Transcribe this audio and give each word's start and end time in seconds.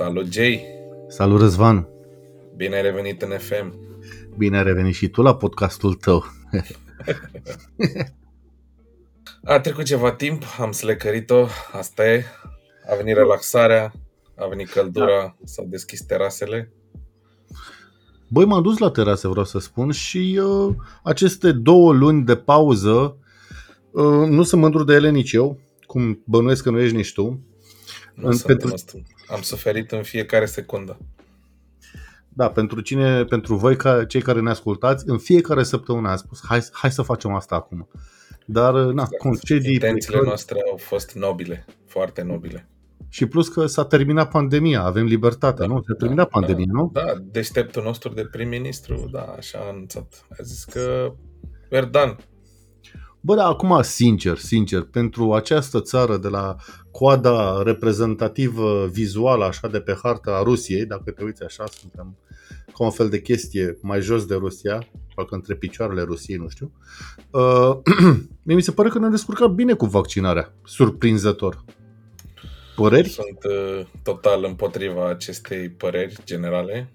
Salut, 0.00 0.32
Jay! 0.32 0.64
Salut, 1.08 1.40
Răzvan! 1.40 1.88
Bine 2.56 2.76
ai 2.76 2.82
revenit 2.82 3.22
în 3.22 3.38
FM! 3.38 3.74
Bine 4.36 4.56
ai 4.56 4.62
revenit 4.62 4.94
și 4.94 5.08
tu 5.08 5.22
la 5.22 5.36
podcastul 5.36 5.94
tău! 5.94 6.24
a 9.44 9.60
trecut 9.60 9.84
ceva 9.84 10.12
timp, 10.12 10.42
am 10.58 10.72
slecărit-o, 10.72 11.46
asta 11.72 12.08
e. 12.08 12.24
A 12.90 12.94
venit 12.94 13.14
relaxarea, 13.14 13.92
a 14.36 14.46
venit 14.46 14.68
căldura, 14.68 15.06
da. 15.06 15.36
s-au 15.44 15.66
deschis 15.68 16.02
terasele. 16.02 16.72
Băi, 18.28 18.44
m-am 18.44 18.62
dus 18.62 18.78
la 18.78 18.90
terase, 18.90 19.28
vreau 19.28 19.44
să 19.44 19.58
spun, 19.58 19.90
și 19.90 20.40
uh, 20.42 20.74
aceste 21.02 21.52
două 21.52 21.92
luni 21.92 22.24
de 22.24 22.36
pauză 22.36 23.16
uh, 23.90 24.28
nu 24.28 24.42
sunt 24.42 24.60
mândru 24.60 24.84
de 24.84 24.94
ele 24.94 25.10
nici 25.10 25.32
eu, 25.32 25.60
cum 25.86 26.22
bănuiesc 26.26 26.62
că 26.62 26.70
nu 26.70 26.80
ești 26.80 26.96
nici 26.96 27.12
tu. 27.12 27.49
Nu 28.14 28.28
în, 28.28 28.38
pentru... 28.38 28.74
Am 29.28 29.42
suferit 29.42 29.92
în 29.92 30.02
fiecare 30.02 30.44
secundă. 30.44 30.98
Da, 32.28 32.50
pentru 32.50 32.80
cine, 32.80 33.24
pentru 33.24 33.54
voi, 33.54 33.76
ca, 33.76 34.04
cei 34.04 34.22
care 34.22 34.40
ne 34.40 34.50
ascultați, 34.50 35.04
în 35.06 35.18
fiecare 35.18 35.62
săptămână 35.62 36.08
am 36.08 36.16
spus, 36.16 36.40
hai, 36.48 36.60
hai 36.72 36.92
să 36.92 37.02
facem 37.02 37.34
asta 37.34 37.54
acum. 37.54 37.88
Dar, 38.46 38.72
na, 38.72 38.88
exact. 38.88 39.16
concedii... 39.16 39.72
Intențiile 39.72 40.06
plecări... 40.06 40.26
noastre 40.26 40.58
au 40.70 40.76
fost 40.76 41.12
nobile, 41.12 41.64
foarte 41.86 42.22
nobile. 42.22 42.68
Și 43.08 43.26
plus 43.26 43.48
că 43.48 43.66
s-a 43.66 43.84
terminat 43.84 44.30
pandemia, 44.30 44.82
avem 44.82 45.04
libertatea, 45.04 45.66
da, 45.66 45.72
nu? 45.72 45.82
S-a 45.86 45.94
terminat 45.98 46.28
da, 46.30 46.38
pandemia, 46.40 46.72
da, 46.72 46.78
nu? 46.78 46.90
Da, 46.92 47.14
deșteptul 47.22 47.82
nostru 47.82 48.12
de 48.12 48.24
prim-ministru, 48.24 49.08
da, 49.12 49.22
așa 49.22 49.58
a 49.58 49.68
anunțat. 49.68 50.26
A 50.30 50.42
zis 50.42 50.64
că 50.64 51.12
we're 51.66 51.90
done. 51.90 52.16
Bă, 53.20 53.34
dar 53.34 53.46
acum, 53.46 53.82
sincer, 53.82 54.36
sincer, 54.36 54.82
pentru 54.82 55.32
această 55.32 55.80
țară 55.80 56.16
de 56.16 56.28
la 56.28 56.56
coada 56.90 57.62
reprezentativă 57.62 58.86
vizuală 58.86 59.44
așa 59.44 59.68
de 59.68 59.80
pe 59.80 59.98
harta 60.02 60.30
a 60.36 60.42
Rusiei, 60.42 60.86
dacă 60.86 61.10
te 61.10 61.24
uiți 61.24 61.42
așa, 61.42 61.64
suntem 61.66 62.16
ca 62.80 62.84
un 62.84 62.90
fel 62.90 63.08
de 63.08 63.20
chestie 63.20 63.78
mai 63.82 64.00
jos 64.00 64.24
de 64.24 64.34
Rusia, 64.34 64.86
parcă 65.14 65.34
între 65.34 65.54
picioarele 65.54 66.02
Rusiei, 66.02 66.38
nu 66.38 66.48
știu. 66.48 66.72
Uh, 67.30 67.78
mi 68.42 68.62
se 68.62 68.72
pare 68.72 68.88
că 68.88 68.98
ne-am 68.98 69.10
descurcat 69.10 69.50
bine 69.50 69.72
cu 69.72 69.86
vaccinarea, 69.86 70.52
surprinzător. 70.64 71.64
Păreri? 72.76 73.08
Sunt 73.08 73.44
uh, 73.44 73.86
total 74.02 74.44
împotriva 74.44 75.08
acestei 75.08 75.68
păreri 75.68 76.16
generale, 76.24 76.90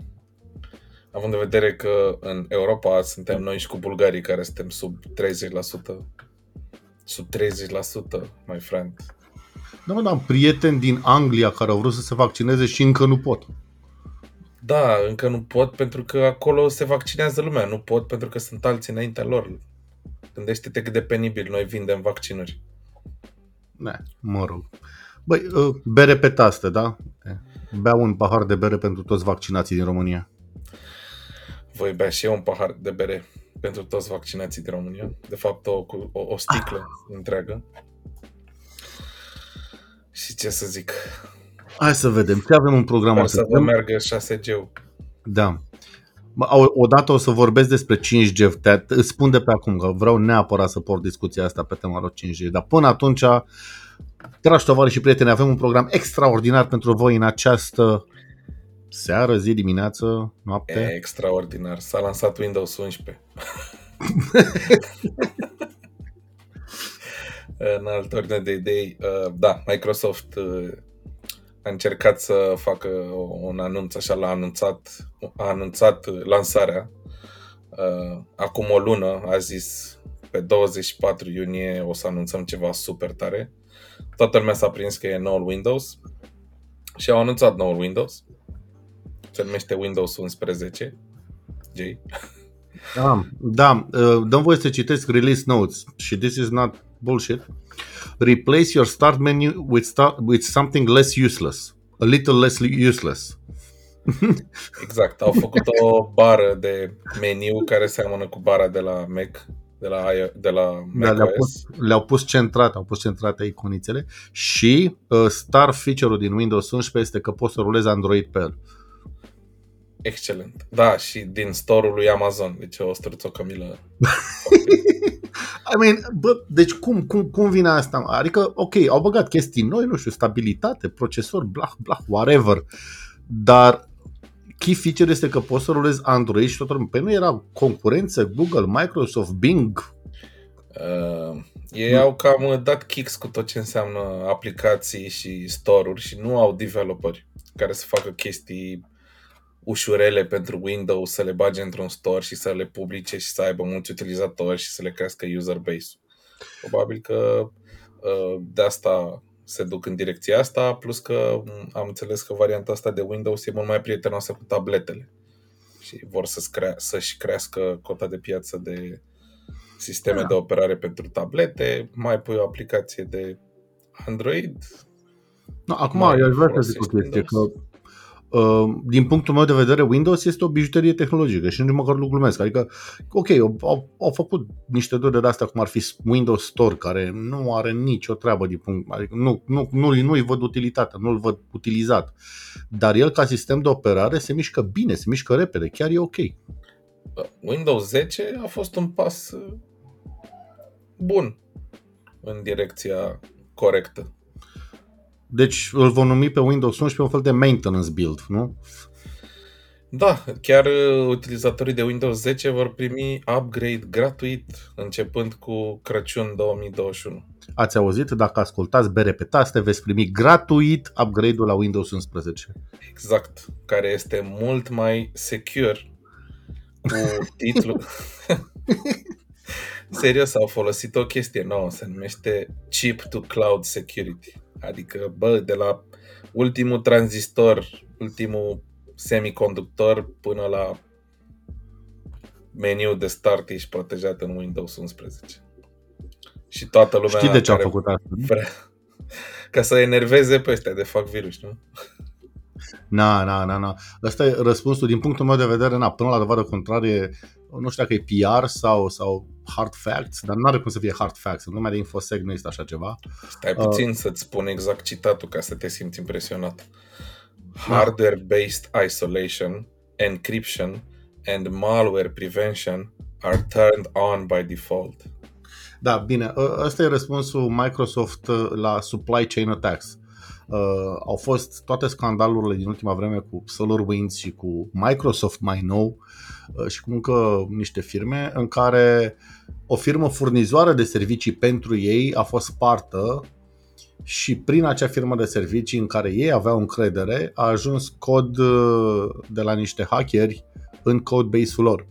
având 1.16 1.34
în 1.34 1.40
vedere 1.40 1.76
că 1.76 2.18
în 2.20 2.46
Europa 2.50 3.02
suntem 3.02 3.42
noi 3.42 3.60
și 3.60 3.68
cu 3.68 3.78
bulgarii 3.78 4.22
care 4.22 4.44
suntem 4.44 4.70
sub 4.70 4.98
30%, 5.00 5.06
sub 7.04 7.28
30%, 7.36 7.40
my 8.46 8.60
friend. 8.60 8.92
Da, 9.86 9.94
mă, 9.94 10.10
am 10.10 10.20
prieteni 10.20 10.80
din 10.80 11.00
Anglia 11.04 11.50
care 11.50 11.72
au 11.72 11.78
vrut 11.78 11.94
să 11.94 12.02
se 12.02 12.16
vaccineze 12.16 12.66
și 12.66 12.84
încă 12.84 13.06
nu 13.06 13.18
pot. 13.18 13.48
Da, 14.60 14.96
încă 15.08 15.28
nu 15.28 15.42
pot 15.42 15.76
pentru 15.76 16.04
că 16.04 16.18
acolo 16.18 16.68
se 16.68 16.86
vaccinează 16.86 17.42
lumea. 17.42 17.66
Nu 17.66 17.80
pot 17.80 18.08
pentru 18.08 18.30
că 18.30 18.40
sunt 18.40 18.66
alții 18.66 18.94
înaintea 18.94 19.24
lor. 19.24 19.60
Gândește-te 20.34 20.82
cât 20.82 20.94
de 20.94 21.02
penibil 21.02 21.48
noi 21.50 21.64
vindem 21.64 22.02
vaccinuri. 22.02 22.62
Ne, 23.72 23.98
mă 24.20 24.46
rog. 24.46 24.70
Băi, 25.24 25.42
uh, 25.54 25.76
bere 25.84 26.18
pe 26.18 26.30
taste, 26.30 26.70
da? 26.70 26.98
Beau 27.80 28.00
un 28.00 28.14
pahar 28.14 28.44
de 28.44 28.56
bere 28.56 28.78
pentru 28.78 29.04
toți 29.04 29.24
vaccinații 29.24 29.76
din 29.76 29.86
România. 29.86 30.30
Voi 31.76 31.94
bea 31.94 32.10
și 32.10 32.26
eu 32.26 32.34
un 32.34 32.42
pahar 32.42 32.76
de 32.80 32.92
bere 32.92 33.24
pentru 33.60 33.84
toți 33.84 34.10
vaccinații 34.10 34.62
din 34.62 34.74
România. 34.74 35.12
De 35.30 35.36
fapt, 35.36 35.68
o, 35.68 35.86
o, 36.12 36.20
o 36.20 36.38
sticlă 36.38 36.78
ah. 36.78 37.16
întreagă. 37.16 37.64
Și 40.12 40.36
ce 40.36 40.50
să 40.50 40.66
zic? 40.66 40.92
Hai 41.78 41.96
să 41.96 42.10
vedem. 42.10 42.44
Ce 42.48 42.54
avem 42.54 42.74
în 42.74 42.84
program 42.84 43.26
să 43.26 43.46
vă 43.50 43.60
meargă 43.60 43.96
6G-ul. 43.96 44.68
Da. 45.24 45.62
Odată 46.74 47.12
o 47.12 47.18
să 47.18 47.32
vorbesc 47.32 47.70
despre 47.70 47.98
5G. 47.98 48.60
Te, 48.62 48.84
îți 48.88 49.08
spun 49.08 49.30
de 49.30 49.40
pe 49.40 49.52
acum 49.52 49.78
că 49.78 49.92
vreau 49.92 50.18
neapărat 50.18 50.70
să 50.70 50.80
port 50.80 51.02
discuția 51.02 51.44
asta 51.44 51.64
pe 51.64 51.76
tema 51.76 52.00
lor 52.00 52.14
5G. 52.14 52.50
Dar 52.52 52.62
până 52.62 52.88
atunci, 52.88 53.24
dragi 54.42 54.66
tovarăși 54.66 54.94
și 54.94 55.02
prieteni, 55.02 55.30
avem 55.30 55.48
un 55.48 55.56
program 55.56 55.88
extraordinar 55.90 56.68
pentru 56.68 56.94
voi 56.94 57.16
în 57.16 57.24
această 57.24 58.06
seară, 58.96 59.38
zi, 59.38 59.54
dimineață, 59.54 60.34
noapte. 60.42 60.80
E 60.80 60.96
extraordinar. 60.96 61.80
S-a 61.80 62.00
lansat 62.00 62.38
Windows 62.38 62.78
11. 62.78 63.24
în 67.78 67.86
altă 67.86 68.16
ordine 68.16 68.40
de 68.40 68.52
idei, 68.52 68.98
uh, 69.00 69.34
da, 69.38 69.64
Microsoft 69.68 70.36
uh, 70.36 70.72
a 71.64 71.70
încercat 71.70 72.20
să 72.20 72.54
facă 72.58 72.88
un 73.42 73.60
anunț, 73.60 73.96
așa 73.96 74.14
l-a 74.14 74.30
anunțat, 74.30 75.10
a 75.38 75.48
anunțat 75.48 76.26
lansarea. 76.26 76.90
Uh, 77.70 78.22
acum 78.36 78.66
o 78.70 78.78
lună 78.78 79.22
a 79.26 79.38
zis 79.38 79.98
pe 80.32 80.40
24 80.40 81.30
iunie 81.30 81.82
o 81.82 81.94
să 81.94 82.08
anunțăm 82.08 82.44
ceva 82.44 82.72
super 82.72 83.12
tare. 83.12 83.52
Toată 84.16 84.38
lumea 84.38 84.54
s-a 84.54 84.70
prins 84.70 84.98
că 84.98 85.08
e 85.08 85.18
noul 85.18 85.48
Windows 85.48 86.00
și 86.98 87.10
au 87.10 87.20
anunțat 87.20 87.56
noul 87.56 87.80
Windows. 87.80 88.24
Se 89.36 89.44
numește 89.44 89.74
Windows 89.74 90.18
11. 90.18 90.98
J. 91.74 91.82
Da, 92.96 93.26
da, 93.40 93.88
dăm 94.28 94.42
voie 94.42 94.58
să 94.58 94.70
citesc 94.70 95.10
release 95.10 95.44
notes 95.46 95.84
și 95.96 96.18
this 96.18 96.36
is 96.36 96.50
not 96.50 96.84
bullshit. 96.98 97.48
Replace 98.18 98.70
your 98.74 98.86
start 98.86 99.20
menu 99.20 99.66
with, 99.70 99.86
start, 99.86 100.18
with 100.22 100.44
something 100.44 100.88
less 100.88 101.16
useless. 101.16 101.76
A 102.00 102.06
little 102.06 102.34
less 102.34 102.60
useless. 102.88 103.38
exact, 104.84 105.22
au 105.22 105.32
făcut 105.32 105.62
o 105.82 106.12
bară 106.14 106.58
de 106.60 106.94
meniu 107.22 107.64
care 107.66 107.86
seamănă 107.86 108.28
cu 108.28 108.40
bara 108.40 108.68
de 108.68 108.80
la 108.80 109.06
Mac, 109.08 109.46
de 109.80 109.88
la, 109.88 110.06
de 110.36 110.50
la 110.50 110.72
Mac 110.94 111.08
da, 111.08 111.12
le-au, 111.12 111.32
pus, 111.38 111.64
le-au 111.78 112.06
pus 112.06 112.26
centrate, 112.26 112.78
au 112.78 112.84
pus 112.84 113.00
centrate 113.00 113.44
iconițele 113.44 114.06
și 114.32 114.96
uh, 115.08 115.28
star 115.28 115.74
feature-ul 115.74 116.18
din 116.18 116.34
Windows 116.34 116.72
11 116.72 117.00
este 117.00 117.20
că 117.20 117.32
poți 117.32 117.54
să 117.54 117.62
rulezi 117.62 117.88
Android 117.88 118.26
pe 118.26 118.40
el. 118.40 118.58
Excelent. 120.06 120.68
Da, 120.70 120.98
și 120.98 121.20
din 121.20 121.52
store-ul 121.52 121.94
lui 121.94 122.10
Amazon. 122.10 122.56
Deci 122.60 122.80
o 122.80 122.94
străț 122.94 123.24
o 123.24 123.30
cămilă. 123.30 123.80
I 125.74 125.78
mean, 125.80 126.08
bă, 126.14 126.44
deci 126.48 126.74
cum, 126.74 127.02
cum, 127.06 127.24
cum 127.24 127.50
vine 127.50 127.70
asta? 127.70 128.04
Adică, 128.08 128.52
ok, 128.56 128.76
au 128.90 129.02
băgat 129.02 129.28
chestii 129.28 129.64
noi, 129.64 129.86
nu 129.86 129.96
știu, 129.96 130.12
stabilitate, 130.12 130.90
procesor, 130.90 131.44
blah, 131.44 131.72
blah, 131.78 131.98
whatever. 132.08 132.66
Dar 133.28 133.90
key 134.58 134.74
feature 134.74 135.12
este 135.12 135.30
că 135.30 135.40
poți 135.40 135.66
să 135.66 135.72
rulezi 135.72 136.00
Android 136.04 136.50
și 136.50 136.58
tot 136.58 136.70
lumea. 136.70 136.88
Păi 136.92 137.02
nu 137.02 137.12
era 137.12 137.44
concurență 137.54 138.26
Google, 138.26 138.66
Microsoft, 138.68 139.32
Bing? 139.32 139.94
Uh, 140.68 141.44
ei 141.72 141.98
au 141.98 142.16
cam 142.16 142.62
dat 142.64 142.86
kicks 142.86 143.16
cu 143.16 143.28
tot 143.28 143.48
ce 143.48 143.58
înseamnă 143.58 144.00
aplicații 144.28 145.10
și 145.10 145.48
store-uri 145.48 146.02
și 146.02 146.18
nu 146.22 146.40
au 146.40 146.54
developeri 146.54 147.28
care 147.56 147.74
să 147.74 147.86
facă 147.88 148.10
chestii 148.10 148.94
ușurele 149.66 150.26
pentru 150.26 150.60
Windows 150.62 151.12
să 151.12 151.24
le 151.24 151.32
bage 151.32 151.62
într-un 151.62 151.90
store 151.90 152.22
și 152.22 152.36
să 152.36 152.54
le 152.54 152.66
publice 152.66 153.18
și 153.18 153.28
să 153.28 153.42
aibă 153.42 153.64
mulți 153.64 153.92
utilizatori 153.92 154.58
și 154.58 154.70
să 154.70 154.82
le 154.82 154.92
crească 154.92 155.26
user 155.38 155.58
base-ul. 155.58 156.02
Probabil 156.62 157.00
că 157.00 157.50
uh, 158.00 158.42
de 158.54 158.62
asta 158.62 159.24
se 159.44 159.64
duc 159.64 159.86
în 159.86 159.96
direcția 159.96 160.40
asta, 160.40 160.74
plus 160.74 161.00
că 161.00 161.44
am 161.72 161.88
înțeles 161.88 162.22
că 162.22 162.34
varianta 162.34 162.72
asta 162.72 162.92
de 162.92 163.02
Windows 163.02 163.46
e 163.46 163.52
mult 163.52 163.68
mai 163.68 163.82
prietenoasă 163.82 164.34
cu 164.34 164.44
tabletele 164.44 165.10
și 165.80 166.06
vor 166.10 166.26
să-și, 166.26 166.50
crea- 166.50 166.78
să-și 166.78 167.18
crească 167.18 167.80
cota 167.82 168.08
de 168.08 168.18
piață 168.18 168.58
de 168.64 169.02
sisteme 169.78 170.22
da. 170.22 170.28
de 170.28 170.34
operare 170.34 170.78
pentru 170.78 171.08
tablete, 171.08 171.90
mai 171.94 172.22
pui 172.22 172.36
o 172.36 172.44
aplicație 172.44 173.04
de 173.04 173.38
Android. 174.06 174.58
No, 175.66 175.76
acum, 175.78 176.02
eu 176.02 176.26
aș 176.26 176.36
vrea 176.36 176.62
să 176.62 176.72
zic 176.72 176.82
o 176.82 176.86
chestie, 176.86 177.22
că 177.22 177.38
Uh, 177.38 177.52
din 178.86 179.08
punctul 179.08 179.34
meu 179.34 179.46
de 179.46 179.54
vedere, 179.54 179.82
Windows 179.82 180.26
este 180.26 180.44
o 180.44 180.50
bijuterie 180.50 180.94
tehnologică 180.94 181.50
și 181.50 181.62
nici 181.62 181.72
măcar 181.72 181.96
nu 181.96 182.08
glumesc. 182.08 182.40
Adică, 182.40 182.70
ok, 183.12 183.30
au, 183.62 183.90
au 184.00 184.12
făcut 184.14 184.48
niște 184.68 184.98
dure 184.98 185.20
de 185.20 185.28
astea 185.28 185.46
cum 185.46 185.62
ar 185.62 185.68
fi 185.68 185.86
Windows 186.06 186.46
Store, 186.46 186.76
care 186.76 187.12
nu 187.14 187.56
are 187.56 187.72
nicio 187.72 188.14
treabă 188.14 188.48
din 188.48 188.58
punct, 188.58 188.92
adică 188.92 189.16
nu, 189.16 189.44
nu, 189.46 189.70
nu, 189.72 190.02
nu-i 190.02 190.22
văd 190.22 190.42
utilitatea, 190.42 191.00
nu-l 191.02 191.20
văd 191.20 191.40
utilizat. 191.52 192.14
Dar 192.70 192.96
el, 192.96 193.10
ca 193.10 193.26
sistem 193.26 193.62
de 193.62 193.70
operare, 193.70 194.18
se 194.18 194.34
mișcă 194.34 194.62
bine, 194.62 194.94
se 194.94 195.04
mișcă 195.08 195.36
repede, 195.36 195.68
chiar 195.68 195.90
e 195.90 195.98
ok. 195.98 196.16
Windows 197.42 197.90
10 197.90 198.40
a 198.44 198.48
fost 198.48 198.76
un 198.76 198.88
pas 198.88 199.32
uh, 199.32 199.54
bun 200.98 201.38
în 202.22 202.44
direcția 202.44 203.20
corectă. 203.54 204.15
Deci 205.36 205.70
îl 205.74 205.90
vom 205.90 206.08
numi 206.08 206.30
pe 206.30 206.40
Windows 206.40 206.80
11 206.80 207.02
un 207.02 207.10
fel 207.10 207.22
de 207.22 207.32
maintenance 207.32 207.90
build, 207.90 208.20
nu? 208.28 208.56
Da, 209.90 210.24
chiar 210.42 210.66
uh, 210.66 211.08
utilizatorii 211.08 211.74
de 211.74 211.84
Windows 211.84 212.22
10 212.22 212.50
vor 212.50 212.74
primi 212.74 213.24
upgrade 213.38 213.84
gratuit 213.90 214.72
începând 214.76 215.34
cu 215.34 215.80
Crăciun 215.84 216.34
2021. 216.36 217.26
Ați 217.54 217.78
auzit? 217.78 218.10
Dacă 218.10 218.40
ascultați 218.40 218.92
bere 218.92 219.14
pe 219.14 219.24
taste, 219.24 219.60
veți 219.60 219.82
primi 219.82 220.12
gratuit 220.12 220.92
upgrade-ul 221.04 221.48
la 221.48 221.54
Windows 221.54 221.92
11. 221.92 222.54
Exact, 222.90 223.46
care 223.66 223.88
este 223.88 224.22
mult 224.40 224.70
mai 224.70 225.12
secure 225.14 225.98
cu 226.82 227.26
titlul. 227.38 227.84
Serios, 229.90 230.36
au 230.36 230.48
folosit 230.48 230.96
o 230.96 231.06
chestie 231.06 231.44
nouă, 231.44 231.72
se 231.72 231.86
numește 231.88 232.48
Chip 232.70 233.02
to 233.02 233.20
Cloud 233.20 233.64
Security. 233.64 234.44
Adică, 234.60 235.14
bă, 235.18 235.40
de 235.40 235.54
la 235.54 235.84
ultimul 236.32 236.80
tranzistor, 236.80 237.68
ultimul 238.00 238.64
semiconductor 238.96 240.10
până 240.22 240.46
la 240.46 240.80
meniu 242.52 242.96
de 242.96 243.08
start 243.08 243.50
ești 243.50 243.70
protejat 243.70 244.22
în 244.22 244.36
Windows 244.36 244.76
11. 244.76 245.26
Și 246.48 246.66
toată 246.66 246.98
lumea 246.98 247.18
Știi 247.18 247.30
de 247.30 247.42
ce 247.42 247.52
a 247.52 247.58
făcut 247.58 247.86
asta? 247.86 248.08
Vrea, 248.10 248.48
ca 249.52 249.62
să 249.62 249.78
enerveze 249.78 250.40
pe 250.40 250.52
ăstea 250.52 250.74
de 250.74 250.84
fac 250.84 251.06
virus, 251.06 251.42
nu? 251.42 251.58
Na, 252.90 253.24
na, 253.24 253.46
na, 253.46 253.58
na. 253.58 253.76
Asta 254.02 254.26
e 254.26 254.36
răspunsul 254.38 254.88
din 254.88 255.00
punctul 255.00 255.26
meu 255.26 255.36
de 255.36 255.46
vedere, 255.46 255.78
na, 255.78 255.92
până 255.92 256.10
la 256.10 256.18
dovadă 256.18 256.44
contrarie, 256.44 257.10
nu 257.60 257.70
știu 257.70 257.84
dacă 257.84 257.94
e 257.94 258.04
PR 258.06 258.46
sau, 258.46 258.90
sau 258.90 259.28
hard 259.56 259.76
facts, 259.76 260.22
dar 260.22 260.36
nu 260.36 260.48
are 260.48 260.60
cum 260.60 260.72
să 260.72 260.80
fie 260.80 260.94
hard 260.98 261.18
facts. 261.18 261.46
În 261.46 261.54
lumea 261.54 261.72
de 261.72 261.78
infosec 261.78 262.22
nu 262.22 262.32
este 262.32 262.48
așa 262.48 262.64
ceva. 262.64 262.96
Stai 263.30 263.54
puțin 263.54 263.90
uh, 263.90 263.96
să-ți 263.96 264.22
spun 264.22 264.48
exact 264.48 264.84
citatul 264.84 265.30
ca 265.30 265.40
să 265.40 265.56
te 265.56 265.68
simți 265.68 266.00
impresionat. 266.00 266.66
Hardware-based 267.56 268.70
isolation, 268.86 269.68
encryption 269.96 270.84
and 271.26 271.48
malware 271.48 272.10
prevention 272.10 272.94
are 273.22 273.46
turned 273.50 273.90
on 273.94 274.26
by 274.26 274.44
default. 274.44 275.02
Da, 275.80 275.98
bine, 275.98 276.34
ă, 276.36 276.62
ăsta 276.66 276.84
e 276.84 276.88
răspunsul 276.88 277.50
Microsoft 277.50 278.28
ă, 278.28 278.52
la 278.56 278.82
supply 278.82 279.28
chain 279.28 279.50
attacks. 279.50 279.98
Uh, 280.48 280.58
au 281.06 281.16
fost 281.16 281.64
toate 281.64 281.88
scandalurile 281.88 282.56
din 282.56 282.68
ultima 282.68 282.94
vreme 282.94 283.20
cu 283.30 283.44
SolarWinds 283.46 284.16
și 284.16 284.32
cu 284.32 284.70
Microsoft 284.74 285.40
mai 285.40 285.62
nou 285.62 285.98
uh, 286.54 286.68
și 286.68 286.82
cu 286.82 286.92
încă 286.92 287.48
niște 287.50 287.82
firme 287.82 288.32
în 288.34 288.48
care 288.48 289.16
o 289.66 289.76
firmă 289.76 290.10
furnizoară 290.10 290.74
de 290.74 290.84
servicii 290.84 291.34
pentru 291.34 291.78
ei 291.78 292.14
a 292.14 292.24
fost 292.24 292.58
partă 292.58 293.22
și 294.04 294.36
prin 294.36 294.64
acea 294.64 294.88
firmă 294.88 295.16
de 295.16 295.26
servicii 295.26 295.80
în 295.80 295.88
care 295.88 296.12
ei 296.14 296.32
aveau 296.32 296.58
încredere 296.60 297.32
a 297.34 297.46
ajuns 297.46 297.90
cod 297.90 298.38
de 299.28 299.42
la 299.42 299.54
niște 299.54 299.88
hackeri 299.90 300.46
în 300.84 301.00
codebase-ul 301.00 301.64
lor. 301.64 301.88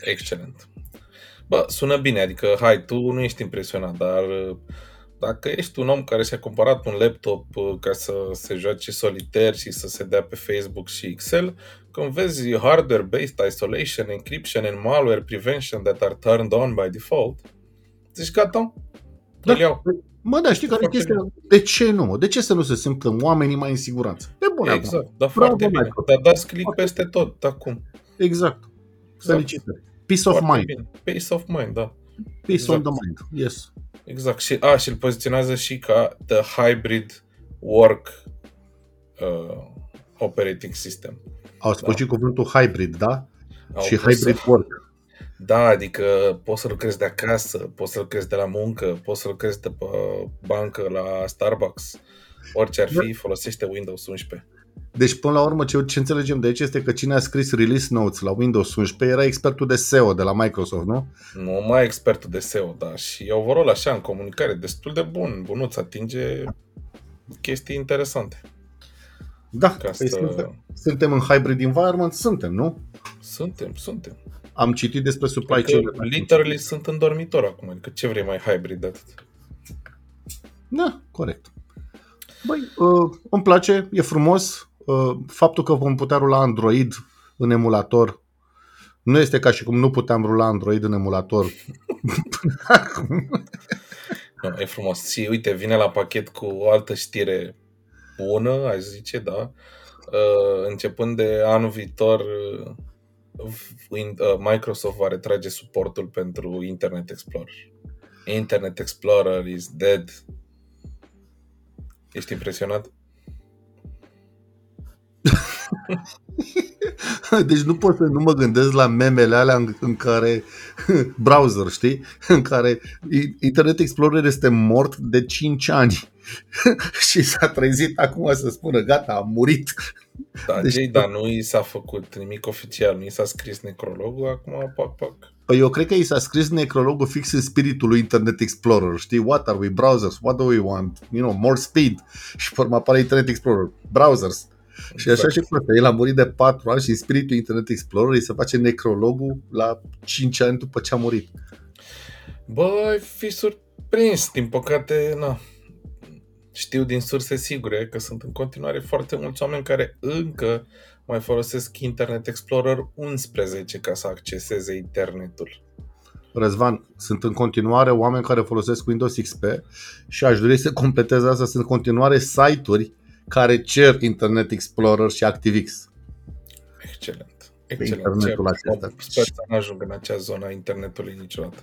Excelent. 0.00 0.68
Bă, 1.46 1.64
sună 1.68 1.96
bine, 1.96 2.20
adică, 2.20 2.56
hai, 2.60 2.84
tu 2.84 3.12
nu 3.12 3.20
ești 3.20 3.42
impresionat, 3.42 3.96
dar 3.96 4.22
dacă 5.18 5.48
ești 5.48 5.80
un 5.80 5.88
om 5.88 6.04
care 6.04 6.22
și-a 6.22 6.38
cumpărat 6.38 6.86
un 6.86 6.94
laptop 6.98 7.56
uh, 7.56 7.74
ca 7.80 7.92
să 7.92 8.12
se 8.32 8.54
joace 8.54 8.90
solitaire 8.90 9.56
și 9.56 9.70
să 9.70 9.88
se 9.88 10.04
dea 10.04 10.22
pe 10.22 10.36
Facebook 10.36 10.88
și 10.88 11.06
Excel, 11.06 11.54
când 11.90 12.12
vezi 12.12 12.56
hardware-based 12.56 13.46
isolation, 13.46 14.08
encryption 14.08 14.64
and 14.64 14.78
malware 14.84 15.22
prevention 15.22 15.82
that 15.82 16.02
are 16.02 16.14
turned 16.20 16.52
on 16.52 16.74
by 16.74 16.90
default, 16.90 17.40
zici 18.14 18.30
gata, 18.30 18.74
da. 19.40 19.52
îl 19.52 19.58
iau. 19.58 19.82
Mă, 20.28 20.40
da, 20.40 20.52
știi 20.52 20.68
care 20.68 20.84
e 20.84 20.88
chestia? 20.88 21.26
De 21.48 21.60
ce 21.60 21.90
nu? 21.90 22.16
De 22.16 22.28
ce 22.28 22.40
să 22.40 22.54
nu 22.54 22.62
se 22.62 22.74
simtă 22.74 23.16
oamenii 23.20 23.56
mai 23.56 23.70
în 23.70 23.76
siguranță? 23.76 24.36
De 24.38 24.46
bun 24.54 24.68
Exact, 24.68 25.10
dar 25.16 25.28
foarte 25.28 25.66
bine. 25.66 25.88
Dar 26.06 26.18
dați 26.22 26.46
click 26.46 26.74
peste 26.74 27.04
tot, 27.04 27.44
acum. 27.44 27.82
Exact. 28.16 28.70
Felicitări. 29.18 29.82
Peace 30.06 30.28
of 30.28 30.40
mind. 30.40 30.64
Bine. 30.64 30.86
Peace 31.04 31.34
of 31.34 31.42
mind, 31.46 31.74
da. 31.74 31.94
Peace 32.24 32.62
exact. 32.62 32.86
on 32.86 32.92
the 32.92 32.92
mind, 33.04 33.42
yes. 33.42 33.72
Exact. 34.04 34.40
Și, 34.40 34.56
a, 34.60 34.76
și 34.76 34.88
îl 34.88 34.94
poziționează 34.96 35.54
și 35.54 35.78
ca 35.78 36.16
the 36.26 36.40
hybrid 36.40 37.24
work 37.58 38.22
uh, 39.20 39.56
operating 40.18 40.74
system. 40.74 41.20
Au 41.58 41.72
spus 41.72 41.94
da. 41.94 41.96
și 41.96 42.06
cuvântul 42.06 42.44
hybrid, 42.44 42.96
da? 42.96 43.28
Au 43.74 43.82
și 43.82 43.96
hybrid 43.96 44.36
să... 44.36 44.42
work. 44.46 44.84
Da, 45.38 45.66
adică 45.66 46.04
poți 46.44 46.60
să 46.60 46.68
lucrezi 46.68 46.98
de 46.98 47.04
acasă, 47.04 47.58
poți 47.58 47.92
să 47.92 47.98
lucrezi 47.98 48.28
de 48.28 48.36
la 48.36 48.46
muncă, 48.46 49.00
poți 49.04 49.20
să 49.20 49.28
lucrezi 49.28 49.60
de 49.60 49.68
pe 49.68 49.86
bancă 50.46 50.88
la 50.88 51.26
Starbucks. 51.26 52.00
Orice 52.52 52.82
ar 52.82 52.88
fi, 52.88 53.12
folosește 53.12 53.64
Windows 53.64 54.06
11. 54.06 54.48
Deci, 54.96 55.18
până 55.18 55.32
la 55.32 55.42
urmă, 55.42 55.64
ce, 55.64 55.84
ce 55.84 55.98
înțelegem 55.98 56.40
de 56.40 56.46
aici 56.46 56.60
este 56.60 56.82
că 56.82 56.92
cine 56.92 57.14
a 57.14 57.18
scris 57.18 57.52
release 57.52 57.86
notes 57.90 58.20
la 58.20 58.30
Windows 58.30 58.74
11 58.74 59.16
era 59.16 59.24
expertul 59.26 59.66
de 59.66 59.76
SEO 59.76 60.12
de 60.12 60.22
la 60.22 60.32
Microsoft, 60.32 60.86
nu? 60.86 61.06
Nu 61.34 61.64
mai 61.68 61.84
expertul 61.84 62.30
de 62.30 62.38
SEO, 62.38 62.74
da. 62.78 62.96
Și 62.96 63.30
overall, 63.30 63.68
așa, 63.68 63.92
în 63.92 64.00
comunicare, 64.00 64.54
destul 64.54 64.92
de 64.92 65.02
bun. 65.02 65.42
Bunuț 65.44 65.76
atinge 65.76 66.44
chestii 67.40 67.76
interesante. 67.76 68.40
Da, 69.50 69.68
Ca 69.68 69.90
păi 69.98 70.08
să... 70.08 70.16
suntem, 70.20 70.64
suntem 70.74 71.12
în 71.12 71.18
hybrid 71.18 71.60
environment? 71.60 72.12
Suntem, 72.12 72.52
nu? 72.52 72.78
Suntem, 73.20 73.72
suntem. 73.74 74.16
Am 74.52 74.72
citit 74.72 75.04
despre 75.04 75.28
supply 75.28 75.62
chain. 75.62 75.90
Literally 75.98 76.58
sunt 76.58 76.86
în 76.86 76.98
dormitor 76.98 77.44
acum, 77.44 77.70
adică 77.70 77.90
ce 77.90 78.06
vrei 78.06 78.24
mai 78.24 78.38
hybrid 78.38 78.80
de 78.80 78.86
atât? 78.86 79.24
Da, 80.68 81.00
corect. 81.10 81.52
Băi, 82.46 82.58
uh, 82.76 83.10
îmi 83.30 83.42
place, 83.42 83.88
e 83.92 84.00
frumos, 84.00 84.68
Uh, 84.75 84.75
faptul 85.26 85.64
că 85.64 85.74
vom 85.74 85.94
putea 85.94 86.16
rula 86.16 86.38
Android 86.38 86.94
în 87.36 87.50
emulator 87.50 88.20
nu 89.06 89.18
este 89.18 89.38
ca 89.38 89.50
și 89.50 89.64
cum 89.64 89.78
nu 89.78 89.90
puteam 89.90 90.24
rula 90.24 90.46
Android 90.46 90.84
în 90.84 90.92
emulator. 90.92 91.46
no, 94.42 94.50
e 94.58 94.64
frumos. 94.64 95.10
Și 95.10 95.26
uite, 95.30 95.52
vine 95.52 95.76
la 95.76 95.90
pachet 95.90 96.28
cu 96.28 96.46
o 96.46 96.70
altă 96.70 96.94
știre 96.94 97.56
bună, 98.16 98.50
aș 98.50 98.78
zice, 98.78 99.18
da. 99.18 99.52
Uh, 100.06 100.66
începând 100.68 101.16
de 101.16 101.42
anul 101.44 101.70
viitor, 101.70 102.20
uh, 103.36 104.36
Microsoft 104.38 104.96
va 104.96 105.08
retrage 105.08 105.48
suportul 105.48 106.06
pentru 106.06 106.62
Internet 106.62 107.10
Explorer. 107.10 107.72
Internet 108.24 108.78
Explorer 108.78 109.46
is 109.46 109.68
dead. 109.68 110.24
Ești 112.12 112.32
impresionat? 112.32 112.90
Deci 117.46 117.62
nu 117.62 117.76
pot 117.76 117.96
să 117.96 118.02
nu 118.02 118.20
mă 118.20 118.32
gândesc 118.32 118.72
la 118.72 118.86
memele 118.86 119.36
alea 119.36 119.54
în, 119.54 119.74
în 119.80 119.96
care 119.96 120.44
browser, 121.26 121.68
știi? 121.70 122.04
În 122.28 122.42
care 122.42 122.80
Internet 123.40 123.78
Explorer 123.78 124.24
este 124.24 124.48
mort 124.48 124.96
de 124.96 125.24
5 125.24 125.68
ani 125.68 126.08
și 127.08 127.22
s-a 127.22 127.48
trezit 127.48 127.98
acum 127.98 128.34
să 128.34 128.48
spună 128.48 128.80
gata, 128.80 129.12
a 129.12 129.20
murit. 129.20 129.74
Da, 130.46 130.60
deci, 130.60 130.74
da, 130.90 131.06
nu 131.06 131.28
i 131.28 131.42
s-a 131.42 131.62
făcut 131.62 132.16
nimic 132.18 132.46
oficial, 132.46 132.96
nu 132.96 133.04
i 133.04 133.10
s-a 133.10 133.24
scris 133.24 133.60
necrologul, 133.60 134.28
acum 134.28 134.72
pac, 134.76 134.94
pac. 134.94 135.14
Păi 135.44 135.58
eu 135.58 135.68
cred 135.68 135.86
că 135.86 135.94
i 135.94 136.02
s-a 136.02 136.18
scris 136.18 136.48
necrologul 136.48 137.06
fix 137.06 137.32
în 137.32 137.40
spiritul 137.40 137.88
lui 137.88 137.98
Internet 137.98 138.40
Explorer, 138.40 138.98
știi? 138.98 139.18
What 139.18 139.48
are 139.48 139.58
we 139.58 139.68
browsers? 139.68 140.18
What 140.20 140.36
do 140.36 140.44
we 140.44 140.58
want? 140.58 140.98
You 141.10 141.28
know, 141.28 141.38
more 141.40 141.56
speed. 141.56 142.04
Și 142.36 142.52
pe 142.52 142.60
urmă 142.60 142.76
apare 142.76 142.98
Internet 142.98 143.28
Explorer. 143.28 143.70
Browsers 143.92 144.48
și 144.96 145.10
așa 145.10 145.28
și 145.28 145.40
cu 145.40 145.64
El 145.76 145.84
a 145.84 145.90
murit 145.90 146.14
de 146.14 146.26
4 146.26 146.70
ani 146.70 146.80
și 146.80 146.90
în 146.90 146.96
spiritul 146.96 147.36
Internet 147.36 147.68
Explorer 147.68 148.14
îi 148.14 148.22
se 148.22 148.32
face 148.32 148.56
necrologul 148.56 149.42
la 149.50 149.80
5 150.04 150.40
ani 150.40 150.58
după 150.58 150.80
ce 150.80 150.94
a 150.94 150.96
murit. 150.96 151.28
Bă, 152.46 153.00
fi 153.16 153.30
surprins. 153.30 154.30
Din 154.32 154.48
păcate, 154.48 155.14
na, 155.18 155.40
știu 156.52 156.84
din 156.84 157.00
surse 157.00 157.36
sigure 157.36 157.86
că 157.86 157.98
sunt 157.98 158.22
în 158.22 158.32
continuare 158.32 158.78
foarte 158.78 159.16
mulți 159.16 159.42
oameni 159.42 159.64
care 159.64 159.96
încă 160.00 160.66
mai 161.06 161.20
folosesc 161.20 161.78
Internet 161.78 162.26
Explorer 162.26 162.78
11 162.94 163.78
ca 163.78 163.94
să 163.94 164.06
acceseze 164.06 164.74
internetul. 164.74 165.64
Răzvan, 166.32 166.86
sunt 166.96 167.24
în 167.24 167.32
continuare 167.32 167.90
oameni 167.90 168.24
care 168.24 168.40
folosesc 168.40 168.86
Windows 168.86 169.14
XP 169.16 169.44
și 170.08 170.24
aș 170.24 170.40
dori 170.40 170.56
să 170.56 170.72
completez 170.72 171.24
asta, 171.24 171.44
sunt 171.44 171.62
în 171.62 171.68
continuare 171.68 172.18
site-uri 172.18 172.92
care 173.28 173.62
cer 173.62 174.02
Internet 174.02 174.50
Explorer 174.50 175.10
și 175.10 175.24
ActiveX. 175.24 175.90
Excelent. 176.82 177.52
Excelent. 177.66 178.04
internetul 178.04 178.46
acesta. 178.46 178.88
Sper 178.98 179.24
să 179.24 179.44
nu 179.48 179.56
ajung 179.56 179.82
în 179.82 179.90
acea 179.90 180.16
zonă 180.16 180.46
a 180.46 180.50
internetului 180.50 181.16
niciodată. 181.20 181.62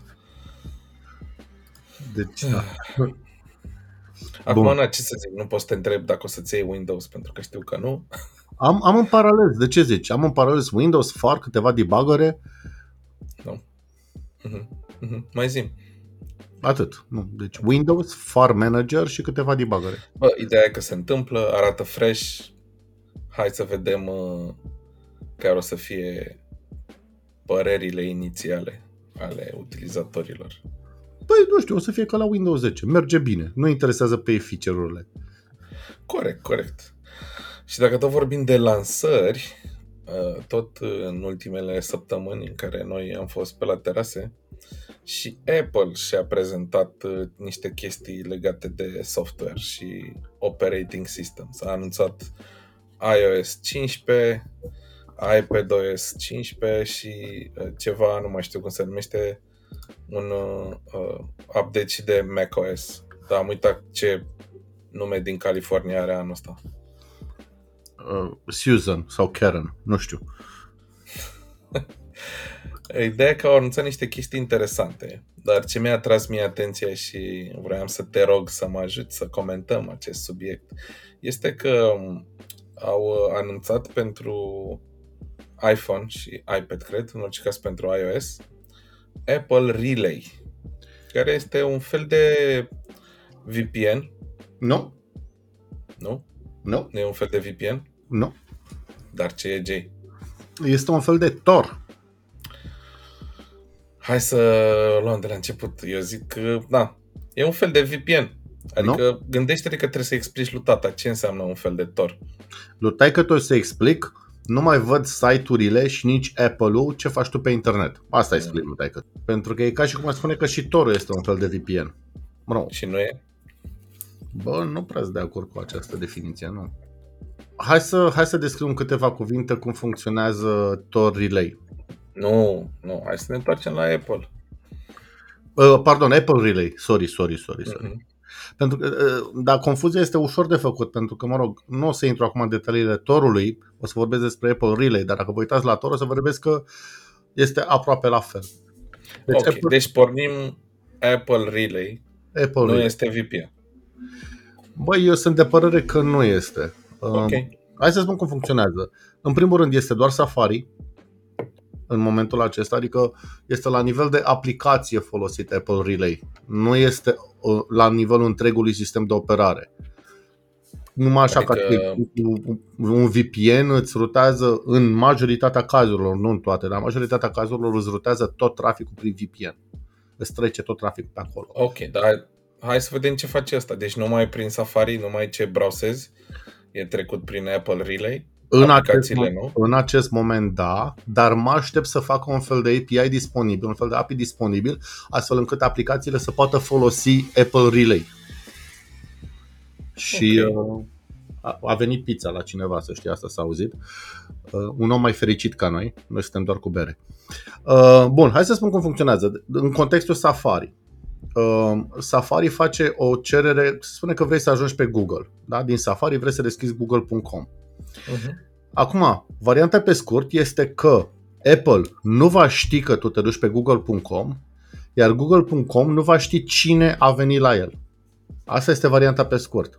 Deci, 2.15 2.43
da. 2.51 2.63
Acum, 4.43 4.63
Bun. 4.63 4.87
ce 4.91 5.01
să 5.01 5.15
zic, 5.19 5.37
nu 5.37 5.47
poți 5.47 5.61
să 5.61 5.67
te 5.67 5.73
întreb 5.73 6.05
dacă 6.05 6.21
o 6.23 6.27
să-ți 6.27 6.53
iei 6.53 6.65
Windows, 6.67 7.07
pentru 7.07 7.31
că 7.31 7.41
știu 7.41 7.59
că 7.59 7.77
nu. 7.77 8.05
Am, 8.55 8.85
am 8.85 8.97
în 8.97 9.05
paralel, 9.05 9.55
de 9.57 9.67
ce 9.67 9.81
zici? 9.81 10.11
Am 10.11 10.23
în 10.23 10.31
paralel 10.31 10.63
Windows, 10.71 11.11
far 11.11 11.39
câteva 11.39 11.71
debugere. 11.71 12.39
Nu. 13.43 13.63
Uh-huh. 14.43 14.67
Uh-huh. 15.01 15.23
Mai 15.33 15.49
zim. 15.49 15.71
Atât. 16.63 17.05
Nu. 17.07 17.29
Deci 17.31 17.57
Windows, 17.63 18.13
Far 18.13 18.51
Manager 18.51 19.07
și 19.07 19.21
câteva 19.21 19.55
debugere. 19.55 19.97
Bă, 20.17 20.27
ideea 20.37 20.63
e 20.65 20.71
că 20.71 20.79
se 20.79 20.93
întâmplă, 20.93 21.49
arată 21.53 21.83
fresh. 21.83 22.45
Hai 23.29 23.49
să 23.49 23.63
vedem 23.63 24.07
uh, 24.07 24.53
care 25.37 25.57
o 25.57 25.59
să 25.59 25.75
fie 25.75 26.39
părerile 27.45 28.03
inițiale 28.03 28.81
ale 29.19 29.53
utilizatorilor. 29.57 30.61
Păi, 31.25 31.45
nu 31.49 31.59
știu, 31.59 31.75
o 31.75 31.79
să 31.79 31.91
fie 31.91 32.05
ca 32.05 32.17
la 32.17 32.25
Windows 32.25 32.59
10. 32.59 32.85
Merge 32.85 33.17
bine. 33.17 33.51
Nu 33.55 33.67
interesează 33.67 34.17
pe 34.17 34.37
feature-urile. 34.37 35.07
Corect, 36.05 36.41
corect. 36.41 36.95
Și 37.65 37.79
dacă 37.79 37.97
tot 37.97 38.09
vorbim 38.09 38.43
de 38.43 38.57
lansări, 38.57 39.55
uh, 40.05 40.43
tot 40.47 40.77
în 40.77 41.23
ultimele 41.23 41.79
săptămâni 41.79 42.47
în 42.47 42.55
care 42.55 42.83
noi 42.83 43.15
am 43.15 43.27
fost 43.27 43.57
pe 43.57 43.65
la 43.65 43.77
terase, 43.77 44.31
și 45.03 45.37
Apple 45.59 45.93
și-a 45.93 46.25
prezentat 46.25 47.03
uh, 47.03 47.27
niște 47.35 47.71
chestii 47.73 48.21
legate 48.21 48.67
de 48.67 49.01
software 49.01 49.57
și 49.57 50.13
operating 50.39 51.07
systems. 51.07 51.61
A 51.61 51.71
anunțat 51.71 52.31
iOS 52.99 53.59
15, 53.61 54.51
iPadOS 55.39 56.15
15 56.17 56.83
și 56.83 57.11
uh, 57.55 57.67
ceva, 57.77 58.19
nu 58.19 58.29
mai 58.29 58.43
știu 58.43 58.59
cum 58.59 58.69
se 58.69 58.83
numește, 58.83 59.41
un 60.09 60.31
uh, 60.31 61.19
update 61.47 61.87
și 61.87 62.03
de 62.03 62.25
macOS. 62.29 63.05
Dar 63.27 63.39
am 63.39 63.47
uitat 63.47 63.83
ce 63.91 64.25
nume 64.91 65.19
din 65.19 65.37
California 65.37 66.01
are 66.01 66.13
anul 66.13 66.31
ăsta. 66.31 66.55
Uh, 67.97 68.31
Susan 68.47 69.05
sau 69.07 69.29
Karen, 69.29 69.75
nu 69.83 69.97
știu. 69.97 70.19
Ideea 73.01 73.29
e 73.29 73.35
că 73.35 73.47
au 73.47 73.55
anunțat 73.55 73.83
niște 73.83 74.07
chestii 74.07 74.39
interesante, 74.39 75.23
dar 75.35 75.65
ce 75.65 75.79
mi-a 75.79 75.99
tras 75.99 76.27
mie 76.27 76.41
atenția 76.41 76.93
și 76.93 77.51
vreau 77.61 77.87
să 77.87 78.03
te 78.03 78.23
rog 78.23 78.49
să 78.49 78.67
mă 78.67 78.79
ajut 78.79 79.11
să 79.11 79.27
comentăm 79.27 79.89
acest 79.89 80.23
subiect, 80.23 80.71
este 81.19 81.53
că 81.53 81.93
au 82.75 83.25
anunțat 83.35 83.87
pentru 83.87 84.35
iPhone 85.71 86.05
și 86.07 86.43
iPad, 86.57 86.81
cred, 86.81 87.09
în 87.13 87.21
orice 87.21 87.41
caz 87.41 87.57
pentru 87.57 87.87
iOS, 87.87 88.37
Apple 89.25 89.71
Relay, 89.71 90.41
care 91.13 91.31
este 91.31 91.63
un 91.63 91.79
fel 91.79 92.05
de 92.05 92.27
VPN. 93.43 94.11
Nu. 94.59 94.93
Nu? 95.97 96.25
Nu. 96.63 96.87
Nu 96.91 96.99
e 96.99 97.05
un 97.05 97.13
fel 97.13 97.27
de 97.31 97.37
VPN? 97.37 97.91
Nu. 98.07 98.35
Dar 99.11 99.33
ce 99.33 99.47
e, 99.47 99.61
Jay? 99.65 99.91
Este 100.65 100.91
un 100.91 101.01
fel 101.01 101.17
de 101.17 101.29
Tor. 101.29 101.82
Hai 104.03 104.21
să 104.21 104.37
luăm 105.03 105.19
de 105.19 105.27
la 105.27 105.35
început. 105.35 105.79
Eu 105.83 105.99
zic 105.99 106.27
că, 106.27 106.59
da, 106.69 106.97
e 107.33 107.45
un 107.45 107.51
fel 107.51 107.71
de 107.71 107.81
VPN. 107.81 108.37
Adică 108.75 109.09
nu? 109.09 109.25
gândește-te 109.29 109.75
că 109.75 109.81
trebuie 109.81 110.03
să 110.03 110.15
explici 110.15 110.53
lui 110.53 110.61
tata 110.61 110.89
ce 110.89 111.09
înseamnă 111.09 111.43
un 111.43 111.53
fel 111.53 111.75
de 111.75 111.85
Tor. 111.85 112.17
Lui 112.77 113.11
că 113.11 113.23
tu 113.23 113.37
să 113.37 113.55
explic, 113.55 114.11
nu 114.45 114.61
mai 114.61 114.79
văd 114.79 115.05
site-urile 115.05 115.87
și 115.87 116.05
nici 116.05 116.39
Apple-ul 116.39 116.93
ce 116.93 117.07
faci 117.07 117.29
tu 117.29 117.39
pe 117.39 117.49
internet. 117.49 118.03
Asta 118.09 118.35
mm. 118.35 118.41
explic 118.41 118.63
lui 118.63 118.75
taică. 118.75 119.05
Pentru 119.25 119.53
că 119.53 119.63
e 119.63 119.71
ca 119.71 119.85
și 119.85 119.95
cum 119.95 120.07
ar 120.07 120.13
spune 120.13 120.35
că 120.35 120.45
și 120.45 120.67
Tor 120.67 120.89
este 120.89 121.11
un 121.15 121.21
fel 121.21 121.37
de 121.37 121.57
VPN. 121.57 121.95
Mă 122.45 122.65
Și 122.69 122.85
nu 122.85 122.97
e? 122.97 123.23
Bă, 124.43 124.63
nu 124.71 124.83
prea 124.83 125.01
de 125.13 125.19
acord 125.19 125.49
cu 125.49 125.59
această 125.59 125.97
definiție, 125.97 126.47
nu. 126.47 126.73
Hai 127.55 127.79
să, 127.79 128.11
hai 128.15 128.25
să 128.25 128.37
descriem 128.37 128.73
câteva 128.73 129.11
cuvinte 129.11 129.53
cum 129.53 129.73
funcționează 129.73 130.83
Tor 130.89 131.15
Relay. 131.15 131.57
Nu, 132.13 132.69
nu, 132.81 133.01
hai 133.05 133.17
să 133.17 133.25
ne 133.29 133.35
întoarcem 133.35 133.73
la 133.73 133.81
Apple. 133.81 134.29
Uh, 135.53 135.79
pardon, 135.83 136.11
Apple 136.11 136.41
Relay. 136.41 136.73
Sorry, 136.75 137.07
sorry, 137.07 137.37
sorry, 137.37 137.67
sorry. 137.67 137.87
Uh-huh. 137.87 138.11
Pentru 138.57 138.77
că, 138.77 138.87
uh, 138.87 139.41
dar 139.43 139.59
confuzia 139.59 140.01
este 140.01 140.17
ușor 140.17 140.47
de 140.47 140.55
făcut, 140.55 140.91
pentru 140.91 141.15
că, 141.15 141.25
mă 141.25 141.35
rog, 141.35 141.63
nu 141.65 141.87
o 141.87 141.91
să 141.91 142.05
intru 142.05 142.23
acum 142.23 142.41
în 142.41 142.49
detaliile 142.49 142.97
Torului, 142.97 143.57
o 143.79 143.85
să 143.85 143.93
vorbesc 143.95 144.21
despre 144.21 144.49
Apple 144.49 144.73
Relay, 144.77 145.03
dar 145.03 145.17
dacă 145.17 145.31
vă 145.31 145.39
uitați 145.39 145.65
la 145.65 145.75
Tor, 145.75 145.91
o 145.91 145.95
să 145.95 146.05
vorbesc 146.05 146.39
că 146.39 146.63
este 147.33 147.59
aproape 147.59 148.07
la 148.07 148.19
fel. 148.19 148.43
Deci, 149.25 149.39
okay, 149.39 149.53
Apple... 149.53 149.69
deci 149.69 149.91
pornim 149.91 150.57
Apple 150.99 151.49
Relay, 151.49 152.01
Apple 152.33 152.61
nu 152.61 152.65
Relay. 152.65 152.85
este 152.85 153.09
VPN. 153.09 153.51
Băi, 154.73 155.05
eu 155.05 155.15
sunt 155.15 155.35
de 155.35 155.45
părere 155.45 155.83
că 155.83 156.01
nu 156.01 156.23
este. 156.23 156.73
Okay. 156.99 157.49
Um, 157.51 157.57
hai 157.79 157.91
să 157.91 158.01
spun 158.01 158.15
cum 158.15 158.27
funcționează. 158.27 158.91
În 159.21 159.33
primul 159.33 159.57
rând 159.57 159.73
este 159.73 159.93
doar 159.93 160.09
Safari, 160.09 160.67
în 161.93 161.99
momentul 161.99 162.41
acesta, 162.41 162.75
adică 162.75 163.13
este 163.45 163.69
la 163.69 163.81
nivel 163.81 164.09
de 164.09 164.21
aplicație 164.23 164.99
folosit 164.99 165.51
Apple 165.51 165.81
Relay. 165.85 166.21
Nu 166.45 166.75
este 166.75 167.15
uh, 167.41 167.61
la 167.69 167.89
nivelul 167.89 168.25
întregului 168.25 168.73
sistem 168.73 169.05
de 169.05 169.13
operare. 169.13 169.71
Numai 170.93 171.23
așa 171.23 171.39
adică... 171.39 171.53
că 171.53 171.93
un 172.77 173.09
VPN 173.09 173.69
îți 173.69 173.97
rutează 173.97 174.61
în 174.65 174.91
majoritatea 174.91 175.65
cazurilor, 175.65 176.15
nu 176.15 176.29
în 176.29 176.39
toate, 176.39 176.67
dar 176.67 176.77
în 176.77 176.83
majoritatea 176.83 177.29
cazurilor 177.29 177.75
îți 177.75 177.89
rutează 177.89 178.33
tot 178.37 178.55
traficul 178.55 178.93
prin 178.95 179.15
VPN. 179.17 179.57
Îți 180.17 180.33
trece 180.33 180.61
tot 180.61 180.77
traficul 180.77 181.11
pe 181.13 181.19
acolo. 181.19 181.47
Ok, 181.53 181.77
dar 181.77 182.27
hai 182.59 182.81
să 182.81 182.89
vedem 182.91 183.15
ce 183.15 183.27
face 183.27 183.55
asta. 183.55 183.75
Deci 183.75 183.95
numai 183.95 184.29
prin 184.29 184.49
Safari, 184.49 184.97
numai 184.97 185.29
ce 185.29 185.45
browsezi, 185.45 186.11
e 186.71 186.85
trecut 186.85 187.25
prin 187.25 187.47
Apple 187.47 187.83
Relay? 187.83 188.25
În 188.55 188.69
acest, 188.69 189.13
nu? 189.13 189.51
în 189.53 189.73
acest 189.73 190.11
moment 190.11 190.55
da, 190.55 190.93
dar 191.03 191.33
mă 191.33 191.49
aștept 191.49 191.85
să 191.85 191.99
facă 191.99 192.31
un 192.31 192.39
fel 192.39 192.61
de 192.61 192.69
API 192.69 193.09
disponibil, 193.09 193.67
un 193.67 193.73
fel 193.73 193.89
de 193.89 193.95
API 193.95 194.15
disponibil, 194.15 194.79
astfel 195.09 195.37
încât 195.37 195.61
aplicațiile 195.61 196.17
să 196.17 196.31
poată 196.31 196.57
folosi 196.57 197.25
Apple 197.35 197.69
Relay. 197.69 198.05
Și 199.95 200.43
okay. 200.47 200.53
uh, 200.55 200.83
a, 201.41 201.59
a 201.61 201.75
venit 201.75 202.03
pizza 202.03 202.29
la 202.29 202.41
cineva, 202.41 202.79
să 202.79 202.93
știi, 202.93 203.09
asta 203.09 203.27
s-a 203.27 203.41
auzit. 203.41 203.73
Uh, 204.51 204.73
un 204.77 204.91
om 204.91 205.01
mai 205.01 205.13
fericit 205.13 205.53
ca 205.53 205.69
noi, 205.69 205.93
noi 206.07 206.21
suntem 206.21 206.43
doar 206.43 206.57
cu 206.57 206.69
bere. 206.69 206.97
Uh, 207.63 208.05
bun, 208.11 208.29
hai 208.29 208.45
să 208.45 208.53
spun 208.53 208.69
cum 208.69 208.81
funcționează. 208.81 209.43
În 209.51 209.71
contextul 209.71 210.15
Safari. 210.15 210.73
Uh, 211.35 211.81
Safari 211.99 212.47
face 212.47 212.93
o 212.95 213.15
cerere, 213.15 213.77
se 213.79 213.91
spune 213.93 214.13
că 214.13 214.23
vrei 214.23 214.39
să 214.39 214.49
ajungi 214.49 214.75
pe 214.75 214.85
Google. 214.85 215.29
Da? 215.45 215.63
Din 215.63 215.77
Safari 215.77 216.17
vrei 216.17 216.33
să 216.33 216.41
deschizi 216.41 216.75
google.com. 216.75 217.47
Uh-huh. 217.83 218.31
Acum, 218.73 219.25
varianta 219.39 219.81
pe 219.81 219.93
scurt 219.93 220.31
este 220.31 220.67
că 220.67 221.07
Apple 221.53 221.81
nu 222.01 222.27
va 222.27 222.47
ști 222.47 222.79
că 222.79 222.95
tu 222.95 223.09
te 223.09 223.21
duci 223.21 223.39
pe 223.39 223.47
google.com, 223.47 224.37
iar 224.93 225.11
google.com 225.11 225.93
nu 225.93 226.01
va 226.01 226.17
ști 226.17 226.43
cine 226.43 226.95
a 226.99 227.11
venit 227.11 227.39
la 227.39 227.55
el. 227.55 227.73
Asta 228.45 228.71
este 228.71 228.87
varianta 228.87 229.25
pe 229.25 229.37
scurt. 229.37 229.77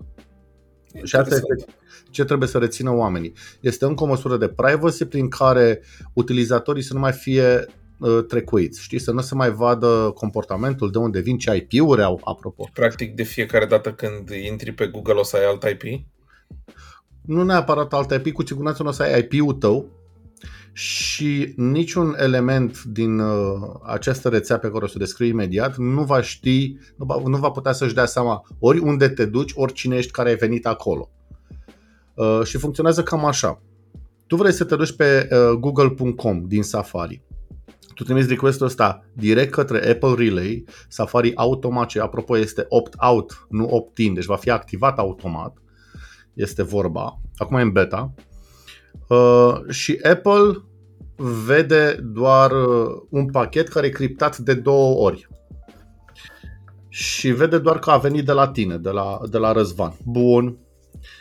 Și 1.02 1.16
asta 1.16 1.34
este 1.34 1.75
ce 2.11 2.25
trebuie 2.25 2.49
să 2.49 2.58
rețină 2.58 2.90
oamenii. 2.90 3.32
Este 3.61 3.84
încă 3.84 4.02
o 4.02 4.06
măsură 4.06 4.37
de 4.37 4.49
privacy 4.49 5.04
prin 5.04 5.28
care 5.28 5.82
utilizatorii 6.12 6.82
să 6.82 6.94
nu 6.94 7.00
mai 7.00 7.12
fie 7.12 7.66
uh, 7.99 8.25
trecuiți, 8.28 8.82
știi, 8.82 8.99
să 8.99 9.12
nu 9.12 9.20
se 9.20 9.34
mai 9.34 9.50
vadă 9.50 10.12
comportamentul, 10.14 10.90
de 10.90 10.99
unde 10.99 11.20
vin, 11.20 11.38
ce 11.38 11.66
IP-uri 11.70 12.02
au, 12.02 12.20
apropo. 12.25 12.68
Practic, 12.73 13.14
de 13.14 13.23
fiecare 13.23 13.66
dată 13.66 13.92
când 13.92 14.28
intri 14.30 14.73
pe 14.73 14.87
Google 14.87 15.12
o 15.12 15.23
să 15.23 15.37
ai 15.37 15.44
alt 15.44 15.62
IP? 15.62 16.06
Nu 17.26 17.43
neapărat 17.43 17.93
alt 17.93 18.11
IP, 18.11 18.33
cu 18.33 18.47
siguranță 18.47 18.83
nu 18.83 18.88
o 18.88 18.93
să 18.93 19.02
ai 19.02 19.19
IP-ul 19.19 19.52
tău 19.52 19.88
și 20.73 21.52
niciun 21.57 22.14
element 22.19 22.83
din 22.83 23.19
uh, 23.19 23.57
această 23.83 24.28
rețea 24.28 24.59
pe 24.59 24.71
care 24.71 24.85
o 24.85 24.87
să 24.87 24.93
o 24.97 24.99
descriu 24.99 25.26
imediat 25.26 25.76
nu 25.76 26.02
va 26.02 26.21
ști, 26.21 26.76
nu 26.97 27.04
va, 27.04 27.23
nu 27.26 27.37
va 27.37 27.50
putea 27.50 27.73
să-și 27.73 27.95
dea 27.95 28.07
seama 28.07 28.47
ori 28.59 28.78
unde 28.78 29.09
te 29.09 29.25
duci, 29.25 29.52
ori 29.54 29.73
cine 29.73 29.97
ești 29.97 30.11
care 30.11 30.28
ai 30.28 30.37
venit 30.37 30.66
acolo. 30.66 31.11
Uh, 32.14 32.40
și 32.45 32.59
funcționează 32.59 33.02
cam 33.02 33.25
așa. 33.25 33.62
Tu 34.26 34.37
vrei 34.37 34.52
să 34.52 34.64
te 34.64 34.76
duci 34.76 34.97
pe 34.97 35.28
uh, 35.31 35.59
google.com 35.59 36.45
din 36.47 36.62
Safari. 36.62 37.23
Tu 37.95 38.04
trimiți 38.04 38.28
requestul 38.28 38.66
ăsta 38.66 39.04
direct 39.12 39.52
către 39.52 39.90
Apple 39.90 40.14
Relay, 40.25 40.64
Safari 40.88 41.37
automat, 41.37 41.88
ce 41.88 42.00
apropo 42.00 42.38
este 42.38 42.66
opt-out, 42.69 43.47
nu 43.49 43.66
opt-in, 43.71 44.14
deci 44.14 44.25
va 44.25 44.37
fi 44.37 44.50
activat 44.50 44.99
automat 44.99 45.63
este 46.35 46.62
vorba, 46.62 47.21
acum 47.37 47.57
e 47.57 47.62
în 47.62 47.73
beta, 47.73 48.14
uh, 49.09 49.55
și 49.69 49.99
Apple 50.03 50.62
vede 51.47 51.99
doar 52.03 52.50
uh, 52.50 53.03
un 53.11 53.31
pachet 53.31 53.69
care 53.69 53.87
e 53.87 53.91
criptat 53.91 54.38
de 54.38 54.55
două 54.55 55.00
ori. 55.00 55.29
Și 56.88 57.31
vede 57.31 57.59
doar 57.59 57.79
că 57.79 57.91
a 57.91 57.97
venit 57.97 58.25
de 58.25 58.33
la 58.33 58.49
tine, 58.49 58.76
de 58.76 58.91
la, 58.91 59.19
de 59.31 59.38
la 59.38 59.53
Răzvan. 59.53 59.97
Bun. 60.05 60.59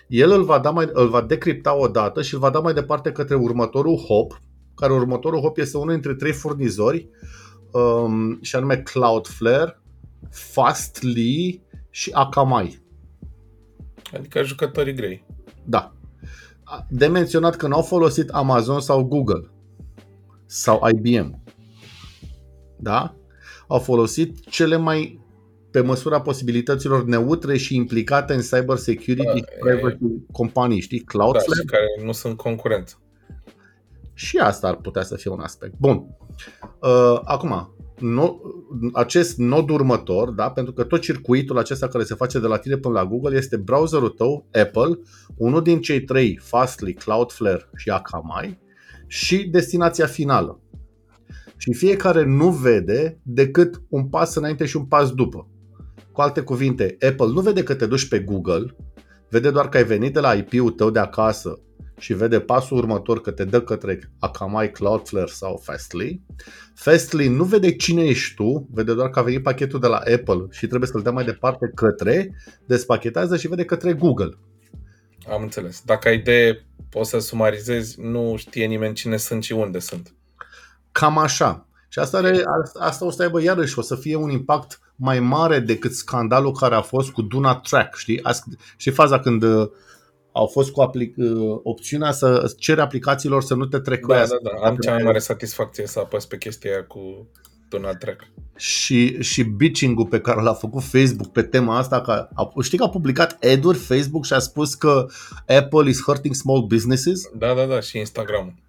El 0.07 0.31
îl 0.31 0.43
va, 0.43 0.59
da 0.59 0.69
mai, 0.69 0.89
îl 0.91 1.09
va 1.09 1.21
decripta 1.21 1.77
o 1.77 1.87
dată 1.87 2.21
și 2.21 2.33
îl 2.33 2.39
va 2.39 2.49
da 2.49 2.59
mai 2.59 2.73
departe 2.73 3.11
către 3.11 3.35
următorul 3.35 3.97
hop, 3.97 4.41
care 4.75 4.93
următorul 4.93 5.39
hop 5.39 5.57
este 5.57 5.77
unul 5.77 5.93
dintre 5.93 6.15
trei 6.15 6.31
furnizori, 6.31 7.09
um, 7.71 8.39
și 8.41 8.55
anume 8.55 8.77
Cloudflare, 8.77 9.81
Fastly 10.29 11.61
și 11.89 12.09
Akamai. 12.13 12.82
Adică 14.13 14.43
jucătorii 14.43 14.93
grei. 14.93 15.25
Da. 15.65 15.93
De 16.89 17.07
menționat 17.07 17.55
că 17.55 17.67
nu 17.67 17.75
au 17.75 17.81
folosit 17.81 18.29
Amazon 18.29 18.81
sau 18.81 19.03
Google 19.03 19.49
sau 20.45 20.89
IBM. 20.89 21.43
Da? 22.77 23.15
Au 23.67 23.79
folosit 23.79 24.49
cele 24.49 24.75
mai 24.75 25.21
pe 25.71 25.81
măsura 25.81 26.21
posibilităților 26.21 27.03
neutre 27.05 27.57
și 27.57 27.75
implicate 27.75 28.33
în 28.33 28.41
cyber 28.41 28.77
security 28.77 29.39
da, 29.39 29.45
privacy 29.59 29.97
companii, 30.31 30.79
știi? 30.79 30.99
Cloudflare. 30.99 31.47
Da, 31.47 31.61
și 31.61 31.65
care 31.65 32.05
nu 32.05 32.11
sunt 32.11 32.37
concurență. 32.37 32.97
Și 34.13 34.37
asta 34.37 34.67
ar 34.67 34.75
putea 34.75 35.03
să 35.03 35.15
fie 35.15 35.31
un 35.31 35.39
aspect. 35.39 35.73
Bun. 35.77 36.05
Uh, 36.79 37.19
acum, 37.23 37.75
no, 38.03 38.35
acest 38.93 39.37
nod 39.37 39.69
următor, 39.69 40.29
da, 40.29 40.49
pentru 40.49 40.73
că 40.73 40.83
tot 40.83 41.01
circuitul 41.01 41.57
acesta 41.57 41.87
care 41.87 42.03
se 42.03 42.15
face 42.15 42.39
de 42.39 42.47
la 42.47 42.57
tine 42.57 42.77
până 42.77 42.93
la 42.93 43.05
Google 43.05 43.37
este 43.37 43.57
browserul 43.57 44.09
tău, 44.09 44.47
Apple, 44.53 44.99
unul 45.37 45.61
din 45.61 45.81
cei 45.81 46.01
trei, 46.01 46.39
Fastly, 46.41 46.93
Cloudflare 46.93 47.69
și 47.75 47.89
Akamai, 47.89 48.59
și 49.07 49.47
destinația 49.49 50.05
finală. 50.05 50.59
Și 51.57 51.73
fiecare 51.73 52.25
nu 52.25 52.49
vede 52.49 53.19
decât 53.23 53.81
un 53.89 54.07
pas 54.07 54.35
înainte 54.35 54.65
și 54.65 54.77
un 54.77 54.85
pas 54.85 55.11
după. 55.11 55.47
Cu 56.11 56.21
alte 56.21 56.41
cuvinte, 56.41 56.97
Apple 57.09 57.31
nu 57.33 57.41
vede 57.41 57.63
că 57.63 57.73
te 57.73 57.85
duci 57.85 58.07
pe 58.07 58.19
Google, 58.19 58.75
vede 59.29 59.51
doar 59.51 59.69
că 59.69 59.77
ai 59.77 59.83
venit 59.83 60.13
de 60.13 60.19
la 60.19 60.33
IP-ul 60.33 60.71
tău 60.71 60.89
de 60.89 60.99
acasă 60.99 61.59
și 62.03 62.13
vede 62.13 62.39
pasul 62.39 62.77
următor 62.77 63.21
că 63.21 63.31
te 63.31 63.43
dă 63.43 63.61
către 63.61 64.11
Akamai, 64.19 64.71
Cloudflare 64.71 65.31
sau 65.31 65.61
Fastly. 65.63 66.21
Fastly 66.75 67.27
nu 67.27 67.43
vede 67.43 67.75
cine 67.75 68.03
ești 68.03 68.35
tu, 68.35 68.69
vede 68.71 68.93
doar 68.93 69.09
că 69.09 69.19
a 69.19 69.21
venit 69.21 69.43
pachetul 69.43 69.79
de 69.79 69.87
la 69.87 69.97
Apple 69.97 70.47
și 70.49 70.67
trebuie 70.67 70.89
să-l 70.89 71.01
dea 71.01 71.11
mai 71.11 71.23
departe 71.23 71.71
către, 71.75 72.35
despachetează 72.65 73.37
și 73.37 73.47
vede 73.47 73.65
către 73.65 73.93
Google. 73.93 74.37
Am 75.29 75.41
înțeles. 75.41 75.81
Dacă 75.85 76.07
ai 76.07 76.17
de 76.17 76.63
poți 76.89 77.09
să 77.09 77.19
sumarizezi, 77.19 78.01
nu 78.01 78.35
știe 78.37 78.65
nimeni 78.65 78.93
cine 78.93 79.17
sunt 79.17 79.43
și 79.43 79.53
unde 79.53 79.79
sunt. 79.79 80.13
Cam 80.91 81.17
așa. 81.17 81.67
Și 81.89 81.99
asta, 81.99 82.17
are, 82.17 82.43
asta 82.79 83.05
o 83.05 83.11
să 83.11 83.21
aibă 83.21 83.41
iarăși, 83.41 83.79
o 83.79 83.81
să 83.81 83.95
fie 83.95 84.15
un 84.15 84.29
impact 84.29 84.79
mai 84.95 85.19
mare 85.19 85.59
decât 85.59 85.93
scandalul 85.93 86.51
care 86.51 86.75
a 86.75 86.81
fost 86.81 87.11
cu 87.11 87.21
Duna 87.21 87.55
Track, 87.55 87.95
știi? 87.95 88.21
Și 88.77 88.89
faza 88.89 89.19
când 89.19 89.43
uh, 89.43 89.69
au 90.33 90.47
fost 90.47 90.71
cu 90.71 90.81
aplic- 90.81 91.15
uh, 91.17 91.59
opțiunea 91.63 92.11
să 92.11 92.53
cere 92.57 92.81
aplicațiilor 92.81 93.43
să 93.43 93.55
nu 93.55 93.65
te 93.65 93.79
trecuiască. 93.79 94.39
Da, 94.43 94.49
da, 94.49 94.57
da. 94.61 94.67
Am 94.67 94.75
cea 94.75 94.93
mai 94.93 95.03
mare 95.03 95.19
satisfacție 95.19 95.87
să 95.87 95.99
apăs 95.99 96.25
pe 96.25 96.37
chestia 96.37 96.71
aia 96.71 96.83
cu 96.83 97.27
Duna 97.69 97.93
Track. 97.93 98.27
Și, 98.55 99.21
și 99.21 99.43
bitching-ul 99.43 100.05
pe 100.05 100.19
care 100.19 100.41
l-a 100.41 100.53
făcut 100.53 100.83
Facebook 100.83 101.31
pe 101.31 101.41
tema 101.41 101.77
asta, 101.77 102.01
că 102.01 102.27
a, 102.33 102.51
știi 102.61 102.77
că 102.77 102.83
a 102.83 102.89
publicat 102.89 103.37
ad 103.43 103.77
Facebook 103.77 104.25
și 104.25 104.33
a 104.33 104.39
spus 104.39 104.73
că 104.73 105.05
Apple 105.47 105.89
is 105.89 106.01
hurting 106.01 106.35
small 106.35 106.65
businesses? 106.65 107.21
Da, 107.37 107.53
da, 107.53 107.65
da, 107.65 107.79
și 107.79 107.97
Instagram 107.97 108.62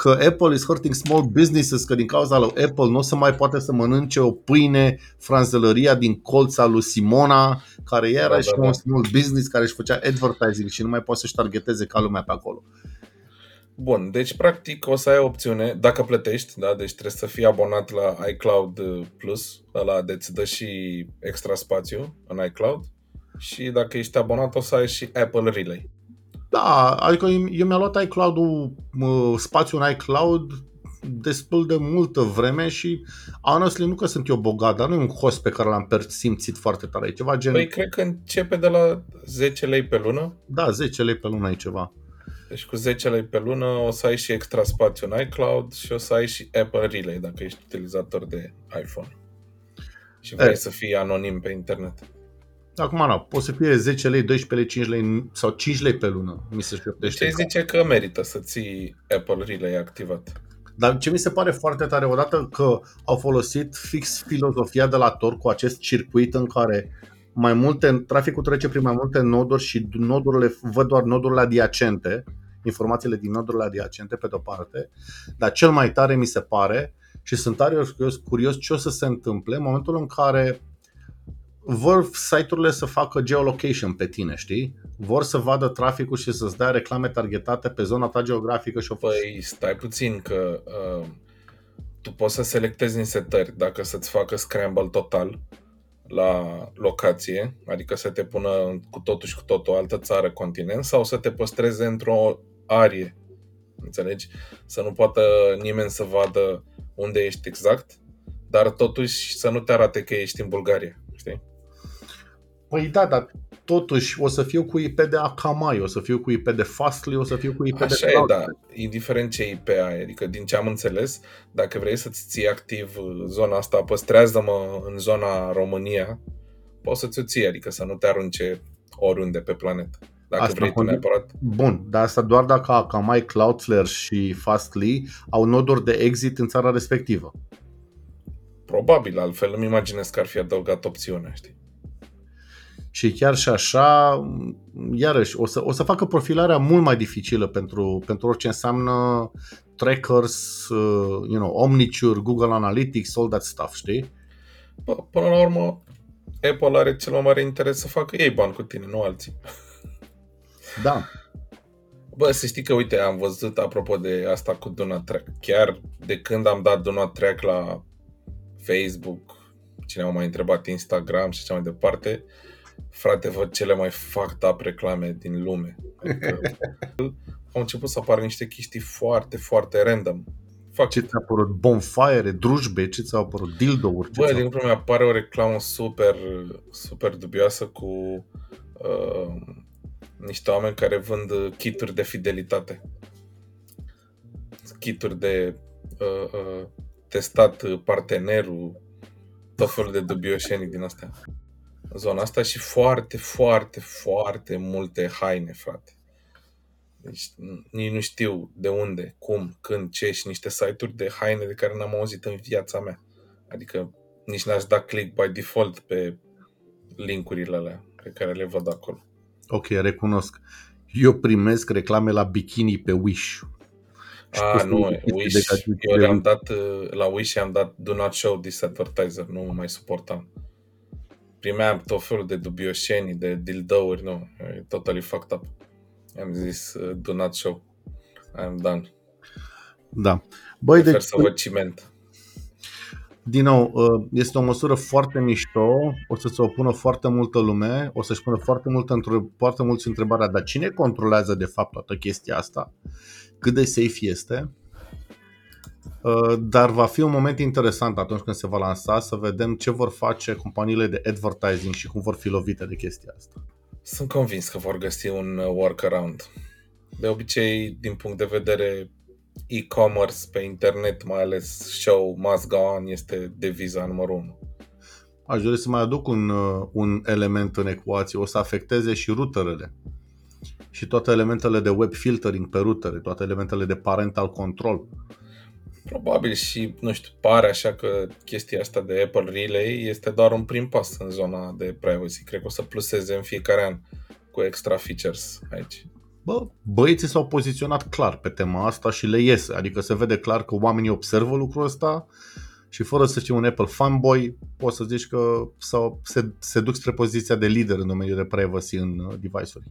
că 0.00 0.18
Apple 0.28 0.54
is 0.54 0.64
hurting 0.64 0.94
small 0.94 1.22
businesses, 1.22 1.84
că 1.84 1.94
din 1.94 2.06
cauza 2.06 2.38
lui 2.38 2.48
Apple 2.48 2.88
nu 2.90 3.02
se 3.02 3.14
mai 3.14 3.34
poate 3.34 3.58
să 3.58 3.72
mănânce 3.72 4.20
o 4.20 4.30
pâine 4.30 4.98
franzelăria 5.18 5.94
din 5.94 6.20
colța 6.20 6.66
lui 6.66 6.82
Simona, 6.82 7.62
care 7.84 8.10
era 8.10 8.34
da, 8.34 8.40
și 8.40 8.50
da, 8.50 8.56
un 8.56 8.62
da. 8.62 8.72
small 8.72 9.06
business 9.12 9.46
care 9.46 9.64
își 9.64 9.74
făcea 9.74 10.00
advertising 10.02 10.68
și 10.68 10.82
nu 10.82 10.88
mai 10.88 11.02
poate 11.02 11.20
să-și 11.20 11.34
targeteze 11.34 11.86
ca 11.86 12.00
lumea 12.00 12.22
pe 12.22 12.32
acolo. 12.32 12.62
Bun, 13.74 14.10
deci 14.10 14.36
practic 14.36 14.86
o 14.86 14.96
să 14.96 15.10
ai 15.10 15.18
opțiune, 15.18 15.76
dacă 15.80 16.02
plătești, 16.02 16.58
da, 16.58 16.74
deci 16.74 16.90
trebuie 16.90 17.12
să 17.12 17.26
fii 17.26 17.44
abonat 17.44 17.90
la 17.90 18.16
iCloud 18.28 18.80
Plus, 19.16 19.60
ăla 19.74 20.02
de 20.02 20.12
îți 20.12 20.34
dă 20.34 20.44
și 20.44 20.66
extra 21.18 21.54
spațiu 21.54 22.14
în 22.26 22.44
iCloud 22.44 22.84
și 23.38 23.70
dacă 23.70 23.98
ești 23.98 24.18
abonat 24.18 24.54
o 24.54 24.60
să 24.60 24.74
ai 24.74 24.88
și 24.88 25.08
Apple 25.12 25.50
Relay. 25.50 25.90
Da, 26.50 26.94
adică 26.94 27.26
eu 27.26 27.66
mi-am 27.66 27.78
luat 27.78 28.02
iCloud-ul, 28.02 28.74
spațiul 29.36 29.82
în 29.82 29.90
iCloud 29.90 30.52
destul 31.08 31.66
de 31.66 31.76
multă 31.76 32.20
vreme 32.20 32.68
și 32.68 33.04
honestly 33.40 33.86
nu 33.86 33.94
că 33.94 34.06
sunt 34.06 34.28
eu 34.28 34.36
bogat, 34.36 34.76
dar 34.76 34.88
nu 34.88 34.94
e 34.94 34.98
un 34.98 35.08
host 35.08 35.42
pe 35.42 35.50
care 35.50 35.68
l-am 35.68 35.88
simțit 36.08 36.58
foarte 36.58 36.86
tare. 36.86 37.08
E 37.08 37.12
ceva 37.12 37.36
gen... 37.36 37.52
Păi 37.52 37.66
cred 37.66 37.88
că 37.88 38.00
începe 38.00 38.56
de 38.56 38.68
la 38.68 39.02
10 39.24 39.66
lei 39.66 39.84
pe 39.84 39.98
lună. 39.98 40.36
Da, 40.46 40.70
10 40.70 41.02
lei 41.02 41.16
pe 41.16 41.28
lună 41.28 41.50
e 41.50 41.54
ceva. 41.54 41.92
Deci 42.48 42.64
cu 42.64 42.76
10 42.76 43.08
lei 43.08 43.24
pe 43.24 43.38
lună 43.38 43.66
o 43.66 43.90
să 43.90 44.06
ai 44.06 44.16
și 44.16 44.32
extra 44.32 44.62
spațiu 44.62 45.08
în 45.10 45.20
iCloud 45.20 45.72
și 45.72 45.92
o 45.92 45.98
să 45.98 46.14
ai 46.14 46.26
și 46.26 46.48
Apple 46.62 46.86
Relay 46.86 47.18
dacă 47.18 47.44
ești 47.44 47.58
utilizator 47.64 48.26
de 48.26 48.52
iPhone. 48.82 49.16
Și 50.20 50.34
vrei 50.34 50.50
e. 50.50 50.54
să 50.54 50.70
fii 50.70 50.94
anonim 50.94 51.40
pe 51.40 51.50
internet. 51.50 51.98
Acum, 52.80 53.06
nu, 53.06 53.26
poate 53.28 53.44
să 53.44 53.52
fie 53.52 53.76
10 53.76 54.08
lei, 54.08 54.22
12 54.22 54.54
lei, 54.54 54.66
5 54.66 54.86
lei 54.86 55.30
sau 55.32 55.50
5 55.50 55.80
lei 55.80 55.96
pe 55.96 56.06
lună. 56.06 56.42
Mi 56.50 56.62
se 56.62 56.76
șoptește. 56.76 57.24
Ce 57.24 57.30
zice 57.30 57.64
că 57.64 57.84
merită 57.84 58.22
să 58.22 58.38
ții 58.38 58.96
Apple 59.16 59.44
Relay 59.44 59.76
activat? 59.76 60.40
Dar 60.76 60.98
ce 60.98 61.10
mi 61.10 61.18
se 61.18 61.30
pare 61.30 61.50
foarte 61.50 61.84
tare, 61.84 62.04
odată 62.04 62.48
că 62.52 62.80
au 63.04 63.16
folosit 63.16 63.74
fix 63.76 64.22
filozofia 64.26 64.86
de 64.86 64.96
la 64.96 65.10
Tor 65.10 65.36
cu 65.36 65.48
acest 65.48 65.78
circuit 65.78 66.34
în 66.34 66.46
care 66.46 66.90
mai 67.32 67.54
multe, 67.54 67.92
traficul 68.06 68.42
trece 68.42 68.68
prin 68.68 68.82
mai 68.82 68.92
multe 68.92 69.20
noduri 69.20 69.62
și 69.62 69.88
nodurile, 69.90 70.54
văd 70.62 70.86
doar 70.86 71.02
nodurile 71.02 71.40
adiacente, 71.40 72.24
informațiile 72.64 73.16
din 73.16 73.30
nodurile 73.30 73.64
adiacente 73.64 74.16
pe 74.16 74.26
de-o 74.26 74.38
parte, 74.38 74.90
dar 75.38 75.52
cel 75.52 75.70
mai 75.70 75.92
tare 75.92 76.16
mi 76.16 76.26
se 76.26 76.40
pare 76.40 76.94
și 77.22 77.36
sunt 77.36 77.56
tare 77.56 77.74
curios, 77.74 78.16
curios 78.16 78.58
ce 78.58 78.72
o 78.72 78.76
să 78.76 78.90
se 78.90 79.06
întâmple 79.06 79.56
în 79.56 79.62
momentul 79.62 79.96
în 79.96 80.06
care 80.06 80.60
vor 81.62 82.08
site-urile 82.12 82.70
să 82.70 82.86
facă 82.86 83.20
geolocation 83.20 83.92
pe 83.92 84.06
tine, 84.06 84.34
știi? 84.34 84.74
Vor 84.96 85.22
să 85.22 85.38
vadă 85.38 85.68
traficul 85.68 86.16
și 86.16 86.32
să-ți 86.32 86.56
dea 86.56 86.70
reclame 86.70 87.08
targetate 87.08 87.68
pe 87.68 87.82
zona 87.82 88.08
ta 88.08 88.22
geografică 88.22 88.80
și 88.80 88.92
o 88.92 88.94
Păi 88.94 89.38
stai 89.40 89.76
puțin 89.76 90.20
că 90.20 90.62
uh, 90.64 91.06
tu 92.00 92.12
poți 92.12 92.34
să 92.34 92.42
selectezi 92.42 92.98
în 92.98 93.04
setări 93.04 93.56
dacă 93.56 93.82
să-ți 93.82 94.10
facă 94.10 94.36
scramble 94.36 94.88
total 94.90 95.38
la 96.06 96.44
locație, 96.74 97.54
adică 97.66 97.94
să 97.94 98.10
te 98.10 98.24
pună 98.24 98.80
cu 98.90 99.00
totul 99.00 99.28
și 99.28 99.36
cu 99.36 99.42
totul 99.42 99.72
o 99.72 99.76
altă 99.76 99.98
țară, 99.98 100.30
continent, 100.30 100.84
sau 100.84 101.04
să 101.04 101.16
te 101.16 101.32
păstreze 101.32 101.84
într-o 101.84 102.40
arie, 102.66 103.16
înțelegi? 103.82 104.28
Să 104.66 104.82
nu 104.82 104.92
poată 104.92 105.22
nimeni 105.62 105.90
să 105.90 106.02
vadă 106.02 106.64
unde 106.94 107.20
ești 107.20 107.48
exact, 107.48 107.98
dar 108.48 108.70
totuși 108.70 109.36
să 109.36 109.50
nu 109.50 109.60
te 109.60 109.72
arate 109.72 110.02
că 110.02 110.14
ești 110.14 110.40
în 110.40 110.48
Bulgaria, 110.48 111.00
știi? 111.09 111.09
Păi 112.70 112.86
da, 112.86 113.06
dar 113.06 113.30
totuși 113.64 114.20
o 114.20 114.28
să 114.28 114.42
fiu 114.42 114.64
cu 114.64 114.78
IP 114.78 115.00
de 115.00 115.16
Akamai, 115.16 115.80
o 115.80 115.86
să 115.86 116.00
fiu 116.00 116.20
cu 116.20 116.30
IP 116.30 116.50
de 116.50 116.62
Fastly, 116.62 117.16
o 117.16 117.24
să 117.24 117.36
fiu 117.36 117.54
cu 117.54 117.66
IP 117.66 117.74
Așa 117.74 117.86
de 117.86 117.94
Așa 118.06 118.08
e, 118.08 118.24
da. 118.26 118.44
Indiferent 118.72 119.30
ce 119.30 119.50
IP 119.50 119.68
ai, 119.68 120.02
adică 120.02 120.26
din 120.26 120.44
ce 120.44 120.56
am 120.56 120.66
înțeles, 120.66 121.20
dacă 121.52 121.78
vrei 121.78 121.96
să-ți 121.96 122.26
ții 122.28 122.48
activ 122.48 122.96
zona 123.26 123.56
asta, 123.56 123.82
păstrează-mă 123.82 124.82
în 124.90 124.98
zona 124.98 125.52
România, 125.52 126.18
poți 126.82 127.00
să-ți 127.00 127.18
o 127.18 127.22
ții, 127.22 127.46
adică 127.46 127.70
să 127.70 127.84
nu 127.84 127.94
te 127.94 128.06
arunce 128.06 128.62
oriunde 128.96 129.40
pe 129.40 129.54
planetă. 129.54 129.98
Dacă 130.28 130.42
asta 130.42 130.54
vrei 130.58 130.72
tu 130.72 130.82
neapărat. 130.82 131.30
Bun, 131.38 131.84
dar 131.88 132.02
asta 132.02 132.22
doar 132.22 132.44
dacă 132.44 132.72
Akamai, 132.72 133.24
Cloudflare 133.24 133.84
și 133.84 134.32
Fastly 134.32 135.08
au 135.30 135.44
noduri 135.44 135.84
de 135.84 135.92
exit 135.92 136.38
în 136.38 136.48
țara 136.48 136.70
respectivă. 136.70 137.32
Probabil, 138.64 139.18
altfel 139.18 139.52
îmi 139.56 139.66
imaginez 139.66 140.10
că 140.10 140.20
ar 140.20 140.26
fi 140.26 140.38
adăugat 140.38 140.84
opțiunea, 140.84 141.32
știi? 141.32 141.58
Și 142.90 143.12
chiar 143.12 143.36
și 143.36 143.48
așa, 143.48 144.20
iarăși, 144.92 145.36
o 145.36 145.46
să, 145.46 145.64
o 145.64 145.72
să 145.72 145.82
facă 145.82 146.04
profilarea 146.04 146.56
mult 146.56 146.82
mai 146.82 146.96
dificilă 146.96 147.46
pentru, 147.46 148.02
pentru 148.06 148.26
orice 148.26 148.46
înseamnă 148.46 149.30
trackers, 149.76 150.68
uh, 150.68 151.28
you 151.28 151.38
know, 151.38 151.50
Omniture, 151.50 152.20
Google 152.20 152.52
Analytics, 152.52 153.16
all 153.16 153.28
that 153.28 153.42
stuff, 153.42 153.74
știi? 153.74 154.12
Până 154.84 155.26
la 155.28 155.40
urmă, 155.40 155.82
Apple 156.52 156.78
are 156.78 156.96
cel 156.96 157.12
mai 157.12 157.20
mare 157.20 157.40
interes 157.40 157.78
să 157.78 157.88
facă 157.88 158.16
ei 158.16 158.30
bani 158.30 158.52
cu 158.52 158.62
tine, 158.62 158.86
nu 158.86 159.00
alții. 159.00 159.32
Da. 160.82 161.04
Bă, 162.16 162.30
să 162.30 162.46
știi 162.46 162.62
că, 162.62 162.74
uite, 162.74 162.98
am 162.98 163.18
văzut, 163.18 163.58
apropo 163.58 163.96
de 163.96 164.26
asta 164.30 164.54
cu 164.54 164.68
Donut 164.68 165.04
Track, 165.04 165.24
chiar 165.40 165.80
de 166.06 166.20
când 166.20 166.46
am 166.46 166.62
dat 166.62 166.82
Donut 166.82 167.14
Track 167.14 167.42
la 167.42 167.84
Facebook, 168.62 169.36
cine 169.86 170.04
m-a 170.04 170.10
mai 170.10 170.24
întrebat 170.24 170.66
Instagram 170.66 171.30
și 171.30 171.40
așa 171.42 171.54
mai 171.54 171.62
departe, 171.62 172.24
uh, 172.24 172.49
frate, 172.90 173.28
văd 173.28 173.52
cele 173.52 173.74
mai 173.74 173.90
fucked 173.90 174.50
up 174.50 174.60
reclame 174.60 175.16
din 175.18 175.42
lume. 175.42 175.76
Adică, 175.96 176.40
au 177.52 177.60
început 177.60 177.88
să 177.88 177.98
apară 177.98 178.20
niște 178.20 178.46
chestii 178.46 178.80
foarte, 178.80 179.36
foarte 179.36 179.82
random. 179.82 180.24
Fac... 180.72 180.88
Ce 180.88 181.00
ți-a 181.00 181.18
apărut? 181.22 181.48
Bonfire, 181.48 182.30
drujbe, 182.30 182.88
ce 182.88 183.02
ți-a 183.02 183.18
apărut? 183.18 183.56
Dildo-uri? 183.56 184.10
Bă, 184.10 184.32
din 184.32 184.48
mi 184.62 184.70
apare 184.70 185.04
o 185.04 185.12
reclamă 185.12 185.58
super, 185.58 186.16
super 186.70 187.16
dubioasă 187.16 187.66
cu 187.66 187.86
uh, 188.72 189.34
niște 190.16 190.50
oameni 190.50 190.74
care 190.74 190.98
vând 190.98 191.30
kituri 191.56 191.94
de 191.94 192.02
fidelitate. 192.02 192.82
Kituri 194.78 195.18
de 195.18 195.54
uh, 195.98 196.32
uh, 196.32 196.66
testat 197.08 197.64
partenerul, 197.84 198.80
tot 199.54 199.70
felul 199.70 199.92
de 199.92 200.00
dubioșenii 200.00 200.66
din 200.66 200.82
astea 200.82 201.10
zona 201.94 202.22
asta 202.22 202.42
și 202.42 202.58
foarte, 202.58 203.16
foarte, 203.16 203.80
foarte 203.80 204.56
multe 204.56 205.08
haine, 205.08 205.52
frate. 205.52 205.92
Deci 206.96 207.30
nici 207.70 207.92
nu 207.92 208.00
știu 208.00 208.50
de 208.54 208.68
unde, 208.68 209.14
cum, 209.18 209.56
când, 209.60 209.90
ce 209.90 210.10
și 210.10 210.26
niște 210.26 210.50
site-uri 210.50 210.96
de 210.96 211.08
haine 211.20 211.44
de 211.46 211.54
care 211.54 211.72
n-am 211.76 211.94
auzit 211.94 212.24
în 212.24 212.36
viața 212.36 212.80
mea. 212.80 213.00
Adică 213.48 213.94
nici 214.26 214.44
n-aș 214.44 214.64
da 214.64 214.80
click 214.80 215.14
by 215.14 215.32
default 215.32 215.78
pe 215.78 216.16
linkurile 216.96 217.56
alea 217.56 217.84
pe 218.02 218.10
care 218.10 218.32
le 218.32 218.44
văd 218.44 218.68
acolo. 218.68 219.04
Ok, 219.48 219.66
recunosc. 219.66 220.40
Eu 220.92 221.14
primesc 221.14 221.70
reclame 221.70 222.10
la 222.10 222.22
bikini 222.22 222.78
pe 222.78 222.92
Wish. 222.92 223.40
Ah, 224.30 224.64
nu, 224.64 225.00
Wish, 225.12 225.48
eu 225.80 225.96
le-am 225.96 226.20
dat, 226.20 226.48
uh, 226.48 226.90
la 226.90 227.06
Wish 227.06 227.36
am 227.36 227.52
dat 227.52 227.74
do 227.76 227.94
not 227.94 228.12
show 228.12 228.38
this 228.38 228.62
advertiser, 228.62 229.24
nu 229.24 229.42
mai 229.42 229.68
suportam. 229.68 230.28
Primeam 231.40 231.82
tot 231.86 232.02
felul 232.02 232.26
de 232.26 232.36
dubioșenii, 232.36 233.14
de 233.14 233.34
dildouri, 233.42 234.02
nu, 234.02 234.28
e 234.38 234.64
totally 234.68 235.00
fucked 235.00 235.30
up. 235.32 235.44
Am 236.20 236.32
zis, 236.32 236.74
uh, 236.74 236.96
do 236.96 237.12
not 237.12 237.34
show, 237.34 237.62
I'm 238.38 238.54
done. 238.56 238.82
Da. 239.88 240.22
Băi, 240.58 240.80
Prefer 240.80 241.00
deci, 241.00 241.08
să 241.08 241.16
văd 241.18 241.34
ciment. 241.34 241.92
Din 243.22 243.42
nou, 243.42 243.70
uh, 243.74 244.06
este 244.12 244.38
o 244.38 244.42
măsură 244.42 244.74
foarte 244.74 245.20
mișto, 245.20 245.94
o 246.08 246.16
să 246.16 246.28
se 246.28 246.42
opună 246.42 246.70
foarte 246.70 247.08
multă 247.08 247.38
lume, 247.38 247.90
o 247.94 248.02
să-și 248.02 248.22
pună 248.22 248.36
foarte, 248.36 248.68
mult, 248.68 248.88
foarte 249.36 249.62
mulți 249.62 249.88
întrebarea, 249.88 250.28
dar 250.28 250.42
cine 250.42 250.68
controlează 250.68 251.34
de 251.34 251.44
fapt 251.44 251.72
toată 251.72 251.94
chestia 251.94 252.36
asta? 252.36 252.72
Cât 253.38 253.54
de 253.54 253.64
safe 253.64 253.98
este? 254.00 254.50
Uh, 256.02 256.38
dar 256.38 256.70
va 256.70 256.86
fi 256.86 257.00
un 257.00 257.10
moment 257.10 257.38
interesant 257.38 257.98
atunci 257.98 258.20
când 258.20 258.36
se 258.36 258.46
va 258.46 258.58
lansa 258.58 259.00
să 259.00 259.16
vedem 259.16 259.54
ce 259.54 259.70
vor 259.70 259.90
face 259.90 260.34
companiile 260.34 260.86
de 260.86 261.02
advertising 261.06 261.74
și 261.74 261.86
cum 261.86 262.00
vor 262.00 262.14
fi 262.14 262.28
lovite 262.28 262.66
de 262.66 262.76
chestia 262.76 263.14
asta. 263.16 263.44
Sunt 263.82 264.08
convins 264.08 264.48
că 264.48 264.58
vor 264.58 264.78
găsi 264.78 265.08
un 265.08 265.36
workaround. 265.36 266.22
De 266.98 267.06
obicei, 267.06 267.76
din 267.80 267.94
punct 267.94 268.18
de 268.18 268.28
vedere 268.30 268.90
e-commerce 269.46 270.16
pe 270.32 270.40
internet, 270.40 271.04
mai 271.04 271.22
ales 271.22 271.58
show 271.80 272.16
must 272.18 272.46
go 272.46 272.56
on, 272.56 272.86
este 272.86 273.32
deviza 273.38 273.86
numărul 273.86 274.14
1. 274.14 274.38
Aș 275.26 275.42
dori 275.42 275.58
să 275.58 275.68
mai 275.68 275.80
aduc 275.80 276.08
un, 276.08 276.28
uh, 276.28 276.68
un 276.72 277.02
element 277.06 277.56
în 277.56 277.66
ecuație. 277.66 278.18
O 278.18 278.24
să 278.24 278.38
afecteze 278.38 278.94
și 278.94 279.10
routerele 279.10 279.72
și 280.70 280.86
toate 280.86 281.10
elementele 281.10 281.60
de 281.60 281.68
web 281.68 281.92
filtering 281.92 282.48
pe 282.48 282.58
routere, 282.58 282.98
toate 282.98 283.22
elementele 283.22 283.64
de 283.64 283.76
parental 283.76 284.32
control. 284.32 284.86
Probabil 285.84 286.32
și, 286.32 286.74
nu 286.80 286.92
știu, 286.92 287.12
pare 287.20 287.48
așa 287.48 287.74
că 287.74 288.06
chestia 288.24 288.60
asta 288.60 288.80
de 288.80 289.02
Apple 289.02 289.30
Relay 289.30 289.82
este 289.82 290.10
doar 290.10 290.32
un 290.32 290.44
prim 290.44 290.68
pas 290.68 290.96
în 290.98 291.10
zona 291.10 291.54
de 291.58 291.76
privacy. 291.80 292.24
Cred 292.24 292.40
că 292.40 292.46
o 292.46 292.50
să 292.50 292.62
pluseze 292.62 293.14
în 293.14 293.22
fiecare 293.22 293.64
an 293.64 293.78
cu 294.30 294.42
extra 294.42 294.76
features 294.76 295.40
aici. 295.52 295.86
Bă, 296.22 296.46
băieții 296.62 297.08
s-au 297.08 297.26
poziționat 297.26 297.88
clar 297.88 298.16
pe 298.16 298.28
tema 298.28 298.66
asta 298.66 298.90
și 298.90 299.06
le 299.06 299.20
iese. 299.20 299.54
Adică 299.54 299.80
se 299.80 299.94
vede 299.94 300.18
clar 300.18 300.44
că 300.44 300.54
oamenii 300.54 300.90
observă 300.90 301.36
lucrul 301.36 301.64
ăsta 301.64 302.06
și 302.68 302.82
fără 302.82 303.06
să 303.06 303.20
fii 303.20 303.34
un 303.34 303.44
Apple 303.44 303.66
fanboy, 303.66 304.36
poți 304.56 304.76
să 304.76 304.84
zici 304.84 305.06
că 305.06 305.48
sau 305.58 306.00
se, 306.04 306.32
se 306.38 306.60
duc 306.60 306.74
spre 306.74 306.92
poziția 306.92 307.36
de 307.36 307.46
lider 307.46 307.78
în 307.78 307.86
domeniul 307.86 308.16
de 308.16 308.24
privacy 308.24 308.76
în 308.76 308.98
uh, 308.98 309.14
device-uri. 309.20 309.70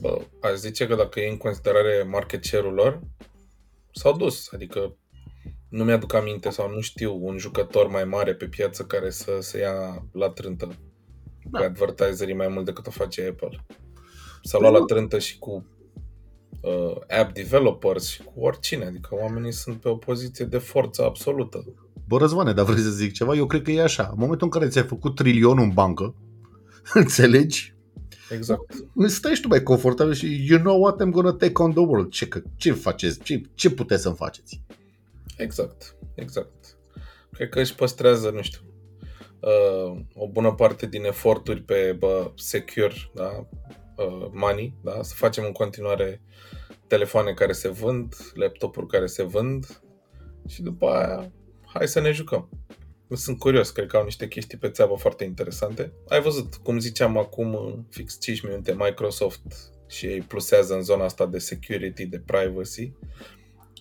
Bă, 0.00 0.20
aș 0.40 0.54
zice 0.54 0.86
că 0.86 0.94
dacă 0.94 1.20
e 1.20 1.30
în 1.30 1.36
considerare 1.36 2.06
market 2.10 2.44
share-ul 2.44 2.74
lor, 2.74 3.00
s-au 3.92 4.16
dus. 4.16 4.48
Adică 4.52 4.96
nu 5.70 5.84
mi-aduc 5.84 6.14
aminte 6.14 6.50
sau 6.50 6.70
nu 6.70 6.80
știu 6.80 7.18
un 7.20 7.38
jucător 7.38 7.88
mai 7.88 8.04
mare 8.04 8.34
pe 8.34 8.46
piață 8.46 8.82
care 8.82 9.10
să 9.10 9.38
se 9.40 9.58
ia 9.58 10.04
la 10.12 10.28
trântă 10.28 10.68
da. 11.50 11.58
pe 11.58 11.64
advertiserii 11.64 12.34
mai 12.34 12.48
mult 12.48 12.64
decât 12.64 12.86
o 12.86 12.90
face 12.90 13.26
Apple. 13.28 13.64
S-a 14.42 14.58
luat 14.58 14.72
la 14.72 14.84
trântă 14.84 15.18
și 15.18 15.38
cu 15.38 15.66
uh, 16.60 17.18
app 17.18 17.32
developers 17.32 18.08
și 18.08 18.22
cu 18.22 18.32
oricine. 18.36 18.84
Adică 18.84 19.08
oamenii 19.14 19.52
sunt 19.52 19.80
pe 19.80 19.88
o 19.88 19.96
poziție 19.96 20.44
de 20.44 20.58
forță 20.58 21.04
absolută. 21.04 21.64
Bă, 22.06 22.18
Răzvane, 22.18 22.52
dar 22.52 22.64
vrei 22.64 22.82
să 22.82 22.90
zic 22.90 23.12
ceva? 23.12 23.34
Eu 23.34 23.46
cred 23.46 23.62
că 23.62 23.70
e 23.70 23.82
așa. 23.82 24.08
În 24.10 24.18
momentul 24.18 24.46
în 24.46 24.58
care 24.58 24.70
ți-ai 24.70 24.84
făcut 24.84 25.14
trilionul 25.14 25.64
în 25.64 25.70
bancă, 25.70 26.14
înțelegi? 26.94 27.74
Exact. 28.30 28.74
Stai 29.06 29.34
și 29.34 29.40
tu 29.40 29.48
mai 29.48 29.62
confortabil 29.62 30.14
și 30.14 30.46
you 30.48 30.60
know 30.60 30.80
what 30.82 31.02
I'm 31.02 31.10
gonna 31.10 31.32
take 31.32 31.62
on 31.62 31.72
the 31.72 31.80
world. 31.80 32.10
Ce, 32.10 32.28
ce 32.56 32.72
faceți? 32.72 33.20
Ce, 33.22 33.40
ce 33.54 33.70
puteți 33.70 34.02
să-mi 34.02 34.14
faceți? 34.14 34.62
Exact, 35.40 35.96
exact. 36.14 36.78
Cred 37.32 37.48
că 37.48 37.60
își 37.60 37.74
păstrează, 37.74 38.30
nu 38.30 38.42
știu, 38.42 38.60
uh, 39.40 40.00
o 40.14 40.28
bună 40.28 40.54
parte 40.54 40.86
din 40.86 41.04
eforturi 41.04 41.62
pe 41.62 41.96
bă, 41.98 42.32
secure, 42.36 42.94
da? 43.14 43.48
uh, 43.96 44.28
money, 44.32 44.74
da? 44.82 45.02
să 45.02 45.14
facem 45.16 45.44
în 45.44 45.52
continuare 45.52 46.22
telefoane 46.86 47.32
care 47.32 47.52
se 47.52 47.68
vând, 47.68 48.14
laptopuri 48.34 48.86
care 48.86 49.06
se 49.06 49.22
vând 49.22 49.82
și 50.48 50.62
după 50.62 50.86
aia 50.86 51.32
hai 51.64 51.88
să 51.88 52.00
ne 52.00 52.10
jucăm. 52.10 52.48
Sunt 53.14 53.38
curios, 53.38 53.70
cred 53.70 53.86
că 53.86 53.96
au 53.96 54.04
niște 54.04 54.28
chestii 54.28 54.58
pe 54.58 54.70
țeavă 54.70 54.96
foarte 54.96 55.24
interesante. 55.24 55.92
Ai 56.08 56.20
văzut, 56.20 56.54
cum 56.54 56.78
ziceam 56.78 57.18
acum, 57.18 57.86
fix 57.90 58.20
5 58.20 58.40
minute, 58.40 58.74
Microsoft 58.78 59.40
și 59.88 60.06
ei 60.06 60.20
plusează 60.20 60.74
în 60.74 60.82
zona 60.82 61.04
asta 61.04 61.26
de 61.26 61.38
security, 61.38 62.06
de 62.06 62.18
privacy. 62.18 62.92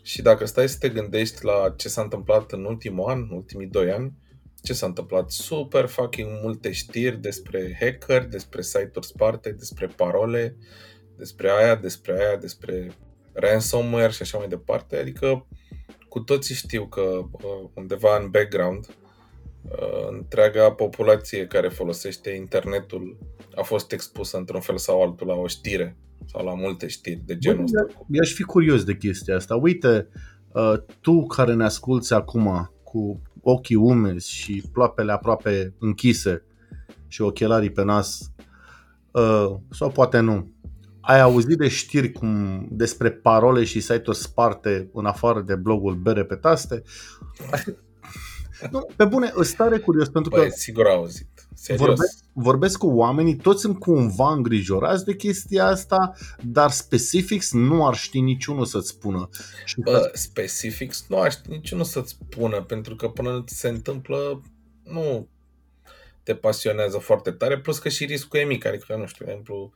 Și 0.02 0.22
dacă 0.22 0.46
stai 0.46 0.70
să 0.70 0.78
te 0.80 0.90
gândești 0.90 1.46
la 1.46 1.74
ce 1.78 1.90
s-a 1.90 2.02
întâmplat 2.02 2.52
în 2.52 2.66
ultimul 2.66 3.10
an, 3.10 3.20
în 3.30 3.36
ultimii 3.36 3.68
2 3.68 3.92
ani, 3.92 4.14
ce 4.62 4.74
s-a 4.74 4.86
întâmplat? 4.86 5.32
Super 5.32 5.86
fucking 5.86 6.30
multe 6.42 6.72
știri 6.72 7.18
despre 7.18 7.78
hacker, 7.80 8.26
despre 8.26 8.62
site-uri 8.62 9.06
sparte, 9.06 9.52
despre 9.52 9.88
parole, 9.88 10.58
despre 11.18 11.50
aia, 11.52 11.76
despre 11.76 12.14
aia, 12.20 12.38
despre 12.38 12.92
ransomware 13.34 14.12
și 14.12 14.22
așa 14.22 14.38
mai 14.38 14.48
departe. 14.48 14.98
Adică 14.98 15.48
cu 16.10 16.20
toții 16.20 16.56
știu 16.56 16.88
că 16.88 17.02
uh, 17.02 17.70
undeva 17.74 18.18
în 18.18 18.30
background 18.30 18.86
uh, 18.88 19.09
întreaga 20.10 20.72
populație 20.72 21.46
care 21.46 21.68
folosește 21.68 22.30
internetul 22.30 23.18
a 23.56 23.62
fost 23.62 23.92
expusă 23.92 24.38
într-un 24.38 24.62
fel 24.62 24.78
sau 24.78 25.02
altul 25.02 25.28
la 25.28 25.34
o 25.34 25.48
știre 25.48 25.98
sau 26.26 26.46
la 26.46 26.54
multe 26.54 26.88
știri 26.88 27.22
de 27.26 27.38
genul 27.38 27.64
ăsta. 27.64 27.86
Eu 28.10 28.22
aș 28.22 28.34
fi 28.34 28.44
curios 28.44 28.84
de 28.84 28.98
chestia 28.98 29.36
asta. 29.36 29.56
Uite, 29.56 30.08
uh, 30.52 30.74
tu 31.02 31.26
care 31.26 31.54
ne 31.54 31.64
asculți 31.64 32.14
acum 32.14 32.72
cu 32.84 33.22
ochii 33.42 33.76
umezi 33.76 34.32
și 34.32 34.64
ploapele 34.72 35.12
aproape 35.12 35.74
închise 35.80 36.44
și 37.08 37.22
ochelarii 37.22 37.72
pe 37.72 37.84
nas, 37.84 38.32
uh, 39.12 39.56
sau 39.70 39.90
poate 39.90 40.20
nu, 40.20 40.52
ai 41.02 41.22
auzit 41.22 41.58
de 41.58 41.68
știri 41.68 42.12
cum 42.12 42.66
despre 42.72 43.12
parole 43.12 43.64
și 43.64 43.80
site-uri 43.80 44.18
sparte 44.18 44.90
în 44.94 45.06
afară 45.06 45.42
de 45.42 45.56
blogul 45.56 45.96
Bere 45.96 46.24
pe 46.24 46.36
taste? 46.36 46.84
Nu, 48.72 48.88
pe 48.96 49.06
bune, 49.06 49.32
îți 49.34 49.56
tare 49.56 49.78
curios 49.78 50.10
pentru 50.10 50.32
Băi, 50.32 50.50
că... 50.50 50.56
sigur 50.56 50.88
auzit. 50.88 51.28
Vorbesc, 51.76 52.24
vorbesc 52.34 52.78
cu 52.78 52.88
oamenii, 52.88 53.36
toți 53.36 53.62
sunt 53.62 53.80
cumva 53.80 54.34
îngrijorați 54.34 55.06
de 55.06 55.16
chestia 55.16 55.66
asta, 55.66 56.14
dar 56.44 56.72
specifics 56.72 57.52
nu 57.52 57.88
ar 57.88 57.96
ști 57.96 58.20
niciunul 58.20 58.66
să-ți 58.66 58.88
spună. 58.88 59.30
Bă, 59.78 60.12
specifics 60.14 61.06
nu 61.08 61.22
ar 61.22 61.32
ști 61.32 61.50
niciunul 61.50 61.84
să-ți 61.84 62.10
spună, 62.10 62.62
pentru 62.62 62.96
că 62.96 63.08
până 63.08 63.44
se 63.46 63.68
întâmplă, 63.68 64.42
nu 64.84 65.28
te 66.24 66.36
pasionează 66.36 66.98
foarte 66.98 67.32
tare, 67.32 67.60
plus 67.60 67.80
că 67.80 67.90
și 67.90 68.06
riscul 68.06 68.40
e 68.40 68.44
mic, 68.44 68.66
adică, 68.66 68.96
nu 68.96 69.06
știu, 69.06 69.26
de 69.26 69.32
exemplu, 69.32 69.74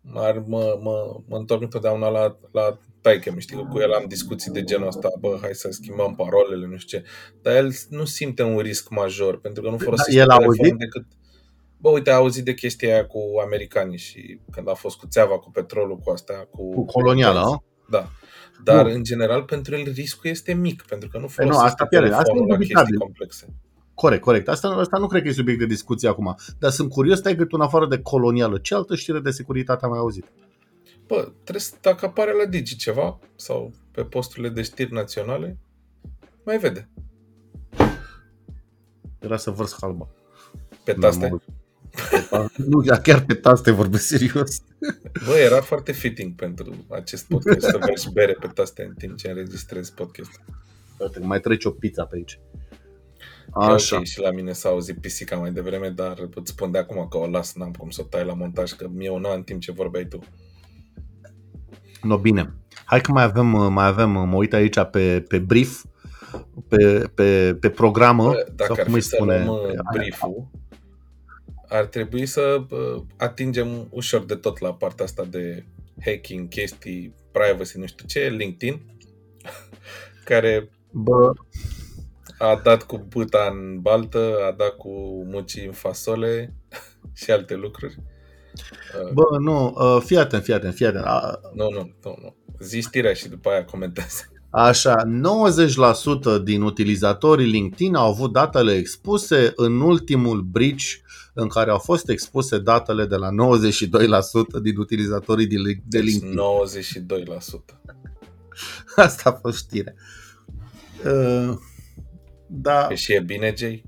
mă, 0.00 0.44
mă, 0.46 0.78
mă, 0.82 1.20
mă 1.28 1.36
întorc 1.36 1.62
întotdeauna 1.62 2.08
la, 2.08 2.36
la 2.52 2.78
taică 3.04 3.32
mi 3.34 3.40
știi 3.40 3.56
că 3.56 3.62
cu 3.70 3.78
el 3.78 3.92
am 3.92 4.04
discuții 4.08 4.50
de 4.52 4.62
genul 4.62 4.86
ăsta, 4.86 5.08
bă, 5.20 5.38
hai 5.40 5.54
să 5.54 5.68
schimbăm 5.70 6.14
parolele, 6.14 6.66
nu 6.66 6.76
știu 6.76 6.98
ce. 6.98 7.04
Dar 7.42 7.54
el 7.54 7.72
nu 7.88 8.04
simte 8.04 8.42
un 8.42 8.58
risc 8.58 8.88
major, 8.88 9.40
pentru 9.40 9.62
că 9.62 9.68
nu 9.70 9.76
da, 9.76 9.84
folosește 9.84 10.20
el 10.20 10.26
telefon 10.26 10.76
decât... 10.76 11.04
Bă, 11.76 11.88
uite, 11.88 12.10
a 12.10 12.14
auzit 12.14 12.44
de 12.44 12.54
chestia 12.54 12.94
aia 12.94 13.06
cu 13.06 13.20
americanii 13.44 13.98
și 13.98 14.38
când 14.50 14.68
a 14.68 14.74
fost 14.74 14.96
cu 14.96 15.06
țeava, 15.06 15.38
cu 15.38 15.50
petrolul, 15.50 15.96
cu 15.96 16.10
asta, 16.10 16.48
cu... 16.50 16.70
Cu 16.70 16.84
coloniala, 16.84 17.62
Da. 17.90 18.08
Dar, 18.64 18.86
nu. 18.86 18.92
în 18.92 19.02
general, 19.02 19.42
pentru 19.42 19.76
el 19.76 19.92
riscul 19.94 20.30
este 20.30 20.52
mic, 20.52 20.82
pentru 20.82 21.08
că 21.08 21.18
nu 21.18 21.28
folosește 21.28 21.60
nu, 21.60 21.68
asta 21.68 21.86
telefonul 21.86 22.20
asta 22.20 22.32
la 22.46 22.56
chestii 22.56 22.96
complexe. 22.98 23.46
Corect, 23.94 24.22
corect. 24.22 24.48
Asta, 24.48 24.68
asta 24.68 24.98
nu 24.98 25.06
cred 25.06 25.22
că 25.22 25.28
e 25.28 25.32
subiect 25.32 25.58
de 25.58 25.66
discuție 25.66 26.08
acum. 26.08 26.36
Dar 26.58 26.70
sunt 26.70 26.90
curios, 26.90 27.18
stai 27.18 27.36
cât 27.36 27.52
în 27.52 27.60
afară 27.60 27.86
de 27.86 27.98
colonială. 27.98 28.58
Ce 28.58 28.74
altă 28.74 28.94
știre 28.94 29.20
de 29.20 29.30
securitate 29.30 29.84
am 29.84 29.90
mai 29.90 29.98
auzit? 29.98 30.24
Bă, 31.06 31.32
trebuie 31.42 31.60
să, 31.60 31.74
dacă 31.80 32.06
apare 32.06 32.32
la 32.32 32.44
Digi 32.44 32.76
ceva 32.76 33.18
sau 33.36 33.72
pe 33.90 34.04
posturile 34.04 34.48
de 34.48 34.62
știri 34.62 34.92
naționale, 34.92 35.58
mai 36.44 36.58
vede. 36.58 36.88
Era 39.18 39.36
să 39.36 39.50
vărs 39.50 39.76
halba. 39.80 40.08
Pe 40.84 40.92
taste? 40.92 41.30
nu, 42.70 42.80
chiar 43.02 43.24
pe 43.24 43.34
taste 43.34 43.70
vorbesc 43.70 44.06
serios. 44.06 44.62
Bă, 45.26 45.36
era 45.36 45.60
foarte 45.60 45.92
fitting 45.92 46.34
pentru 46.34 46.84
acest 46.88 47.26
podcast 47.28 47.60
să 47.60 47.78
mergi 47.78 48.12
bere 48.12 48.32
pe 48.32 48.46
taste 48.46 48.82
în 48.82 48.94
timp 48.94 49.16
ce 49.16 49.28
înregistrezi 49.28 49.94
podcast. 49.94 50.40
Uite, 50.98 51.18
mai 51.18 51.40
trece 51.40 51.68
o 51.68 51.70
pizza 51.70 52.04
pe 52.04 52.16
aici. 52.16 52.40
Așa. 53.50 53.96
Ok, 53.96 54.04
și 54.04 54.20
la 54.20 54.30
mine 54.30 54.52
s-a 54.52 54.68
auzit 54.68 55.00
pisica 55.00 55.36
mai 55.36 55.52
devreme, 55.52 55.88
dar 55.88 56.28
îți 56.34 56.50
spun 56.50 56.70
de 56.70 56.78
acum 56.78 57.06
că 57.08 57.16
o 57.16 57.26
las, 57.26 57.54
n-am 57.54 57.72
cum 57.72 57.90
să 57.90 58.00
o 58.00 58.04
tai 58.04 58.24
la 58.24 58.34
montaj, 58.34 58.72
că 58.72 58.88
mie 58.88 59.08
o 59.08 59.32
în 59.34 59.42
timp 59.42 59.60
ce 59.60 59.72
vorbeai 59.72 60.06
tu. 60.06 60.18
No, 62.04 62.18
bine. 62.18 62.54
Hai 62.84 63.00
că 63.00 63.12
mai 63.12 63.22
avem, 63.22 63.46
mai 63.72 63.86
avem 63.86 64.10
mă 64.10 64.36
uit 64.36 64.52
aici 64.52 64.80
pe, 64.90 65.24
pe 65.28 65.38
brief, 65.38 65.84
pe, 66.68 67.10
pe, 67.14 67.56
pe 67.60 67.70
programă, 67.70 68.32
Dacă 68.54 68.74
sau 68.74 68.84
cum 68.84 68.94
îi 68.94 69.00
spune. 69.00 69.46
Uh, 69.48 69.72
brief-ul, 69.92 70.46
ar 71.68 71.84
trebui 71.84 72.26
să 72.26 72.64
uh, 72.70 73.02
atingem 73.16 73.86
ușor 73.90 74.24
de 74.24 74.34
tot 74.34 74.58
la 74.58 74.74
partea 74.74 75.04
asta 75.04 75.24
de 75.24 75.64
hacking, 76.04 76.48
chestii, 76.48 77.14
privacy, 77.32 77.78
nu 77.78 77.86
știu 77.86 78.06
ce, 78.06 78.28
LinkedIn. 78.28 78.80
care 80.24 80.68
Bă, 80.96 81.32
a 82.38 82.60
dat 82.62 82.82
cu 82.82 82.96
băta 82.96 83.48
în 83.52 83.80
baltă, 83.80 84.36
a 84.48 84.52
dat 84.52 84.76
cu 84.76 84.90
mucii 85.24 85.66
în 85.66 85.72
fasole 85.72 86.54
și 87.20 87.30
alte 87.30 87.54
lucruri. 87.54 87.98
Bă, 89.12 89.22
nu, 89.40 89.74
uh, 89.76 90.02
fii 90.04 90.16
atent, 90.18 90.42
fii 90.42 90.54
atent, 90.54 90.74
fii 90.74 90.86
atent. 90.86 91.04
A- 91.04 91.40
Nu, 91.54 91.70
nu, 91.70 91.94
nu, 92.04 92.16
nu. 92.22 92.34
Zi 92.60 92.80
știrea 92.80 93.12
și 93.12 93.28
după 93.28 93.48
aia 93.50 93.64
comentează. 93.64 94.22
Așa, 94.50 94.96
90% 96.38 96.38
din 96.44 96.62
utilizatorii 96.62 97.46
LinkedIn 97.50 97.94
au 97.94 98.08
avut 98.10 98.32
datele 98.32 98.72
expuse 98.74 99.52
în 99.56 99.80
ultimul 99.80 100.40
breach 100.40 100.82
în 101.34 101.48
care 101.48 101.70
au 101.70 101.78
fost 101.78 102.08
expuse 102.08 102.58
datele 102.58 103.06
de 103.06 103.16
la 103.16 103.28
92% 103.30 103.32
din 104.62 104.76
utilizatorii 104.78 105.46
de 105.46 105.56
Lin- 105.56 105.82
de 105.86 105.98
Deci 105.98 106.04
LinkedIn. 106.04 106.38
92%. 106.38 107.80
Asta 108.96 109.30
a 109.30 109.32
fost 109.32 109.56
știre. 109.56 109.94
Uh, 111.04 111.54
Da, 112.46 112.84
Păi 112.84 112.96
și 112.96 113.12
e 113.12 113.20
bine, 113.20 113.54
Jay? 113.56 113.84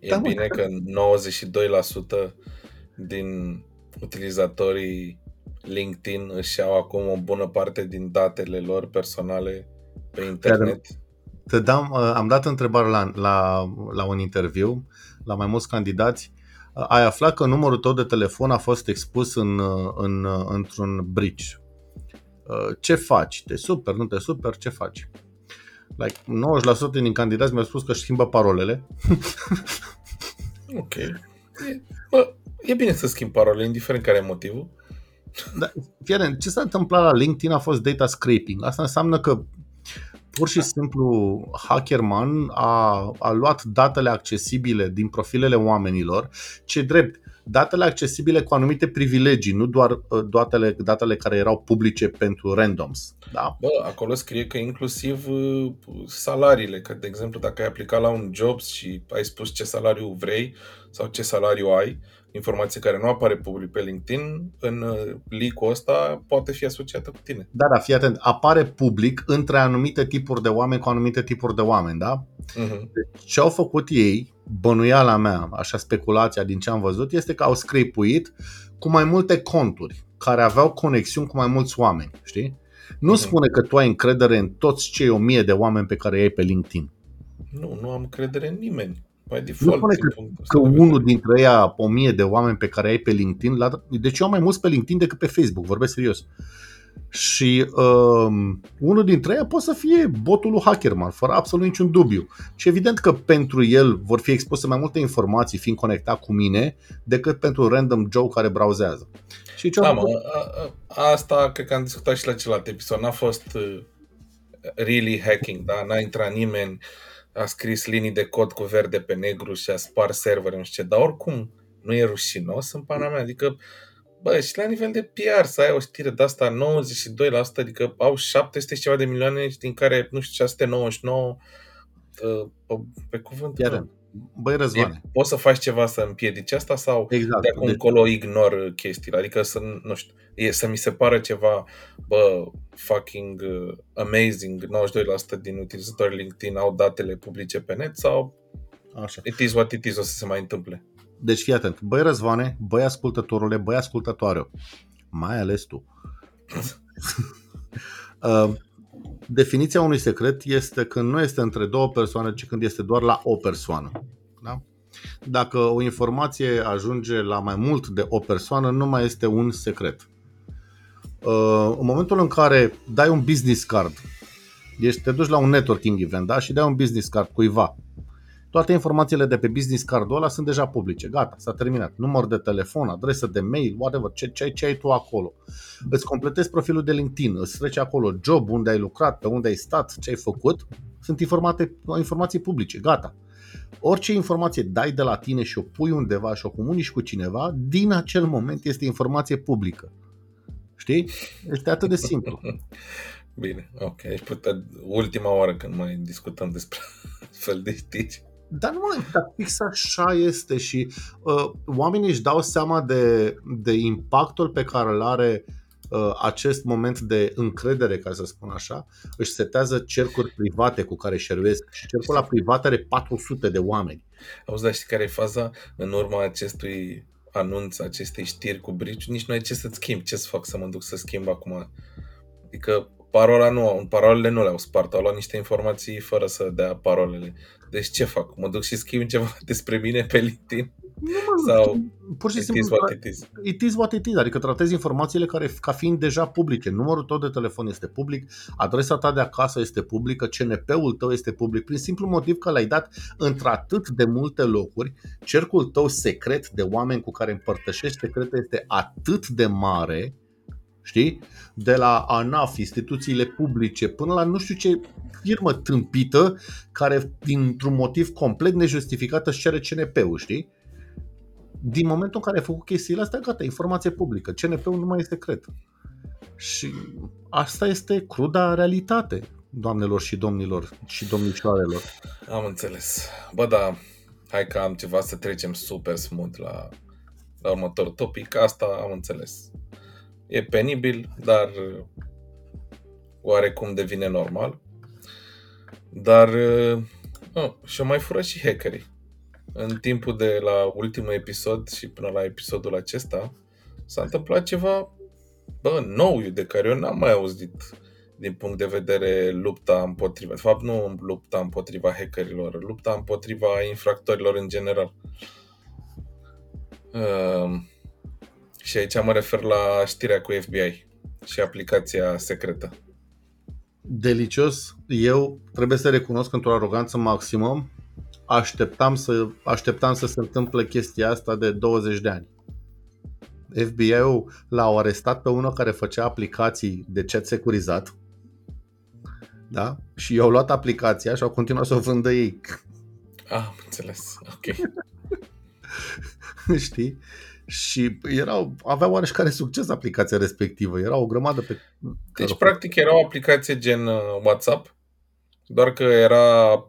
E 0.00 0.08
Da, 0.08 0.16
mă, 0.16 0.28
bine 0.28 0.46
cred. 0.46 0.66
că 0.66 0.72
92% 2.28 2.34
din 2.96 3.60
utilizatorii 4.00 5.20
LinkedIn 5.62 6.30
își 6.34 6.58
iau 6.58 6.78
acum 6.78 7.08
o 7.08 7.16
bună 7.16 7.46
parte 7.46 7.84
din 7.86 8.12
datele 8.12 8.58
lor 8.58 8.86
personale 8.86 9.68
pe 10.10 10.24
internet. 10.24 10.86
te 11.46 11.60
dam, 11.60 11.90
uh, 11.90 12.12
am 12.14 12.28
dat 12.28 12.44
întrebare 12.44 12.88
la, 12.88 13.10
la, 13.14 13.64
la 13.92 14.04
un 14.04 14.18
interviu 14.18 14.86
la 15.24 15.34
mai 15.34 15.46
mulți 15.46 15.68
candidați. 15.68 16.32
Uh, 16.74 16.84
Ai 16.88 17.04
aflat 17.04 17.34
că 17.34 17.46
numărul 17.46 17.78
tău 17.78 17.92
de 17.92 18.02
telefon 18.02 18.50
a 18.50 18.58
fost 18.58 18.88
expus 18.88 19.34
în, 19.34 19.58
uh, 19.58 19.92
în, 19.96 20.24
uh, 20.24 20.44
într-un 20.48 21.12
breach. 21.12 21.42
Uh, 22.46 22.76
Ce 22.80 22.94
faci? 22.94 23.42
Te 23.46 23.56
super, 23.56 23.94
nu 23.94 24.06
te 24.06 24.18
super, 24.18 24.56
ce 24.56 24.68
faci? 24.68 25.08
Like 25.96 26.20
90% 26.26 27.00
din 27.00 27.12
candidați 27.12 27.52
mi-au 27.52 27.64
spus 27.64 27.82
că 27.82 27.92
își 27.92 28.00
schimbă 28.00 28.26
parolele. 28.26 28.82
Ok. 30.76 30.94
E, 31.68 31.82
bă, 32.10 32.34
e 32.66 32.74
bine 32.74 32.92
să 32.92 33.06
schimbi 33.06 33.32
parole, 33.32 33.64
indiferent 33.64 34.04
care 34.04 34.18
e 34.18 34.20
motivul. 34.20 34.68
Dar, 35.58 35.72
fii 36.04 36.14
atent, 36.14 36.40
ce 36.40 36.50
s-a 36.50 36.60
întâmplat 36.60 37.02
la 37.02 37.12
LinkedIn 37.12 37.50
a 37.50 37.58
fost 37.58 37.82
data 37.82 38.06
scraping. 38.06 38.64
Asta 38.64 38.82
înseamnă 38.82 39.20
că 39.20 39.42
pur 40.30 40.48
și 40.48 40.62
simplu 40.62 41.40
Hackerman 41.68 42.50
a, 42.54 43.12
a 43.18 43.30
luat 43.30 43.62
datele 43.62 44.10
accesibile 44.10 44.88
din 44.88 45.08
profilele 45.08 45.54
oamenilor, 45.54 46.28
ce 46.64 46.82
drept, 46.82 47.20
datele 47.44 47.84
accesibile 47.84 48.42
cu 48.42 48.54
anumite 48.54 48.88
privilegii, 48.88 49.52
nu 49.52 49.66
doar 49.66 49.90
uh, 49.90 50.24
datele, 50.30 50.70
datele 50.70 51.16
care 51.16 51.36
erau 51.36 51.62
publice 51.62 52.08
pentru 52.08 52.54
randoms. 52.54 53.14
Da? 53.32 53.56
Bă, 53.60 53.68
acolo 53.84 54.14
scrie 54.14 54.46
că 54.46 54.58
inclusiv 54.58 55.28
uh, 55.28 55.72
salariile, 56.06 56.80
că 56.80 56.94
de 56.94 57.06
exemplu 57.06 57.40
dacă 57.40 57.62
ai 57.62 57.68
aplicat 57.68 58.00
la 58.00 58.08
un 58.08 58.30
job 58.34 58.60
și 58.60 59.02
ai 59.10 59.24
spus 59.24 59.54
ce 59.54 59.64
salariu 59.64 60.16
vrei 60.18 60.54
sau 60.90 61.06
ce 61.06 61.22
salariu 61.22 61.66
ai, 61.66 61.98
informație 62.32 62.80
care 62.80 62.98
nu 63.02 63.08
apare 63.08 63.36
public 63.36 63.70
pe 63.70 63.80
LinkedIn, 63.80 64.52
în 64.60 64.80
uh, 64.82 65.14
leak-ul 65.28 65.70
ăsta 65.70 66.22
poate 66.28 66.52
fi 66.52 66.64
asociată 66.64 67.10
cu 67.10 67.16
tine. 67.24 67.48
Da, 67.50 67.66
da, 67.74 67.78
fii 67.78 67.94
atent, 67.94 68.16
apare 68.20 68.64
public 68.64 69.22
între 69.26 69.58
anumite 69.58 70.06
tipuri 70.06 70.42
de 70.42 70.48
oameni 70.48 70.80
cu 70.80 70.88
anumite 70.88 71.22
tipuri 71.22 71.54
de 71.54 71.60
oameni, 71.60 71.98
da? 71.98 72.24
Mhm. 72.56 72.90
ce 73.24 73.40
au 73.40 73.48
făcut 73.48 73.88
ei, 73.90 74.34
bănuiala 74.60 75.16
mea, 75.16 75.48
așa 75.52 75.78
speculația 75.78 76.44
din 76.44 76.58
ce 76.58 76.70
am 76.70 76.80
văzut, 76.80 77.12
este 77.12 77.34
că 77.34 77.42
au 77.42 77.54
scrapuit 77.54 78.32
cu 78.78 78.88
mai 78.90 79.04
multe 79.04 79.40
conturi 79.40 80.04
care 80.18 80.42
aveau 80.42 80.72
conexiuni 80.72 81.26
cu 81.26 81.36
mai 81.36 81.46
mulți 81.46 81.80
oameni, 81.80 82.10
știi? 82.22 82.56
Nu 82.98 83.12
Mhm. 83.12 83.20
spune 83.20 83.48
că 83.48 83.62
tu 83.62 83.76
ai 83.76 83.86
încredere 83.86 84.38
în 84.38 84.48
toți 84.48 84.90
cei 84.90 85.08
o 85.08 85.18
mie 85.18 85.42
de 85.42 85.52
oameni 85.52 85.86
pe 85.86 85.96
care 85.96 86.16
îi 86.16 86.22
ai 86.22 86.28
pe 86.28 86.42
LinkedIn. 86.42 86.90
Nu, 87.50 87.78
nu 87.80 87.90
am 87.90 88.06
credere 88.10 88.48
în 88.48 88.56
nimeni. 88.60 89.02
By 89.28 89.34
Nu 89.34 89.40
default, 89.40 89.76
spune 89.76 89.94
din 89.94 90.08
că, 90.08 90.14
punctul 90.14 90.44
că 90.48 90.58
ăsta 90.58 90.70
de 90.70 90.78
unul 90.78 90.98
vedere. 90.98 91.04
dintre 91.04 91.40
ei, 91.40 91.72
o 91.76 91.88
mie 91.88 92.12
de 92.12 92.22
oameni 92.22 92.56
pe 92.56 92.68
care 92.68 92.86
îi 92.86 92.92
ai 92.92 92.98
pe 92.98 93.10
LinkedIn, 93.10 93.56
la, 93.56 93.82
deci 93.88 94.18
eu 94.18 94.26
am 94.26 94.32
mai 94.32 94.40
mulți 94.40 94.60
pe 94.60 94.68
LinkedIn 94.68 94.98
decât 94.98 95.18
pe 95.18 95.26
Facebook, 95.26 95.66
vorbesc 95.66 95.94
serios. 95.94 96.26
Și 97.08 97.66
um, 97.74 98.60
unul 98.80 99.04
dintre 99.04 99.34
ei 99.34 99.46
poate 99.46 99.64
să 99.64 99.72
fie 99.72 100.06
botul 100.22 100.50
lui 100.50 100.60
Hackerman, 100.64 101.10
fără 101.10 101.32
absolut 101.32 101.66
niciun 101.66 101.90
dubiu. 101.90 102.28
Și 102.54 102.68
evident 102.68 102.98
că 102.98 103.12
pentru 103.12 103.64
el 103.64 104.00
vor 104.02 104.20
fi 104.20 104.30
expuse 104.30 104.66
mai 104.66 104.78
multe 104.78 104.98
informații 104.98 105.58
fiind 105.58 105.78
conectat 105.78 106.20
cu 106.20 106.32
mine 106.32 106.76
decât 107.04 107.40
pentru 107.40 107.68
random 107.68 108.06
Joe 108.12 108.28
care 108.28 108.48
browsează. 108.48 109.08
Și 109.56 109.70
ce 109.70 109.80
Da, 109.80 109.92
mă, 109.92 110.02
a, 110.34 110.38
a, 110.86 111.12
asta 111.12 111.50
cred 111.52 111.66
că 111.66 111.74
am 111.74 111.82
discutat 111.82 112.16
și 112.16 112.26
la 112.26 112.32
celălalt 112.32 112.66
episod. 112.66 113.00
N-a 113.00 113.10
fost 113.10 113.54
uh, 113.54 113.82
really 114.74 115.20
hacking, 115.20 115.64
da? 115.64 115.84
N-a 115.86 115.98
intrat 115.98 116.32
nimeni, 116.32 116.78
a 117.36 117.46
scris 117.46 117.86
linii 117.86 118.10
de 118.10 118.24
cod 118.24 118.52
cu 118.52 118.62
verde 118.62 119.00
pe 119.00 119.14
negru 119.14 119.54
și 119.54 119.70
a 119.70 119.76
spart 119.76 120.14
servere, 120.14 120.56
nu 120.56 120.64
știu 120.64 120.82
ce, 120.82 120.88
dar 120.88 121.00
oricum 121.00 121.50
nu 121.82 121.94
e 121.94 122.04
rușinos 122.04 122.72
în 122.72 122.82
pana 122.82 123.08
mea. 123.08 123.20
Adică, 123.20 123.56
bă, 124.22 124.40
și 124.40 124.58
la 124.58 124.66
nivel 124.66 124.92
de 124.92 125.02
PR 125.02 125.44
să 125.44 125.60
ai 125.60 125.70
o 125.70 125.78
știre 125.78 126.10
de 126.10 126.22
asta 126.22 126.56
92%, 127.30 127.54
adică 127.54 127.94
au 127.98 128.16
700 128.16 128.74
și 128.74 128.80
ceva 128.80 128.96
de 128.96 129.04
milioane 129.04 129.48
și 129.48 129.58
din 129.58 129.74
care, 129.74 130.08
nu 130.10 130.20
știu, 130.20 130.44
699 130.44 131.36
uh, 132.22 132.48
pe, 132.66 132.74
pe 133.10 133.18
cuvânt. 133.18 133.58
Iar, 133.58 133.86
băi 134.34 134.56
Răzvane, 134.56 135.00
E, 135.04 135.08
poți 135.12 135.28
să 135.28 135.36
faci 135.36 135.58
ceva 135.58 135.86
să 135.86 136.00
împiedici 136.00 136.52
asta 136.52 136.76
sau 136.76 137.06
exact. 137.10 137.42
de 137.42 137.48
acum 137.48 137.62
Deci, 137.66 137.72
încolo 137.72 138.06
ignor 138.06 138.72
chestiile. 138.76 139.18
Adică 139.18 139.42
să, 139.42 139.60
nu 139.82 139.94
știu, 139.94 140.14
e, 140.34 140.50
să 140.50 140.68
mi 140.68 140.76
se 140.76 140.92
pară 140.92 141.18
ceva, 141.18 141.64
bă, 142.08 142.44
fucking 142.74 143.42
uh, 143.42 143.76
amazing, 143.94 144.64
92% 144.64 145.40
din 145.40 145.58
utilizatorii 145.58 146.16
LinkedIn 146.16 146.56
au 146.56 146.74
datele 146.74 147.16
publice 147.16 147.60
pe 147.60 147.74
net 147.74 147.96
sau 147.96 148.34
așa. 149.04 149.20
it 149.24 149.38
is 149.38 149.52
what 149.52 149.72
it 149.72 149.84
is, 149.84 149.96
o 149.96 150.02
să 150.02 150.12
se 150.12 150.26
mai 150.26 150.40
întâmple. 150.40 150.84
Deci 151.18 151.42
fii 151.42 151.52
atent, 151.52 151.80
băi 151.80 152.02
Răzvane, 152.02 152.56
băi 152.60 152.82
ascultătorule, 152.82 153.56
băi 153.56 153.76
ascultătoare, 153.76 154.50
mai 155.10 155.38
ales 155.38 155.62
tu. 155.62 155.84
Uh, 158.22 158.52
Definiția 159.28 159.80
unui 159.80 159.98
secret 159.98 160.44
este 160.44 160.84
când 160.84 161.10
nu 161.10 161.20
este 161.20 161.40
între 161.40 161.66
două 161.66 161.88
persoane, 161.88 162.32
ci 162.34 162.46
când 162.46 162.62
este 162.62 162.82
doar 162.82 163.02
la 163.02 163.20
o 163.24 163.36
persoană. 163.36 163.90
Da? 164.42 164.60
Dacă 165.24 165.58
o 165.58 165.82
informație 165.82 166.58
ajunge 166.58 167.22
la 167.22 167.40
mai 167.40 167.56
mult 167.56 167.88
de 167.88 168.06
o 168.08 168.18
persoană, 168.18 168.70
nu 168.70 168.86
mai 168.86 169.04
este 169.04 169.26
un 169.26 169.50
secret. 169.50 170.08
Uh, 171.22 171.76
În 171.78 171.86
momentul 171.86 172.20
în 172.20 172.26
care 172.26 172.72
dai 172.94 173.08
un 173.08 173.24
business 173.24 173.64
card, 173.64 173.92
ești, 174.80 175.00
te 175.00 175.12
duci 175.12 175.28
la 175.28 175.38
un 175.38 175.50
networking 175.50 176.00
event 176.00 176.26
da? 176.26 176.38
și 176.38 176.52
dai 176.52 176.66
un 176.66 176.74
business 176.74 177.08
card 177.08 177.28
cuiva, 177.32 177.76
toate 178.50 178.72
informațiile 178.72 179.26
de 179.26 179.38
pe 179.38 179.48
business 179.48 179.82
cardul 179.82 180.16
ăla 180.16 180.28
sunt 180.28 180.46
deja 180.46 180.66
publice. 180.66 181.08
Gata, 181.08 181.34
s-a 181.38 181.52
terminat. 181.52 181.92
Număr 181.96 182.26
de 182.26 182.36
telefon, 182.36 182.88
adresă 182.88 183.26
de 183.26 183.40
mail, 183.40 183.74
whatever, 183.78 184.10
ce, 184.14 184.28
ce, 184.28 184.50
ce 184.50 184.66
ai 184.66 184.76
tu 184.76 184.88
acolo. 184.88 185.32
Îți 185.90 186.04
completezi 186.04 186.50
profilul 186.50 186.84
de 186.84 186.92
LinkedIn, 186.92 187.36
îți 187.36 187.58
trece 187.58 187.80
acolo 187.80 188.14
job, 188.22 188.50
unde 188.50 188.70
ai 188.70 188.78
lucrat, 188.78 189.18
pe 189.18 189.28
unde 189.28 189.48
ai 189.48 189.54
stat, 189.54 189.96
ce 190.00 190.10
ai 190.10 190.16
făcut. 190.16 190.66
Sunt 191.00 191.20
informate, 191.20 191.72
informații 191.96 192.38
publice, 192.38 192.78
gata. 192.78 193.14
Orice 193.80 194.12
informație 194.12 194.62
dai 194.62 194.92
de 194.92 195.02
la 195.02 195.16
tine 195.16 195.42
și 195.42 195.58
o 195.58 195.62
pui 195.62 195.90
undeva 195.90 196.34
și 196.34 196.46
o 196.46 196.50
comunici 196.50 196.90
cu 196.90 197.00
cineva, 197.00 197.54
din 197.56 197.92
acel 197.92 198.26
moment 198.26 198.64
este 198.64 198.84
informație 198.84 199.36
publică. 199.36 199.92
Știi? 200.76 201.10
Este 201.50 201.70
atât 201.70 201.88
de 201.88 201.96
simplu. 201.96 202.40
Bine, 203.34 203.70
ok. 203.78 204.00
Putea, 204.24 204.64
ultima 204.82 205.30
oară 205.30 205.56
când 205.56 205.74
mai 205.74 205.96
discutăm 205.96 206.50
despre 206.50 206.78
fel 207.44 207.62
de 207.62 207.76
știri. 207.76 208.24
Dar 208.48 208.72
nu 208.72 208.80
mai, 208.88 209.06
dar 209.12 209.32
fix 209.36 209.60
așa 209.60 210.12
este 210.12 210.56
și 210.56 210.92
uh, 211.22 211.50
oamenii 211.66 212.08
își 212.08 212.22
dau 212.22 212.42
seama 212.42 212.82
de, 212.82 213.34
de 213.58 213.72
impactul 213.72 214.48
pe 214.48 214.64
care 214.64 214.88
îl 214.88 215.02
are 215.02 215.44
uh, 215.90 216.10
acest 216.22 216.64
moment 216.64 217.00
de 217.00 217.32
încredere, 217.34 217.98
ca 217.98 218.12
să 218.12 218.24
spun 218.24 218.50
așa, 218.50 218.86
își 219.16 219.32
setează 219.32 219.78
cercuri 219.78 220.34
private 220.34 220.82
cu 220.82 220.96
care 220.96 221.16
șeruiesc 221.16 221.64
și 221.70 221.86
cercul 221.86 222.16
ăla 222.16 222.24
privat 222.24 222.64
are 222.64 222.78
400 222.78 223.48
de 223.48 223.58
oameni. 223.58 224.02
Auzi, 224.46 224.62
dar 224.62 224.74
știi 224.74 224.86
care 224.86 225.02
e 225.02 225.06
faza? 225.06 225.50
În 225.76 225.92
urma 225.92 226.24
acestui 226.24 227.06
anunț, 227.32 227.78
acestei 227.78 228.24
știri 228.24 228.60
cu 228.60 228.72
brici, 228.72 229.08
nici 229.08 229.26
nu 229.26 229.34
ai 229.34 229.40
ce 229.40 229.54
să-ți 229.54 229.74
schimbi. 229.74 230.04
Ce 230.04 230.16
să 230.16 230.28
fac 230.28 230.46
să 230.46 230.58
mă 230.58 230.66
duc 230.66 230.82
să 230.82 230.96
schimb 230.96 231.28
acum? 231.28 231.70
Adică 232.46 232.88
parola 233.16 233.50
nu, 233.50 233.86
parolele 233.88 234.28
nu 234.28 234.42
le-au 234.42 234.58
spart, 234.58 234.94
au 234.94 235.00
luat 235.00 235.14
niște 235.14 235.36
informații 235.36 236.00
fără 236.00 236.26
să 236.26 236.50
dea 236.54 236.74
parolele. 236.76 237.34
Deci 237.70 237.90
ce 237.90 238.04
fac? 238.04 238.36
Mă 238.36 238.48
duc 238.48 238.62
și 238.62 238.76
schimb 238.76 239.06
ceva 239.08 239.36
despre 239.50 239.78
mine 239.78 240.04
pe 240.04 240.18
LinkedIn? 240.18 240.72
Nu, 241.00 241.10
mă, 241.26 241.52
Sau 241.52 241.76
pur 242.18 242.30
și 242.30 242.38
It 242.38 242.44
simplu 242.44 242.64
is 242.64 242.70
what 242.70 242.90
it 242.90 243.04
is. 243.04 243.28
it 243.42 243.60
is 243.60 243.74
what 243.74 243.92
it 243.92 244.06
is, 244.06 244.16
adică 244.16 244.38
tratezi 244.38 244.72
informațiile 244.72 245.26
care 245.26 245.50
ca 245.60 245.72
fiind 245.72 245.98
deja 246.00 246.26
publice. 246.26 246.70
Numărul 246.70 247.02
tău 247.02 247.18
de 247.18 247.28
telefon 247.28 247.66
este 247.66 247.86
public, 247.86 248.30
adresa 248.56 248.96
ta 248.98 249.12
de 249.12 249.20
acasă 249.20 249.60
este 249.60 249.82
publică, 249.82 250.26
CNP-ul 250.26 250.92
tău 250.92 251.10
este 251.12 251.32
public, 251.32 251.64
prin 251.64 251.78
simplu 251.78 252.06
motiv 252.06 252.38
că 252.38 252.50
l-ai 252.50 252.66
dat 252.66 252.94
într-atât 253.16 253.88
de 253.88 254.04
multe 254.04 254.42
locuri, 254.42 254.92
cercul 255.24 255.64
tău 255.64 255.88
secret 255.88 256.48
de 256.48 256.62
oameni 256.62 257.00
cu 257.00 257.10
care 257.10 257.32
împărtășești 257.32 257.98
secrete 257.98 258.36
este 258.40 258.64
atât 258.66 259.28
de 259.28 259.46
mare, 259.46 260.14
știi? 260.86 261.20
De 261.54 261.76
la 261.76 261.98
ANAF, 261.98 262.56
instituțiile 262.56 263.24
publice, 263.24 263.88
până 263.88 264.14
la 264.14 264.24
nu 264.24 264.38
știu 264.38 264.54
ce 264.54 264.80
firmă 265.22 265.52
tâmpită 265.52 266.36
care, 266.72 267.12
dintr-un 267.24 267.74
motiv 267.74 268.08
complet 268.08 268.54
nejustificat, 268.54 269.26
își 269.26 269.40
cere 269.40 269.58
CNP-ul, 269.58 270.18
știi? 270.18 270.48
Din 271.60 271.86
momentul 271.86 272.14
în 272.14 272.20
care 272.20 272.38
ai 272.38 272.44
făcut 272.44 272.64
chestiile 272.64 273.02
astea, 273.02 273.18
gata, 273.18 273.44
informație 273.44 273.90
publică. 273.90 274.32
CNP-ul 274.32 274.78
nu 274.78 274.86
mai 274.86 274.98
este 274.98 275.14
secret. 275.14 275.44
Și 276.36 276.72
asta 277.30 277.66
este 277.66 278.04
cruda 278.08 278.54
realitate, 278.54 279.22
doamnelor 279.50 280.00
și 280.00 280.16
domnilor 280.16 280.70
și 280.86 281.08
domnișoarelor. 281.08 281.82
Am 282.28 282.44
înțeles. 282.44 283.08
Bă, 283.34 283.46
da, 283.46 283.76
hai 284.28 284.46
că 284.46 284.58
am 284.58 284.74
ceva 284.74 285.00
să 285.00 285.16
trecem 285.16 285.52
super 285.52 285.96
smooth 285.96 286.38
la, 286.38 286.68
la 287.40 287.50
următorul 287.50 287.92
topic. 287.92 288.36
Asta 288.36 288.66
am 288.82 288.92
înțeles. 288.92 289.50
E 290.26 290.42
penibil, 290.42 291.08
dar 291.24 291.50
oarecum 293.20 293.74
devine 293.74 294.08
normal. 294.08 294.60
Dar 295.90 296.28
oh, 297.34 297.52
și 297.64 297.82
mai 297.82 297.98
furat 297.98 298.24
și 298.24 298.46
hackerii. 298.46 298.86
În 299.52 299.78
timpul 299.80 300.16
de 300.16 300.38
la 300.42 300.72
ultimul 300.74 301.12
episod 301.12 301.68
și 301.68 301.88
până 301.88 302.08
la 302.08 302.24
episodul 302.24 302.74
acesta 302.74 303.32
s-a 303.84 304.02
întâmplat 304.02 304.42
ceva 304.42 304.96
bă, 305.60 305.82
nou 305.86 306.20
de 306.20 306.46
care 306.46 306.68
eu 306.68 306.78
n-am 306.78 306.98
mai 306.98 307.12
auzit 307.12 307.54
din 308.16 308.34
punct 308.34 308.58
de 308.58 308.66
vedere 308.66 309.30
lupta 309.30 309.82
împotriva, 309.82 310.34
de 310.34 310.40
fapt 310.40 310.62
nu 310.62 310.96
lupta 311.00 311.38
împotriva 311.38 311.92
hackerilor, 311.92 312.62
lupta 312.62 312.92
împotriva 312.92 313.46
infractorilor 313.68 314.34
în 314.34 314.48
general. 314.48 314.94
Uh, 316.92 317.60
și 318.66 318.76
aici 318.76 319.02
mă 319.02 319.12
refer 319.12 319.42
la 319.42 319.84
știrea 319.86 320.20
cu 320.20 320.32
FBI 320.40 320.86
și 321.24 321.40
aplicația 321.40 322.18
secretă. 322.18 322.70
Delicios. 323.80 324.76
Eu 324.86 325.40
trebuie 325.52 325.78
să 325.78 325.90
recunosc 325.90 326.32
într-o 326.32 326.54
aroganță 326.54 326.98
maximă 326.98 327.70
așteptam 328.26 328.94
să, 328.94 329.28
așteptam 329.44 329.94
să 329.94 330.06
se 330.06 330.20
întâmple 330.20 330.66
chestia 330.66 331.10
asta 331.10 331.36
de 331.36 331.52
20 331.52 332.00
de 332.00 332.08
ani. 332.08 332.26
FBI-ul 333.54 334.32
l-au 334.48 334.78
arestat 334.78 335.22
pe 335.22 335.28
unul 335.28 335.52
care 335.52 335.70
făcea 335.70 336.04
aplicații 336.04 336.84
de 336.88 337.04
chat 337.04 337.26
securizat 337.26 337.94
da? 339.48 339.76
și 339.94 340.14
i-au 340.14 340.30
luat 340.30 340.50
aplicația 340.50 341.14
și 341.14 341.22
au 341.22 341.30
continuat 341.30 341.66
să 341.66 341.74
o 341.74 341.78
vândă 341.78 342.12
ei. 342.12 342.40
Ah, 343.28 343.44
am 343.46 343.56
înțeles. 343.64 344.18
Ok. 344.34 344.70
Știi? 346.66 346.98
Și 347.46 347.98
erau, 348.02 348.54
aveau 348.64 348.92
oareșcare 348.92 349.30
succes 349.30 349.68
aplicația 349.68 350.18
respectivă. 350.18 350.80
Era 350.80 350.96
o 350.96 351.06
grămadă 351.06 351.40
pe... 351.40 351.56
Deci, 352.16 352.36
practic, 352.36 352.74
era 352.74 352.94
o 352.94 353.04
aplicație 353.04 353.58
gen 353.58 353.86
uh, 353.86 354.00
WhatsApp, 354.24 354.74
doar 355.46 355.72
că 355.72 355.82
era 355.82 356.66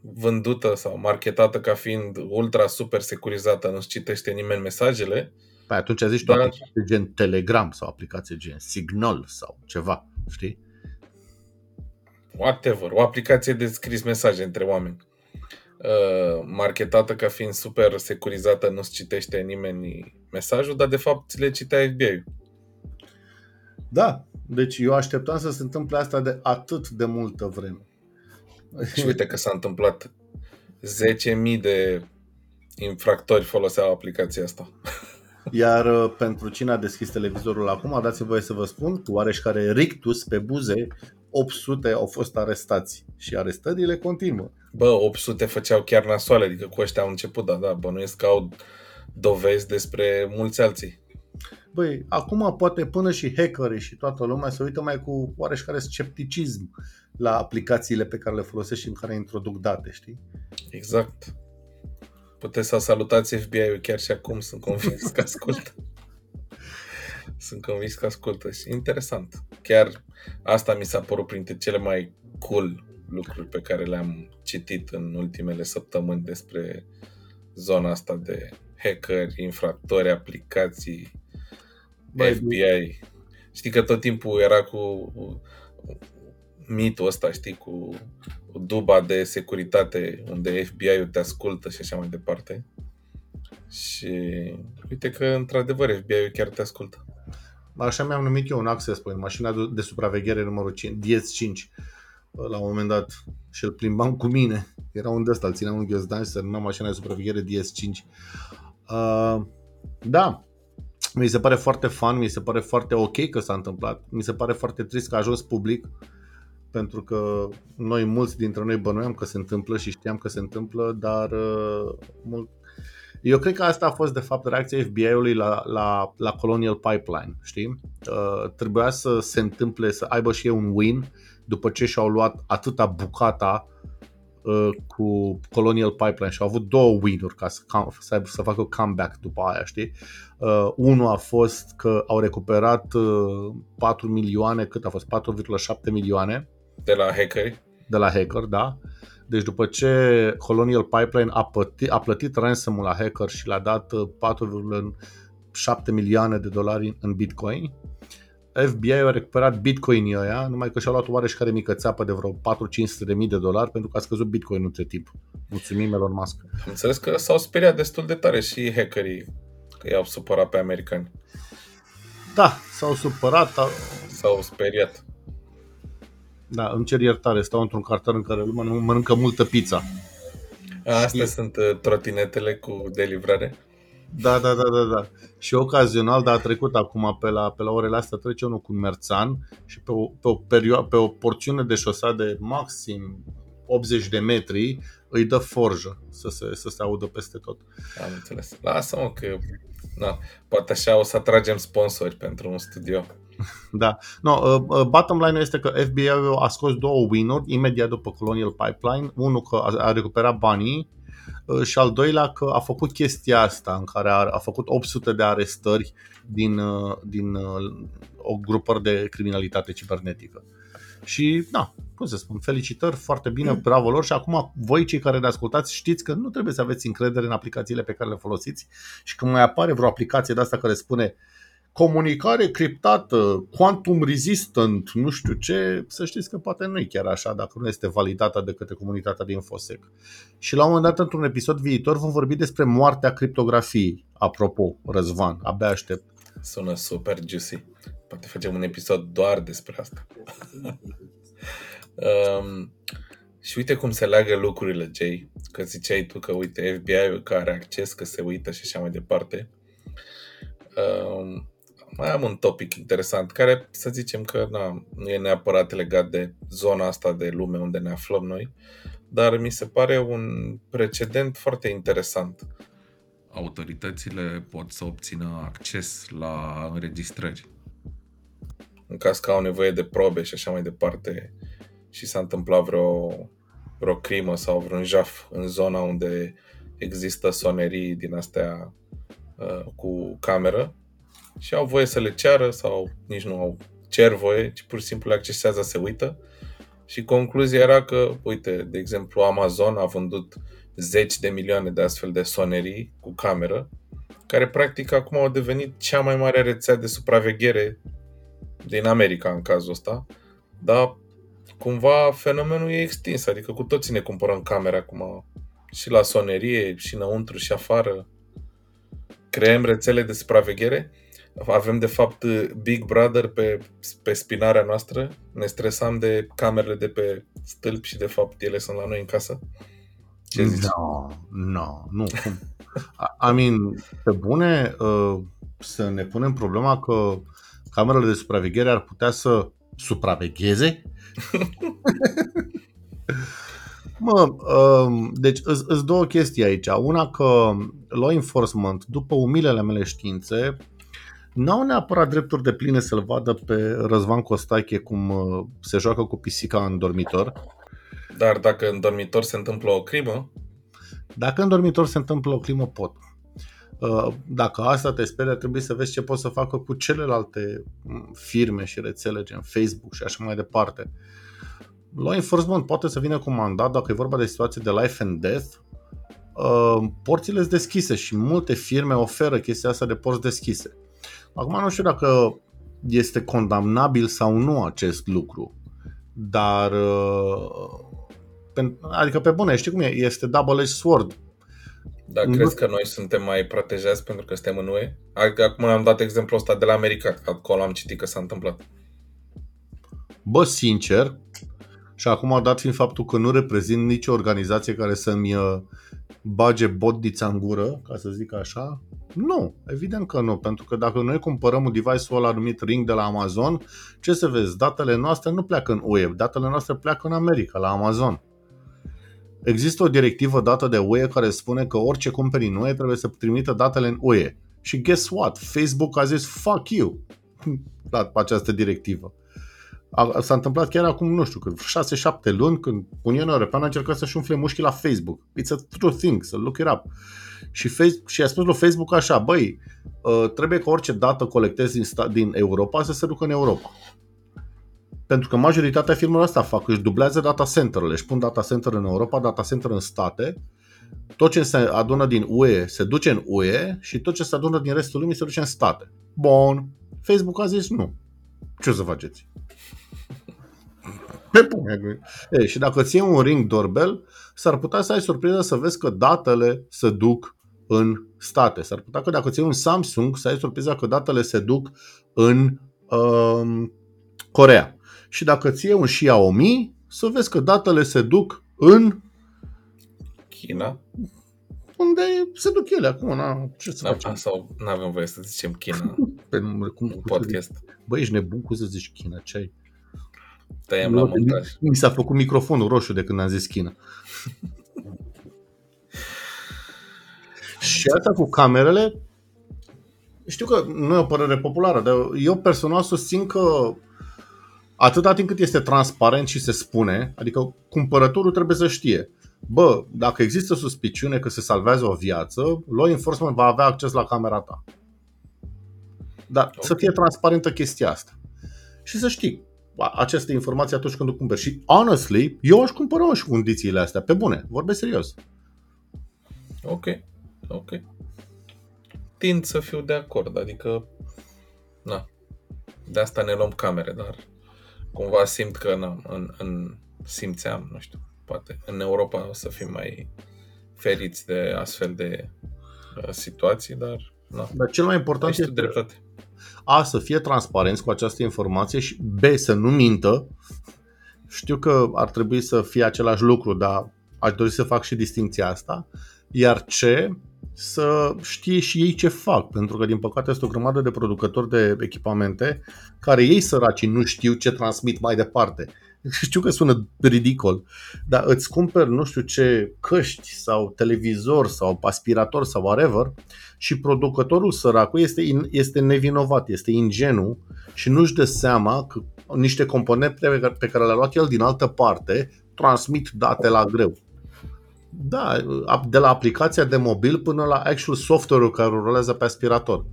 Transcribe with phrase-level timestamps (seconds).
[0.00, 5.32] vândută sau marketată ca fiind ultra super securizată, nu-ți citește nimeni mesajele.
[5.66, 6.38] Păi atunci zici dar...
[6.38, 10.58] o aplicație gen Telegram sau aplicație gen Signal sau ceva, știi?
[12.36, 14.96] Whatever, o aplicație de scris mesaje între oameni.
[15.78, 21.50] Uh, marketată ca fiind super securizată, nu-ți citește nimeni mesajul, dar de fapt ți le
[21.50, 22.24] citea FBI-ul.
[23.88, 27.86] Da, deci eu așteptam să se întâmple asta de atât de multă vreme.
[28.94, 30.10] Și uite că s-a întâmplat
[31.54, 32.02] 10.000 de
[32.76, 34.70] infractori foloseau aplicația asta.
[35.50, 39.72] Iar uh, pentru cine a deschis televizorul acum, dați-mi voie să vă spun, cu oareșcare
[39.72, 40.86] rictus pe buze,
[41.30, 44.50] 800 au fost arestați și arestările continuă.
[44.72, 48.48] Bă, 800 făceau chiar nasoale, adică cu ăștia au început, da, da, bănuiesc că au
[49.12, 51.00] dovezi despre mulți alții.
[51.72, 56.70] Băi, acum poate până și hackerii și toată lumea se uită mai cu oareșcare scepticism
[57.16, 60.20] la aplicațiile pe care le folosești și în care introduc date, știi?
[60.70, 61.34] Exact.
[62.38, 65.74] Puteți să salutați FBI-ul chiar și acum, sunt convins că ascultă.
[67.48, 69.42] sunt convins că ascultă și interesant.
[69.62, 70.04] Chiar
[70.42, 75.62] asta mi s-a părut printre cele mai cool lucruri pe care le-am citit în ultimele
[75.62, 76.84] săptămâni despre
[77.54, 81.12] zona asta de hackeri, infractori, aplicații,
[82.12, 83.00] Băi, FBI.
[83.52, 85.12] Știi că tot timpul era cu
[86.66, 87.94] mitul ăsta, știi, cu
[88.60, 92.64] duba de securitate unde FBI-ul te ascultă și așa mai departe.
[93.70, 94.16] Și
[94.90, 97.04] uite că, într-adevăr, FBI-ul chiar te ascultă.
[97.76, 101.50] Așa mi-am numit eu un Access Point, mașina de supraveghere numărul 5, DS5.
[102.50, 104.74] La un moment dat și îl plimbam cu mine.
[104.92, 108.04] Era un de ăsta, îl țineam un ghiozdan și se numea mașina de supraveghere DS5.
[108.90, 109.42] Uh,
[110.06, 110.44] da,
[111.14, 114.04] mi se pare foarte fun, mi se pare foarte ok că s-a întâmplat.
[114.08, 115.84] Mi se pare foarte trist că a ajuns public.
[115.84, 116.08] Uh,
[116.70, 120.96] pentru că noi, mulți dintre noi bănuiam că se întâmplă și știam că se întâmplă,
[120.98, 122.48] dar uh, mult...
[123.22, 127.36] eu cred că asta a fost de fapt reacția FBI-ului la, la, la Colonial Pipeline,
[127.42, 127.80] știi?
[128.10, 131.04] Uh, trebuia să se întâmple, să aibă și ei un win
[131.48, 133.68] după ce și-au luat atâta bucata
[134.42, 137.62] uh, cu Colonial Pipeline și au avut două win-uri ca să,
[137.98, 139.92] să, să facă comeback după aia, știi?
[140.38, 145.06] Uh, unul a fost că au recuperat uh, 4 milioane, cât a fost?
[145.06, 146.48] 4,7 milioane
[146.84, 147.62] de la hackeri?
[147.86, 148.78] De la hacker, da.
[149.26, 153.92] Deci după ce Colonial Pipeline a plătit, a plătit ransom la hacker și le-a dat
[153.94, 154.00] 4,7
[155.64, 157.72] uh, milioane de dolari în Bitcoin,
[158.66, 162.32] FBI a recuperat Bitcoinii ăia, numai că și-au luat oareși care mică țeapă de vreo
[162.32, 162.38] 4-500
[163.00, 165.10] de mii de dolari pentru că a scăzut Bitcoin între timp.
[165.48, 166.36] Mulțumim Elon Musk.
[166.52, 169.24] Am înțeles că s-au speriat destul de tare și hackerii
[169.78, 171.10] că i-au supărat pe americani.
[172.34, 173.52] Da, s-au supărat.
[174.08, 175.04] S-au speriat.
[176.48, 179.82] Da, îmi cer iertare, stau într-un cartar în care lumea nu mănâncă multă pizza.
[180.84, 181.30] Astea și...
[181.30, 183.54] sunt uh, trotinetele cu delivrare?
[184.10, 185.06] Da, da, da, da, da.
[185.38, 188.72] Și ocazional, dar a trecut acum pe la, pe la orele astea, trece unul cu
[188.72, 193.24] un merțan și pe o, pe o, perio- pe o porțiune de șosea de maxim
[193.66, 194.78] 80 de metri
[195.08, 197.60] îi dă forjă să se, să se audă peste tot.
[198.04, 198.58] Am înțeles.
[198.60, 199.38] Lasă-mă că
[199.96, 203.04] na, poate așa o să atragem sponsori pentru un studio.
[203.72, 203.96] Da.
[204.22, 208.50] No, uh, uh, bottom line este că FBI-ul a scos două win imediat după Colonial
[208.50, 209.12] Pipeline.
[209.14, 210.97] Unul că a, a recuperat banii uh,
[211.62, 215.22] și al doilea că a făcut chestia asta în care a, a făcut 800 de
[215.22, 215.92] arestări
[216.26, 217.86] din, uh, din uh,
[218.16, 220.44] o grupări de criminalitate cibernetică.
[221.04, 224.04] Și, da, cum să spun, felicitări, foarte bine, bravo lor.
[224.04, 227.32] Și acum voi cei care ne ascultați știți că nu trebuie să aveți încredere în
[227.32, 228.68] aplicațiile pe care le folosiți.
[229.04, 231.14] Și când mai apare vreo aplicație de asta care spune
[231.78, 237.34] comunicare criptată, quantum resistant, nu știu ce, să știți că poate nu e chiar așa
[237.34, 239.90] dacă nu este validată de către comunitatea din FOSEC.
[240.38, 244.04] Și la un moment dat, într-un episod viitor, vom vorbi despre moartea criptografiei.
[244.12, 246.02] Apropo, Răzvan, abia aștept.
[246.42, 247.64] Sună super juicy.
[248.08, 250.06] Poate facem un episod doar despre asta.
[252.40, 252.72] um,
[253.40, 255.30] și uite cum se leagă lucrurile, Jay.
[255.52, 258.90] Că ziceai tu că, uite, FBI-ul care are acces, că se uită și așa mai
[258.90, 259.48] departe.
[260.76, 261.48] Um,
[261.96, 266.32] mai am un topic interesant, care să zicem că na, nu e neapărat legat de
[266.50, 268.52] zona asta de lume unde ne aflăm noi,
[269.08, 272.46] dar mi se pare un precedent foarte interesant.
[273.30, 277.48] Autoritățile pot să obțină acces la înregistrări.
[278.86, 281.32] În caz că au nevoie de probe și așa mai departe
[281.90, 283.14] și s-a întâmplat vreo,
[283.78, 286.34] vreo crimă sau vreun jaf în zona unde
[286.76, 288.72] există sonerii din astea
[289.36, 290.74] uh, cu cameră,
[291.38, 293.56] și au voie să le ceară sau nici nu au
[293.88, 296.18] cer voie, ci pur și simplu le accesează, se uită.
[296.86, 300.34] Și concluzia era că, uite, de exemplu, Amazon a vândut
[300.76, 303.68] zeci de milioane de astfel de sonerii cu cameră,
[304.26, 307.80] care practic acum au devenit cea mai mare rețea de supraveghere
[308.66, 310.06] din America în cazul ăsta,
[310.58, 310.96] dar
[311.58, 315.24] cumva fenomenul e extins, adică cu toții ne cumpărăm camere acum
[315.72, 318.08] și la sonerie, și înăuntru, și afară.
[319.30, 320.90] Creăm rețele de supraveghere
[321.46, 322.24] avem de fapt
[322.62, 323.58] Big Brother pe,
[324.02, 328.76] pe spinarea noastră, ne stresam de camerele de pe stâlp și de fapt ele sunt
[328.76, 329.38] la noi în casă.
[330.28, 330.66] Ce zici?
[330.76, 332.06] No, no, nu.
[333.30, 335.18] I mean, pe bune, uh,
[335.58, 337.20] să ne punem problema că
[337.70, 340.82] camerele de supraveghere ar putea să supravegheze?
[343.98, 346.66] Mă, um, deci îți două chestii aici.
[346.66, 347.56] Una că
[347.88, 350.56] law enforcement, după umilele mele științe,
[351.38, 356.16] n-au neapărat drepturi de pline să-l vadă pe Răzvan Costache cum uh, se joacă cu
[356.16, 357.32] pisica în dormitor.
[358.16, 360.30] Dar dacă în dormitor se întâmplă o crimă?
[361.14, 362.92] Dacă în dormitor se întâmplă o crimă, pot.
[363.78, 368.10] Uh, dacă asta te sperie, trebuie să vezi ce poți să facă cu celelalte mm,
[368.14, 370.90] firme și rețele, gen Facebook și așa mai departe.
[371.96, 375.20] Law enforcement poate să vină cu mandat dacă e vorba de situații de life and
[375.20, 375.54] death,
[376.34, 380.76] uh, porțile sunt deschise și multe firme oferă chestia asta de porți deschise.
[381.38, 382.40] Acum nu știu dacă
[382.88, 385.54] este condamnabil sau nu acest lucru,
[386.12, 387.78] dar uh,
[388.90, 391.16] adică pe bune, știi cum e, este double-edged sword.
[392.06, 392.34] Dar nu...
[392.34, 394.96] crezi că noi suntem mai protejați pentru că suntem în UE?
[395.12, 398.60] Adică acum am dat exemplul ăsta de la America, acolo am citit că s-a întâmplat.
[400.22, 401.18] Bă, sincer,
[401.98, 405.58] și acum dat fiind faptul că nu reprezint nicio organizație care să-mi uh,
[406.22, 408.80] bage botdița în gură, ca să zic așa,
[409.14, 412.92] nu, evident că nu, pentru că dacă noi cumpărăm un device-ul ăla numit Ring de
[412.92, 413.60] la Amazon,
[414.00, 417.68] ce să vezi, datele noastre nu pleacă în UE, datele noastre pleacă în America, la
[417.68, 418.20] Amazon.
[419.42, 423.08] Există o directivă dată de UE care spune că orice cumperi în UE trebuie să
[423.08, 424.36] trimită datele în UE.
[424.60, 425.38] Și guess what?
[425.38, 426.98] Facebook a zis fuck you
[427.90, 429.12] la această directivă.
[429.90, 431.40] A, s-a întâmplat chiar acum, nu știu,
[432.30, 435.20] 6-7 luni când Uniunea Europeană a încercat să-și umfle mușchii la Facebook.
[435.20, 436.82] It's a true thing, să look it up.
[437.50, 439.58] Și, Facebook, și a spus la Facebook așa, băi,
[440.02, 443.70] uh, trebuie ca orice dată colectezi din, sta- din Europa să se ducă în Europa.
[445.06, 448.84] Pentru că majoritatea firmelor asta fac, își dublează data center-urile, își pun data center în
[448.84, 450.42] Europa, data center în state,
[451.16, 454.58] tot ce se adună din UE se duce în UE și tot ce se adună
[454.58, 455.92] din restul lumii se duce în state.
[456.14, 456.68] Bun.
[457.02, 457.94] Facebook a zis nu.
[458.60, 459.28] Ce o să faceți?
[461.32, 461.98] Pe pune.
[462.30, 464.04] E, și dacă ții un ring doorbell,
[464.34, 467.36] s-ar putea să ai surpriză să vezi că datele se duc
[467.66, 468.62] în state.
[468.62, 471.72] S-ar putea că dacă ții un Samsung, să ai surpriza că datele se duc
[472.14, 473.72] în um,
[474.30, 474.76] Corea.
[475.08, 479.00] Și dacă ții un Xiaomi, să vezi că datele se duc în
[480.28, 480.80] China.
[481.78, 482.02] Unde
[482.34, 484.14] se duc ele acum, na, ce să facem?
[484.14, 485.94] Sau nu avem voie să zicem China.
[486.28, 486.38] Pe,
[486.74, 487.50] cum, un podcast.
[487.84, 489.52] Băi, ești nebun cu să zici China, ce ai?
[490.66, 491.48] Tăiem la montaj.
[491.60, 493.76] Mi s-a făcut microfonul roșu de când am zis China.
[497.60, 499.00] și asta cu camerele,
[500.26, 503.74] știu că nu e o părere populară, dar eu personal susțin că
[504.76, 509.10] atâta timp cât este transparent și se spune, adică cumpărătorul trebuie să știe,
[509.46, 512.40] bă, dacă există suspiciune că se salvează o viață,
[512.76, 514.64] law enforcement va avea acces la camera ta.
[516.26, 516.58] Dar okay.
[516.60, 518.18] să fie transparentă chestia asta.
[518.82, 519.46] Și să știi
[519.94, 521.40] aceste informații atunci când o cumperi.
[521.40, 525.14] Și, honestly, eu aș cumpăra și condițiile astea, pe bune, vorbesc serios.
[526.62, 526.86] Ok,
[527.48, 527.70] ok.
[529.18, 530.86] Tind să fiu de acord, adică,
[531.82, 532.06] na,
[532.90, 534.16] de asta ne luăm camere, dar
[534.92, 537.98] cumva simt că, na, în, în simțeam, nu știu,
[538.28, 540.08] poate în Europa o să fim mai
[540.76, 542.28] feriți de astfel de
[542.96, 544.48] uh, situații, dar, na.
[544.54, 545.94] Dar cel mai important este dreptate.
[546.64, 550.28] A, să fie transparenți cu această informație și B, să nu mintă.
[551.28, 555.48] Știu că ar trebui să fie același lucru, dar aș dori să fac și distinția
[555.48, 555.86] asta.
[556.30, 557.10] Iar C,
[557.52, 561.48] să știe și ei ce fac, pentru că din păcate este o grămadă de producători
[561.48, 562.60] de echipamente
[563.00, 565.66] care ei săraci nu știu ce transmit mai departe.
[566.10, 567.62] Știu că sună ridicol,
[568.06, 573.12] dar îți cumperi nu știu ce căști sau televizor sau aspirator sau whatever
[573.56, 577.38] și producătorul săracul este, este nevinovat, este ingenu
[577.74, 579.00] și nu-și dă seama că
[579.36, 580.28] niște componente
[580.58, 583.96] pe care le-a luat el din altă parte transmit date la greu.
[584.90, 585.36] Da,
[585.88, 589.84] de la aplicația de mobil până la actual software-ul care rulează pe aspirator.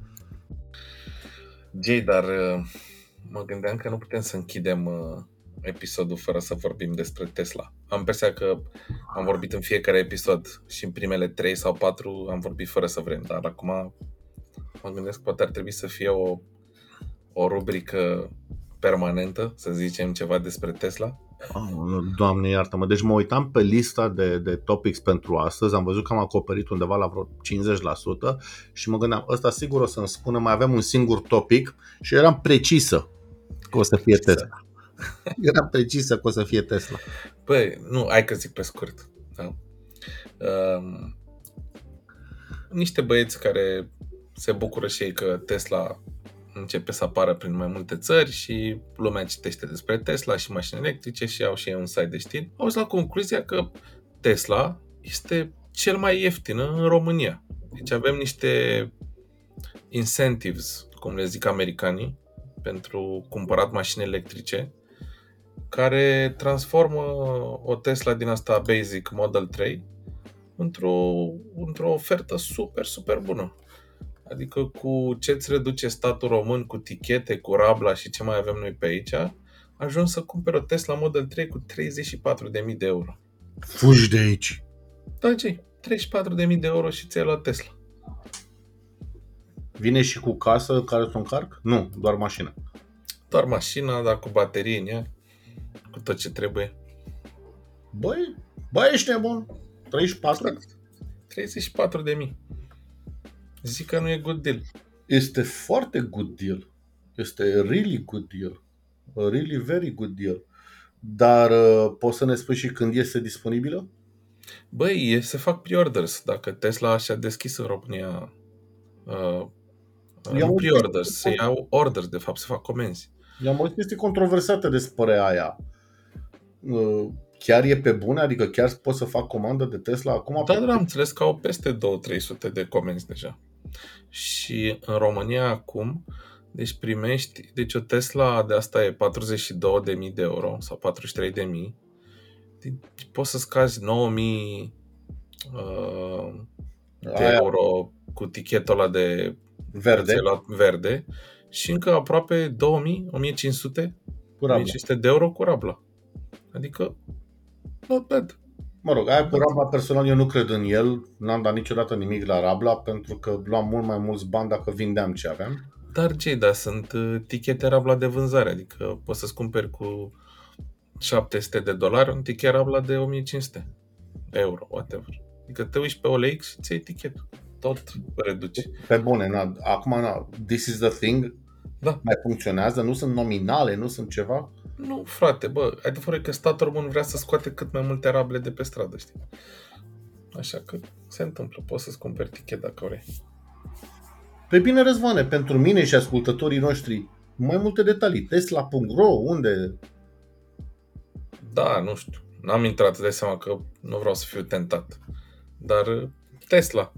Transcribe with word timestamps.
Jay, 1.80 2.01
dar 2.01 2.24
uh, 2.24 2.66
mă 3.30 3.43
gândeam 3.45 3.76
că 3.76 3.89
nu 3.89 3.97
putem 3.97 4.22
să 4.22 4.36
închidem 4.36 4.86
uh, 4.86 5.24
episodul 5.62 6.18
fără 6.18 6.39
să 6.39 6.56
vorbim 6.60 6.91
despre 6.91 7.26
Tesla. 7.26 7.74
Am 7.88 7.97
impresia 7.97 8.34
că 8.34 8.62
am 9.16 9.26
vorbit 9.26 9.53
în 9.53 9.62
fiecare 9.62 9.97
episod 9.97 10.64
și 10.68 10.86
în 10.86 10.91
primele 10.91 11.28
3 11.28 11.56
sau 11.56 11.74
4 11.74 12.28
am 12.32 12.39
vorbit 12.39 12.70
fără 12.70 12.86
să 12.86 13.01
vrem, 13.01 13.24
dar 13.28 13.39
acum 13.45 13.93
mă 14.84 14.89
gândesc 14.89 15.18
că 15.18 15.24
poate 15.24 15.43
ar 15.43 15.49
trebui 15.49 15.72
să 15.72 15.88
fie 15.88 16.10
o, 16.10 16.39
o 17.34 17.47
rubrică 17.47 18.30
permanentă, 18.80 19.53
să 19.56 19.72
zicem 19.72 20.14
ceva 20.14 20.38
despre 20.39 20.72
Tesla. 20.72 21.20
Oh, 21.53 22.03
doamne 22.18 22.49
iartă-mă, 22.49 22.86
deci 22.86 23.01
mă 23.01 23.14
uitam 23.14 23.51
pe 23.51 23.62
lista 23.62 24.10
de, 24.10 24.38
de 24.38 24.56
topics 24.56 24.99
pentru 24.99 25.36
astăzi, 25.36 25.76
am 25.76 25.84
văzut 25.84 26.03
că 26.03 26.14
am 26.14 26.20
acoperit 26.20 26.70
undeva 26.70 26.95
la 26.95 27.08
vreo 27.08 27.28
50% 28.34 28.38
și 28.74 28.89
mă 28.89 28.97
gândeam, 28.97 29.26
ăsta 29.30 29.49
sigur 29.49 29.82
o 29.82 29.86
să-mi 29.86 30.08
spună, 30.08 30.39
mai 30.39 30.53
avem 30.53 30.74
un 30.74 30.82
singur 30.82 31.22
topic 31.22 31.76
și 32.01 32.16
eram 32.16 32.39
precisă 32.41 33.10
că 33.70 33.78
o 33.78 33.84
să 33.84 33.95
fie 33.95 34.18
Tesla. 34.18 34.64
Era 35.49 35.63
precisă 35.65 36.15
că 36.15 36.27
o 36.27 36.29
să 36.31 36.43
fie 36.43 36.61
Tesla. 36.61 36.97
Păi, 37.43 37.77
nu, 37.89 38.05
hai 38.09 38.25
că 38.25 38.35
zic 38.35 38.51
pe 38.51 38.61
scurt. 38.61 39.09
Da? 39.35 39.55
Um, 40.47 41.17
niște 42.69 43.01
băieți 43.01 43.39
care 43.39 43.89
se 44.33 44.51
bucură 44.51 44.87
și 44.87 45.03
ei 45.03 45.13
că 45.13 45.41
Tesla 45.45 45.99
începe 46.53 46.91
să 46.91 47.03
apară 47.03 47.35
prin 47.35 47.55
mai 47.55 47.67
multe 47.67 47.97
țări 47.97 48.31
și 48.31 48.77
lumea 48.95 49.25
citește 49.25 49.65
despre 49.65 49.97
Tesla 49.97 50.37
și 50.37 50.51
mașini 50.51 50.79
electrice 50.79 51.25
și 51.25 51.43
au 51.43 51.55
și 51.55 51.69
ei 51.69 51.75
un 51.75 51.85
site 51.85 52.05
de 52.05 52.17
știri, 52.17 52.49
au 52.57 52.65
ajuns 52.65 52.73
la 52.75 52.85
concluzia 52.85 53.45
că 53.45 53.71
Tesla 54.21 54.81
este 55.01 55.53
cel 55.71 55.97
mai 55.97 56.21
ieftin 56.21 56.59
în 56.59 56.87
România. 56.87 57.43
Deci 57.73 57.91
avem 57.91 58.15
niște 58.15 58.91
incentives, 59.89 60.87
cum 60.99 61.15
le 61.15 61.25
zic 61.25 61.45
americanii, 61.45 62.19
pentru 62.61 63.25
cumpărat 63.29 63.71
mașini 63.71 64.03
electrice 64.03 64.73
care 65.70 66.34
transformă 66.38 67.01
o 67.63 67.76
Tesla 67.76 68.13
din 68.13 68.28
asta 68.28 68.61
Basic 68.66 69.09
Model 69.11 69.45
3 69.45 69.84
într-o, 70.55 71.26
într-o 71.55 71.91
ofertă 71.91 72.38
super, 72.38 72.86
super 72.86 73.20
bună. 73.20 73.55
Adică 74.32 74.63
cu 74.63 75.18
ce 75.20 75.32
îți 75.32 75.51
reduce 75.51 75.88
statul 75.88 76.28
român, 76.28 76.63
cu 76.63 76.78
tichete, 76.78 77.38
cu 77.38 77.55
rabla 77.55 77.93
și 77.93 78.09
ce 78.09 78.24
mai 78.24 78.38
avem 78.38 78.55
noi 78.59 78.74
pe 78.74 78.86
aici, 78.86 79.13
ajung 79.78 80.07
să 80.07 80.22
cumperi 80.22 80.57
o 80.57 80.59
Tesla 80.59 80.93
Model 80.95 81.26
3 81.26 81.47
cu 81.47 81.66
34.000 82.68 82.78
de 82.78 82.86
euro. 82.86 83.18
Fugi 83.59 84.09
de 84.09 84.18
aici! 84.18 84.63
Da, 85.20 85.36
ce 85.36 85.63
34.000 86.47 86.59
de 86.59 86.68
euro 86.68 86.89
și 86.89 87.07
ți-ai 87.07 87.24
luat 87.24 87.41
Tesla. 87.41 87.78
Vine 89.72 90.01
și 90.01 90.20
cu 90.20 90.36
casă 90.36 90.84
care 90.84 91.03
să 91.03 91.11
o 91.13 91.18
încarc? 91.18 91.59
Nu, 91.63 91.89
doar 91.97 92.16
mașina. 92.16 92.53
Doar 93.30 93.43
mașina, 93.43 94.01
dar 94.01 94.20
cu 94.20 94.30
baterie 94.30 94.80
în 94.80 94.88
ea 94.88 95.14
cu 95.91 95.99
tot 95.99 96.17
ce 96.17 96.30
trebuie. 96.30 96.76
Băi, 97.91 98.36
băi, 98.71 98.89
ești 98.93 99.09
nebun. 99.09 99.45
34? 99.89 100.47
Exact. 100.47 100.78
34 101.28 102.01
de 102.01 102.13
mii. 102.13 102.38
Zic 103.63 103.86
că 103.86 103.99
nu 103.99 104.09
e 104.09 104.17
good 104.17 104.41
deal. 104.41 104.61
Este 105.05 105.41
foarte 105.41 105.99
good 105.99 106.36
deal. 106.36 106.67
Este 107.15 107.61
really 107.61 108.03
good 108.03 108.28
deal. 108.39 108.63
A 109.15 109.30
really 109.30 109.57
very 109.57 109.93
good 109.93 110.15
deal. 110.15 110.43
Dar 110.99 111.51
uh, 111.51 111.95
poți 111.99 112.17
să 112.17 112.26
ne 112.26 112.36
spui 112.36 112.55
și 112.55 112.67
când 112.67 112.95
este 112.95 113.19
disponibilă? 113.19 113.89
Băi, 114.69 115.21
se 115.21 115.38
fac 115.38 115.61
pre-orders. 115.61 116.23
Dacă 116.26 116.51
Tesla 116.51 116.97
și-a 116.97 117.15
deschis 117.15 117.57
în 117.57 117.65
România 117.65 118.34
uh, 119.03 119.47
nu 120.32 120.53
pre-orders, 120.53 121.09
se 121.09 121.34
iau 121.38 121.67
orders, 121.69 122.07
de 122.07 122.17
fapt, 122.17 122.38
se 122.38 122.45
fac 122.47 122.61
comenzi. 122.61 123.11
I-am 123.43 123.59
auzit 123.59 123.75
chestii 123.75 123.95
controversate 123.95 124.69
despre 124.69 125.19
aia. 125.19 125.57
Uh, 126.59 127.07
chiar 127.39 127.63
e 127.63 127.77
pe 127.77 127.91
bune? 127.91 128.21
Adică 128.21 128.45
chiar 128.45 128.73
pot 128.73 128.95
să 128.95 129.05
fac 129.05 129.27
comandă 129.27 129.65
de 129.65 129.77
Tesla 129.77 130.13
acum? 130.13 130.43
Da, 130.45 130.59
da, 130.59 130.73
am 130.73 130.79
înțeles 130.79 131.11
că 131.11 131.23
au 131.23 131.36
peste 131.36 131.77
2-300 132.49 132.51
de 132.53 132.65
comenzi 132.65 133.07
deja. 133.07 133.39
Și 134.09 134.77
în 134.86 134.97
România 134.97 135.47
acum, 135.47 136.05
deci 136.51 136.73
primești, 136.73 137.51
deci 137.53 137.73
o 137.73 137.79
Tesla 137.79 138.43
de 138.43 138.53
asta 138.53 138.83
e 138.83 138.97
42.000 140.09 140.13
de 140.13 140.21
euro 140.21 140.57
sau 140.59 140.79
43.000. 141.23 141.73
Deci 142.59 143.09
poți 143.11 143.31
să 143.31 143.38
scazi 143.38 143.79
9.000 143.79 143.86
uh, 145.53 146.33
de 146.99 147.23
Aia. 147.23 147.33
euro 147.33 147.91
cu 148.13 148.25
tichetul 148.25 148.79
ăla 148.79 148.89
de 148.89 149.36
verde. 149.71 150.13
verde 150.47 151.05
și 151.56 151.72
încă 151.72 151.93
aproape 151.93 152.47
2000, 152.47 153.08
1500, 153.12 153.95
1500 154.39 154.95
de 154.95 155.08
euro 155.08 155.32
cu 155.32 155.43
rabla. 155.43 155.84
Adică, 156.53 156.95
not 157.88 158.08
bad. 158.08 158.39
Mă 158.82 158.93
rog, 158.93 159.10
aia 159.10 159.30
cu 159.30 159.38
Rabla 159.38 159.66
personal 159.66 160.08
eu 160.08 160.16
nu 160.16 160.26
cred 160.26 160.49
în 160.49 160.64
el, 160.64 161.01
n-am 161.18 161.41
dat 161.41 161.53
niciodată 161.53 161.95
nimic 161.95 162.26
la 162.26 162.39
Rabla 162.39 162.78
pentru 162.78 163.18
că 163.18 163.41
luam 163.43 163.68
mult 163.68 163.86
mai 163.86 163.97
mulți 163.97 164.28
bani 164.28 164.49
dacă 164.49 164.72
vindeam 164.72 165.14
ce 165.14 165.28
aveam. 165.28 165.74
Dar 165.93 166.16
ce, 166.16 166.36
da, 166.36 166.53
sunt 166.53 166.91
uh, 166.91 167.16
tichete 167.28 167.68
Rabla 167.68 167.95
de 167.95 168.06
vânzare, 168.06 168.49
adică 168.49 169.01
poți 169.06 169.20
să-ți 169.20 169.34
cumperi 169.34 169.70
cu 169.70 170.12
700 170.99 171.60
de 171.60 171.74
dolari 171.74 172.12
un 172.12 172.22
tichet 172.22 172.51
Rabla 172.51 172.80
de 172.80 172.95
1500 172.97 173.68
euro, 174.32 174.68
whatever. 174.70 175.22
Adică 175.43 175.64
te 175.64 175.80
uiți 175.80 175.99
pe 175.99 176.08
OLX 176.08 176.49
și 176.49 176.62
ți 176.62 176.74
etichetul. 176.74 177.28
Tot 177.60 177.84
reduci. 178.16 178.70
Pe 178.88 178.97
bune, 178.97 179.28
na, 179.28 179.53
acum, 179.64 179.99
na, 179.99 180.30
this 180.47 180.66
is 180.66 180.78
the 180.78 180.89
thing, 180.89 181.34
da. 181.86 181.99
mai 182.03 182.15
funcționează, 182.21 182.81
nu 182.81 182.93
sunt 182.93 183.13
nominale, 183.13 183.75
nu 183.75 183.88
sunt 183.88 184.09
ceva. 184.09 184.49
Nu, 184.75 185.03
frate, 185.05 185.47
bă, 185.47 185.77
adevărul 185.83 186.19
e 186.19 186.21
că 186.21 186.31
statul 186.31 186.67
român 186.67 186.89
vrea 186.89 187.03
să 187.03 187.17
scoate 187.17 187.51
cât 187.51 187.73
mai 187.73 187.81
multe 187.81 188.09
rable 188.09 188.39
de 188.39 188.51
pe 188.51 188.63
stradă, 188.63 188.97
știi? 188.97 189.27
Așa 190.38 190.61
că 190.65 190.79
se 191.07 191.23
întâmplă, 191.23 191.63
poți 191.65 191.83
să-ți 191.83 191.97
cumperi 191.97 192.29
tichet 192.29 192.61
dacă 192.61 192.86
vrei. 192.86 193.03
Pe 194.49 194.59
bine, 194.59 194.81
Răzvane, 194.81 195.25
pentru 195.25 195.57
mine 195.57 195.86
și 195.86 195.95
ascultătorii 195.95 196.59
noștri, 196.59 197.09
mai 197.36 197.57
multe 197.57 197.83
detalii. 197.83 198.21
Tesla.ro, 198.21 199.07
unde? 199.07 199.79
Da, 201.53 201.79
nu 201.79 201.95
știu. 201.95 202.19
N-am 202.41 202.63
intrat, 202.63 202.99
de 202.99 203.09
seama 203.09 203.38
că 203.38 203.57
nu 203.79 203.97
vreau 203.97 204.13
să 204.13 204.25
fiu 204.27 204.41
tentat. 204.41 204.99
Dar 205.57 206.09
Tesla. 206.47 206.91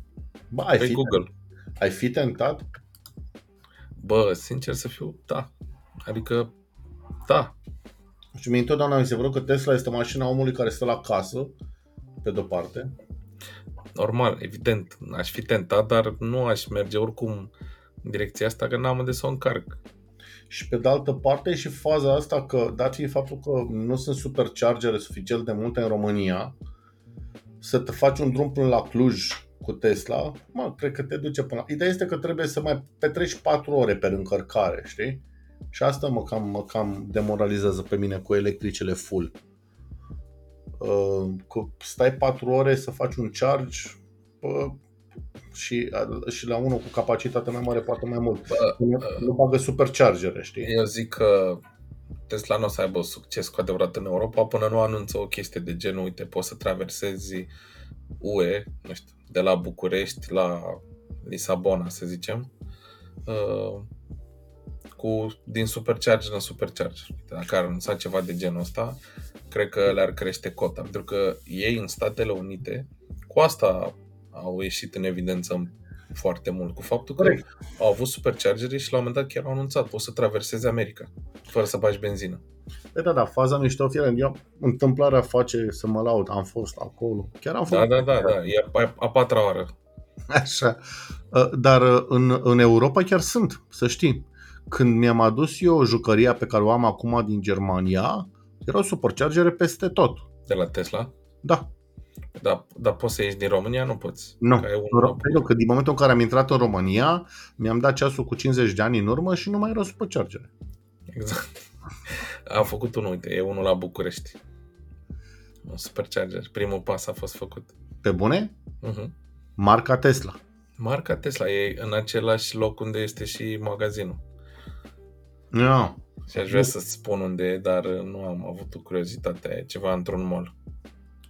Ba, 0.49 0.63
ai 0.63 0.77
pe 0.77 0.85
fi 0.85 0.93
Google. 0.93 1.33
Ai 1.79 1.89
fi 1.89 2.09
tentat? 2.09 2.61
Bă, 4.07 4.31
sincer 4.33 4.73
să 4.73 4.87
fiu, 4.87 5.19
da. 5.25 5.51
Adică, 6.05 6.53
da. 7.27 7.55
Și 8.39 8.49
mie 8.49 8.59
întotdeauna 8.59 8.99
mi 8.99 9.05
se 9.05 9.15
părut 9.15 9.33
că 9.33 9.39
Tesla 9.39 9.73
este 9.73 9.89
mașina 9.89 10.27
omului 10.27 10.53
care 10.53 10.69
stă 10.69 10.85
la 10.85 10.99
casă, 10.99 11.49
pe 12.23 12.31
de-o 12.31 12.43
parte. 12.43 12.95
Normal, 13.93 14.37
evident, 14.39 14.97
aș 15.17 15.31
fi 15.31 15.41
tentat, 15.41 15.87
dar 15.87 16.15
nu 16.19 16.45
aș 16.45 16.65
merge 16.65 16.97
oricum 16.97 17.51
în 18.03 18.11
direcția 18.11 18.45
asta, 18.45 18.67
că 18.67 18.77
n-am 18.77 18.97
unde 18.97 19.11
să 19.11 19.25
o 19.25 19.29
încarc. 19.29 19.77
Și 20.47 20.67
pe 20.67 20.77
de 20.77 20.89
altă 20.89 21.13
parte 21.13 21.55
și 21.55 21.67
faza 21.67 22.13
asta 22.13 22.45
că, 22.45 22.73
dat 22.75 22.95
fiind 22.95 23.11
faptul 23.11 23.39
că 23.39 23.65
nu 23.69 23.95
sunt 23.95 24.15
superchargere 24.15 24.97
suficient 24.97 25.45
de 25.45 25.51
multe 25.51 25.81
în 25.81 25.87
România, 25.87 26.55
să 27.59 27.79
te 27.79 27.91
faci 27.91 28.19
un 28.19 28.31
drum 28.31 28.51
până 28.51 28.67
la 28.67 28.81
Cluj 28.81 29.46
cu 29.67 29.73
Tesla, 29.73 30.31
mă, 30.51 30.73
cred 30.77 30.91
că 30.91 31.03
te 31.03 31.17
duce 31.17 31.43
până 31.43 31.63
la... 31.67 31.73
Ideea 31.73 31.89
este 31.89 32.05
că 32.05 32.17
trebuie 32.17 32.47
să 32.47 32.61
mai 32.61 32.83
petreci 32.99 33.35
4 33.35 33.71
ore 33.71 33.95
pe 33.95 34.07
încărcare, 34.07 34.83
știi? 34.85 35.21
Și 35.69 35.83
asta 35.83 36.07
mă 36.07 36.23
cam, 36.23 36.49
mă 36.49 36.63
cam 36.63 37.07
demoralizează 37.09 37.81
pe 37.81 37.95
mine 37.95 38.17
cu 38.17 38.35
electricele 38.35 38.93
full. 38.93 39.31
Uh, 40.79 41.29
cu, 41.47 41.75
stai 41.79 42.13
4 42.13 42.49
ore 42.49 42.75
să 42.75 42.91
faci 42.91 43.15
un 43.15 43.29
charge 43.29 43.79
uh, 44.39 44.71
și, 45.53 45.89
și 46.27 46.47
la 46.47 46.57
unul 46.57 46.77
cu 46.77 46.89
capacitate 46.93 47.51
mai 47.51 47.61
mare 47.65 47.81
poate 47.81 48.05
mai 48.05 48.19
mult. 48.19 48.47
Bă, 48.47 48.75
nu, 48.77 48.97
nu 49.19 49.33
bagă 49.33 49.57
superchargere, 49.57 50.43
știi? 50.43 50.65
Eu 50.77 50.83
zic 50.83 51.09
că 51.09 51.59
Tesla 52.27 52.57
nu 52.57 52.65
o 52.65 52.67
să 52.67 52.81
aibă 52.81 53.01
succes 53.01 53.47
cu 53.47 53.61
adevărat 53.61 53.95
în 53.95 54.05
Europa 54.05 54.43
până 54.43 54.67
nu 54.71 54.79
anunță 54.79 55.17
o 55.17 55.27
chestie 55.27 55.61
de 55.61 55.75
genul, 55.75 56.03
uite, 56.03 56.25
poți 56.25 56.47
să 56.47 56.55
traversezi 56.55 57.47
UE, 58.19 58.63
nu 58.81 58.93
știu, 58.93 59.16
de 59.27 59.39
la 59.39 59.55
București 59.55 60.31
la 60.31 60.61
Lisabona, 61.23 61.89
să 61.89 62.05
zicem, 62.05 62.51
uh, 63.25 63.81
cu, 64.97 65.27
din 65.43 65.65
supercharger 65.65 66.33
în 66.33 66.39
supercharger. 66.39 67.07
Dacă 67.27 67.55
ar 67.55 67.63
anunța 67.63 67.95
ceva 67.95 68.21
de 68.21 68.35
genul 68.35 68.59
ăsta, 68.59 68.97
cred 69.49 69.69
că 69.69 69.91
le-ar 69.91 70.13
crește 70.13 70.51
cota. 70.51 70.81
Pentru 70.81 71.03
că 71.03 71.37
ei 71.43 71.77
în 71.77 71.87
Statele 71.87 72.31
Unite, 72.31 72.87
cu 73.27 73.39
asta 73.39 73.95
au 74.31 74.59
ieșit 74.59 74.95
în 74.95 75.03
evidență 75.03 75.71
foarte 76.13 76.49
mult, 76.49 76.75
cu 76.75 76.81
faptul 76.81 77.15
că 77.15 77.21
Correct. 77.21 77.57
au 77.79 77.91
avut 77.91 78.07
superchargere 78.07 78.77
și 78.77 78.91
la 78.91 78.97
un 78.97 79.03
moment 79.03 79.21
dat 79.21 79.33
chiar 79.33 79.45
au 79.45 79.51
anunțat, 79.51 79.87
poți 79.87 80.03
să 80.03 80.11
traversezi 80.11 80.67
America, 80.67 81.11
fără 81.43 81.65
să 81.65 81.77
bagi 81.77 81.99
benzină. 81.99 82.41
Da, 82.97 83.03
da, 83.03 83.13
da, 83.13 83.25
faza 83.25 83.57
mișto, 83.57 83.89
fie 83.89 84.13
eu, 84.15 84.35
întâmplarea 84.59 85.21
face 85.21 85.67
să 85.69 85.87
mă 85.87 86.01
laud, 86.01 86.27
am 86.29 86.43
fost 86.43 86.77
acolo, 86.77 87.29
chiar 87.39 87.55
am 87.55 87.65
fost. 87.65 87.79
Da, 87.79 87.85
da, 87.85 88.01
da, 88.01 88.21
da, 88.21 88.45
e 88.45 88.69
a, 88.71 88.93
a 88.99 89.09
patra 89.09 89.45
oară. 89.45 89.67
Așa, 90.41 90.77
ă, 91.33 91.49
dar 91.59 91.81
ă, 91.81 92.05
în, 92.09 92.39
în 92.43 92.59
Europa 92.59 93.03
chiar 93.03 93.19
sunt, 93.19 93.63
să 93.69 93.87
știi. 93.87 94.25
Când 94.69 94.97
mi-am 94.97 95.21
adus 95.21 95.61
eu 95.61 95.83
jucăria 95.83 96.33
pe 96.33 96.45
care 96.45 96.63
o 96.63 96.71
am 96.71 96.85
acum 96.85 97.23
din 97.25 97.41
Germania, 97.41 98.27
erau 98.65 98.81
superchargere 98.81 99.51
peste 99.51 99.87
tot. 99.87 100.17
De 100.47 100.53
la 100.53 100.67
Tesla? 100.67 101.11
Da. 101.41 101.69
Dar 102.41 102.65
da, 102.77 102.93
poți 102.93 103.15
să 103.15 103.23
ieși 103.23 103.37
din 103.37 103.47
România? 103.47 103.85
Nu 103.85 103.97
poți. 103.97 104.35
Nu, 104.39 104.59
pentru 105.21 105.41
că 105.41 105.53
din 105.53 105.65
momentul 105.67 105.91
în 105.91 105.97
care 105.97 106.11
am 106.11 106.19
intrat 106.19 106.51
în 106.51 106.57
România, 106.57 107.27
mi-am 107.55 107.79
dat 107.79 107.93
ceasul 107.93 108.23
cu 108.23 108.35
50 108.35 108.73
de 108.73 108.81
ani 108.81 108.99
în 108.99 109.07
urmă 109.07 109.35
și 109.35 109.49
nu 109.49 109.57
mai 109.57 109.69
era 109.69 109.83
superchargere. 109.83 110.53
Exact. 111.03 111.67
Am 112.49 112.63
făcut 112.63 112.95
unul, 112.95 113.11
uite, 113.11 113.33
e 113.33 113.41
unul 113.41 113.63
la 113.63 113.73
București. 113.73 114.31
Un 115.69 115.77
supercharger. 115.77 116.49
Primul 116.51 116.81
pas 116.81 117.07
a 117.07 117.13
fost 117.13 117.35
făcut. 117.35 117.69
Pe 118.01 118.11
bune? 118.11 118.51
Uh-huh. 118.83 119.09
Marca 119.55 119.97
Tesla. 119.97 120.39
Marca 120.75 121.15
Tesla 121.17 121.49
e 121.49 121.75
în 121.79 121.93
același 121.93 122.55
loc 122.55 122.79
unde 122.79 122.99
este 122.99 123.25
și 123.25 123.57
magazinul. 123.61 124.19
Nu. 125.49 125.61
No. 125.61 125.95
Și 126.29 126.37
aș 126.37 126.49
vrea 126.49 126.61
să-ți 126.61 126.91
spun 126.91 127.19
unde 127.19 127.43
e, 127.43 127.57
dar 127.57 127.85
nu 127.85 128.25
am 128.25 128.45
avut 128.45 128.75
o 128.75 128.79
curiozitate. 128.79 129.49
E 129.49 129.65
ceva 129.65 129.93
într-un 129.93 130.25
mall. 130.25 130.55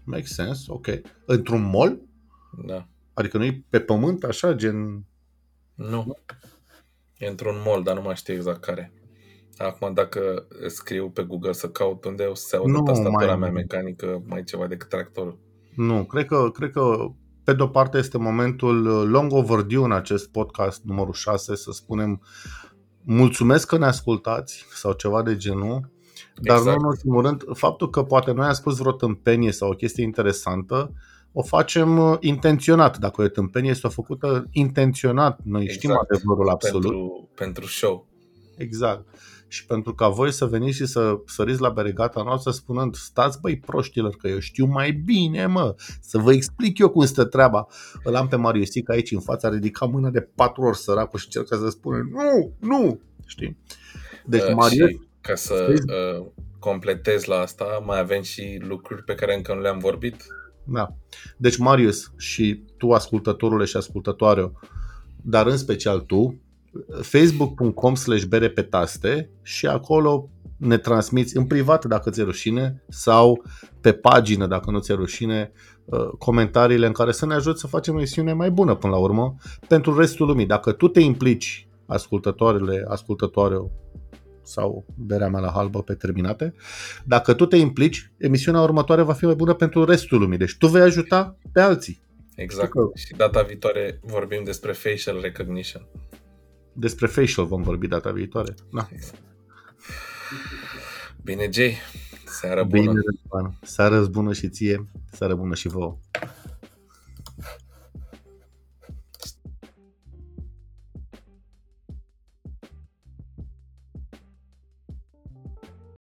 Make 0.03 0.25
sense, 0.25 0.63
ok. 0.67 0.87
Într-un 1.25 1.69
mall? 1.69 2.01
Da. 2.65 2.87
Adică 3.13 3.37
nu 3.37 3.43
e 3.43 3.63
pe 3.69 3.79
pământ, 3.79 4.23
așa, 4.23 4.53
gen... 4.53 5.05
Nu. 5.75 6.17
E 7.17 7.27
într-un 7.27 7.61
mall, 7.65 7.83
dar 7.83 7.95
nu 7.95 8.01
mai 8.01 8.15
știu 8.15 8.33
exact 8.33 8.61
care. 8.61 8.93
Acum, 9.57 9.93
dacă 9.93 10.47
scriu 10.67 11.09
pe 11.09 11.23
Google 11.23 11.51
să 11.51 11.69
caut 11.69 12.05
unde 12.05 12.23
o 12.23 12.33
să 12.33 12.47
se 12.47 12.55
audă 12.55 12.81
tastatura 12.85 13.25
mai... 13.25 13.37
mea 13.37 13.51
mecanică 13.51 14.23
mai 14.27 14.43
ceva 14.43 14.67
decât 14.67 14.89
tractorul. 14.89 15.39
Nu, 15.75 16.03
cred 16.05 16.25
că, 16.25 16.49
cred 16.53 16.71
că 16.71 17.11
pe 17.43 17.53
de-o 17.53 17.67
parte 17.67 17.97
este 17.97 18.17
momentul 18.17 19.09
long 19.09 19.31
overdue 19.33 19.83
în 19.83 19.91
acest 19.91 20.29
podcast 20.29 20.81
numărul 20.83 21.13
6 21.13 21.55
să 21.55 21.71
spunem 21.71 22.21
mulțumesc 23.03 23.67
că 23.67 23.77
ne 23.77 23.85
ascultați 23.85 24.65
sau 24.73 24.91
ceva 24.91 25.23
de 25.23 25.35
genul, 25.35 25.91
dar 26.41 26.57
exact. 26.57 26.77
nu 26.77 26.81
în 26.81 26.87
ultimul 26.87 27.21
rând, 27.21 27.43
faptul 27.57 27.89
că 27.89 28.03
poate 28.03 28.31
noi 28.31 28.47
am 28.47 28.53
spus 28.53 28.77
vreo 28.77 28.91
tâmpenie 28.91 29.51
sau 29.51 29.69
o 29.69 29.75
chestie 29.75 30.03
interesantă, 30.03 30.93
o 31.31 31.41
facem 31.41 31.97
uh, 31.97 32.17
intenționat. 32.19 32.97
Dacă 32.97 33.21
o 33.21 33.27
tâmpenie 33.27 33.69
este 33.69 33.87
o 33.87 33.89
făcută 33.89 34.47
intenționat, 34.51 35.39
noi 35.43 35.61
exact. 35.61 35.79
știm 35.79 35.97
adevărul 36.01 36.49
absolut. 36.49 36.91
Pentru, 36.91 37.29
pentru 37.35 37.65
show. 37.65 38.07
Exact 38.57 39.07
și 39.47 39.65
pentru 39.65 39.93
ca 39.93 40.07
voi 40.07 40.31
să 40.31 40.45
veniți 40.45 40.75
și 40.75 40.85
să 40.85 41.19
săriți 41.25 41.61
la 41.61 41.69
beregata 41.69 42.23
noastră 42.23 42.51
spunând 42.51 42.95
stați 42.95 43.39
băi 43.41 43.57
proștilor 43.57 44.15
că 44.15 44.27
eu 44.27 44.39
știu 44.39 44.65
mai 44.65 44.91
bine 44.91 45.45
mă, 45.45 45.75
să 46.01 46.17
vă 46.17 46.33
explic 46.33 46.77
eu 46.77 46.89
cum 46.89 47.05
stă 47.05 47.25
treaba. 47.25 47.67
Îl 48.03 48.15
am 48.15 48.27
pe 48.27 48.35
Mariusic 48.35 48.89
aici 48.89 49.11
în 49.11 49.19
fața, 49.19 49.49
ridica 49.49 49.85
mâna 49.85 50.09
de 50.09 50.21
patru 50.21 50.61
ori 50.61 50.77
săracul 50.77 51.19
și 51.19 51.25
încerca 51.25 51.57
să 51.57 51.69
spună 51.69 51.97
nu, 51.97 52.53
nu, 52.59 52.99
știi? 53.25 53.57
Deci 54.25 54.41
uh, 54.41 54.53
Marius... 54.53 54.89
ca 55.21 55.35
să 55.35 55.67
uh, 55.69 56.25
completez 56.59 57.25
la 57.25 57.35
asta, 57.35 57.83
mai 57.85 57.99
avem 57.99 58.21
și 58.21 58.61
lucruri 58.67 59.03
pe 59.03 59.15
care 59.15 59.35
încă 59.35 59.53
nu 59.53 59.61
le-am 59.61 59.79
vorbit. 59.79 60.25
Da. 60.63 60.95
Deci 61.37 61.57
Marius 61.57 62.11
și 62.17 62.63
tu 62.77 62.91
ascultătorule 62.91 63.65
și 63.65 63.77
ascultătoare, 63.77 64.51
dar 65.21 65.47
în 65.47 65.57
special 65.57 65.99
tu, 65.99 66.41
facebook.com 67.01 67.95
slash 67.95 68.23
bere 68.23 68.49
pe 68.49 68.61
taste 68.61 69.29
și 69.41 69.67
acolo 69.67 70.29
ne 70.57 70.77
transmiți 70.77 71.37
în 71.37 71.45
privat 71.45 71.85
dacă 71.85 72.09
ți-e 72.09 72.23
rușine 72.23 72.83
sau 72.89 73.43
pe 73.81 73.93
pagină 73.93 74.47
dacă 74.47 74.71
nu 74.71 74.79
ți-e 74.79 74.93
rușine 74.93 75.51
uh, 75.85 76.07
comentariile 76.17 76.85
în 76.85 76.91
care 76.91 77.11
să 77.11 77.25
ne 77.25 77.33
ajut 77.33 77.59
să 77.59 77.67
facem 77.67 77.93
o 77.93 77.97
emisiune 77.97 78.33
mai 78.33 78.51
bună 78.51 78.75
până 78.75 78.93
la 78.93 78.99
urmă 78.99 79.35
pentru 79.67 79.99
restul 79.99 80.27
lumii. 80.27 80.45
Dacă 80.45 80.71
tu 80.71 80.87
te 80.87 80.99
implici, 80.99 81.67
ascultătoarele, 81.85 82.85
ascultătoare 82.87 83.55
sau 84.43 84.85
berea 84.95 85.29
mea 85.29 85.39
la 85.39 85.51
halbă 85.51 85.81
pe 85.81 85.93
terminate, 85.93 86.53
dacă 87.05 87.33
tu 87.33 87.45
te 87.45 87.55
implici, 87.55 88.11
emisiunea 88.17 88.61
următoare 88.61 89.01
va 89.01 89.13
fi 89.13 89.25
mai 89.25 89.35
bună 89.35 89.53
pentru 89.53 89.85
restul 89.85 90.19
lumii. 90.19 90.37
Deci 90.37 90.57
tu 90.57 90.67
vei 90.67 90.81
ajuta 90.81 91.37
pe 91.51 91.59
alții. 91.59 92.01
Exact. 92.35 92.71
Că... 92.71 92.79
Și 92.95 93.13
data 93.13 93.41
viitoare 93.41 93.99
vorbim 94.01 94.43
despre 94.43 94.71
facial 94.71 95.19
recognition. 95.21 95.87
Despre 96.79 97.07
facial 97.07 97.45
vom 97.45 97.61
vorbi 97.61 97.87
data 97.87 98.11
viitoare. 98.11 98.53
Da. 98.71 98.87
Bine, 101.23 101.49
Jay. 101.51 101.77
Seară 102.25 102.63
bună. 102.63 102.91
Bine, 102.91 103.01
Seară 103.61 104.05
bună 104.05 104.33
și 104.33 104.49
ție. 104.49 104.85
Seară 105.11 105.35
bună 105.35 105.55
și 105.55 105.67
vouă. 105.67 105.97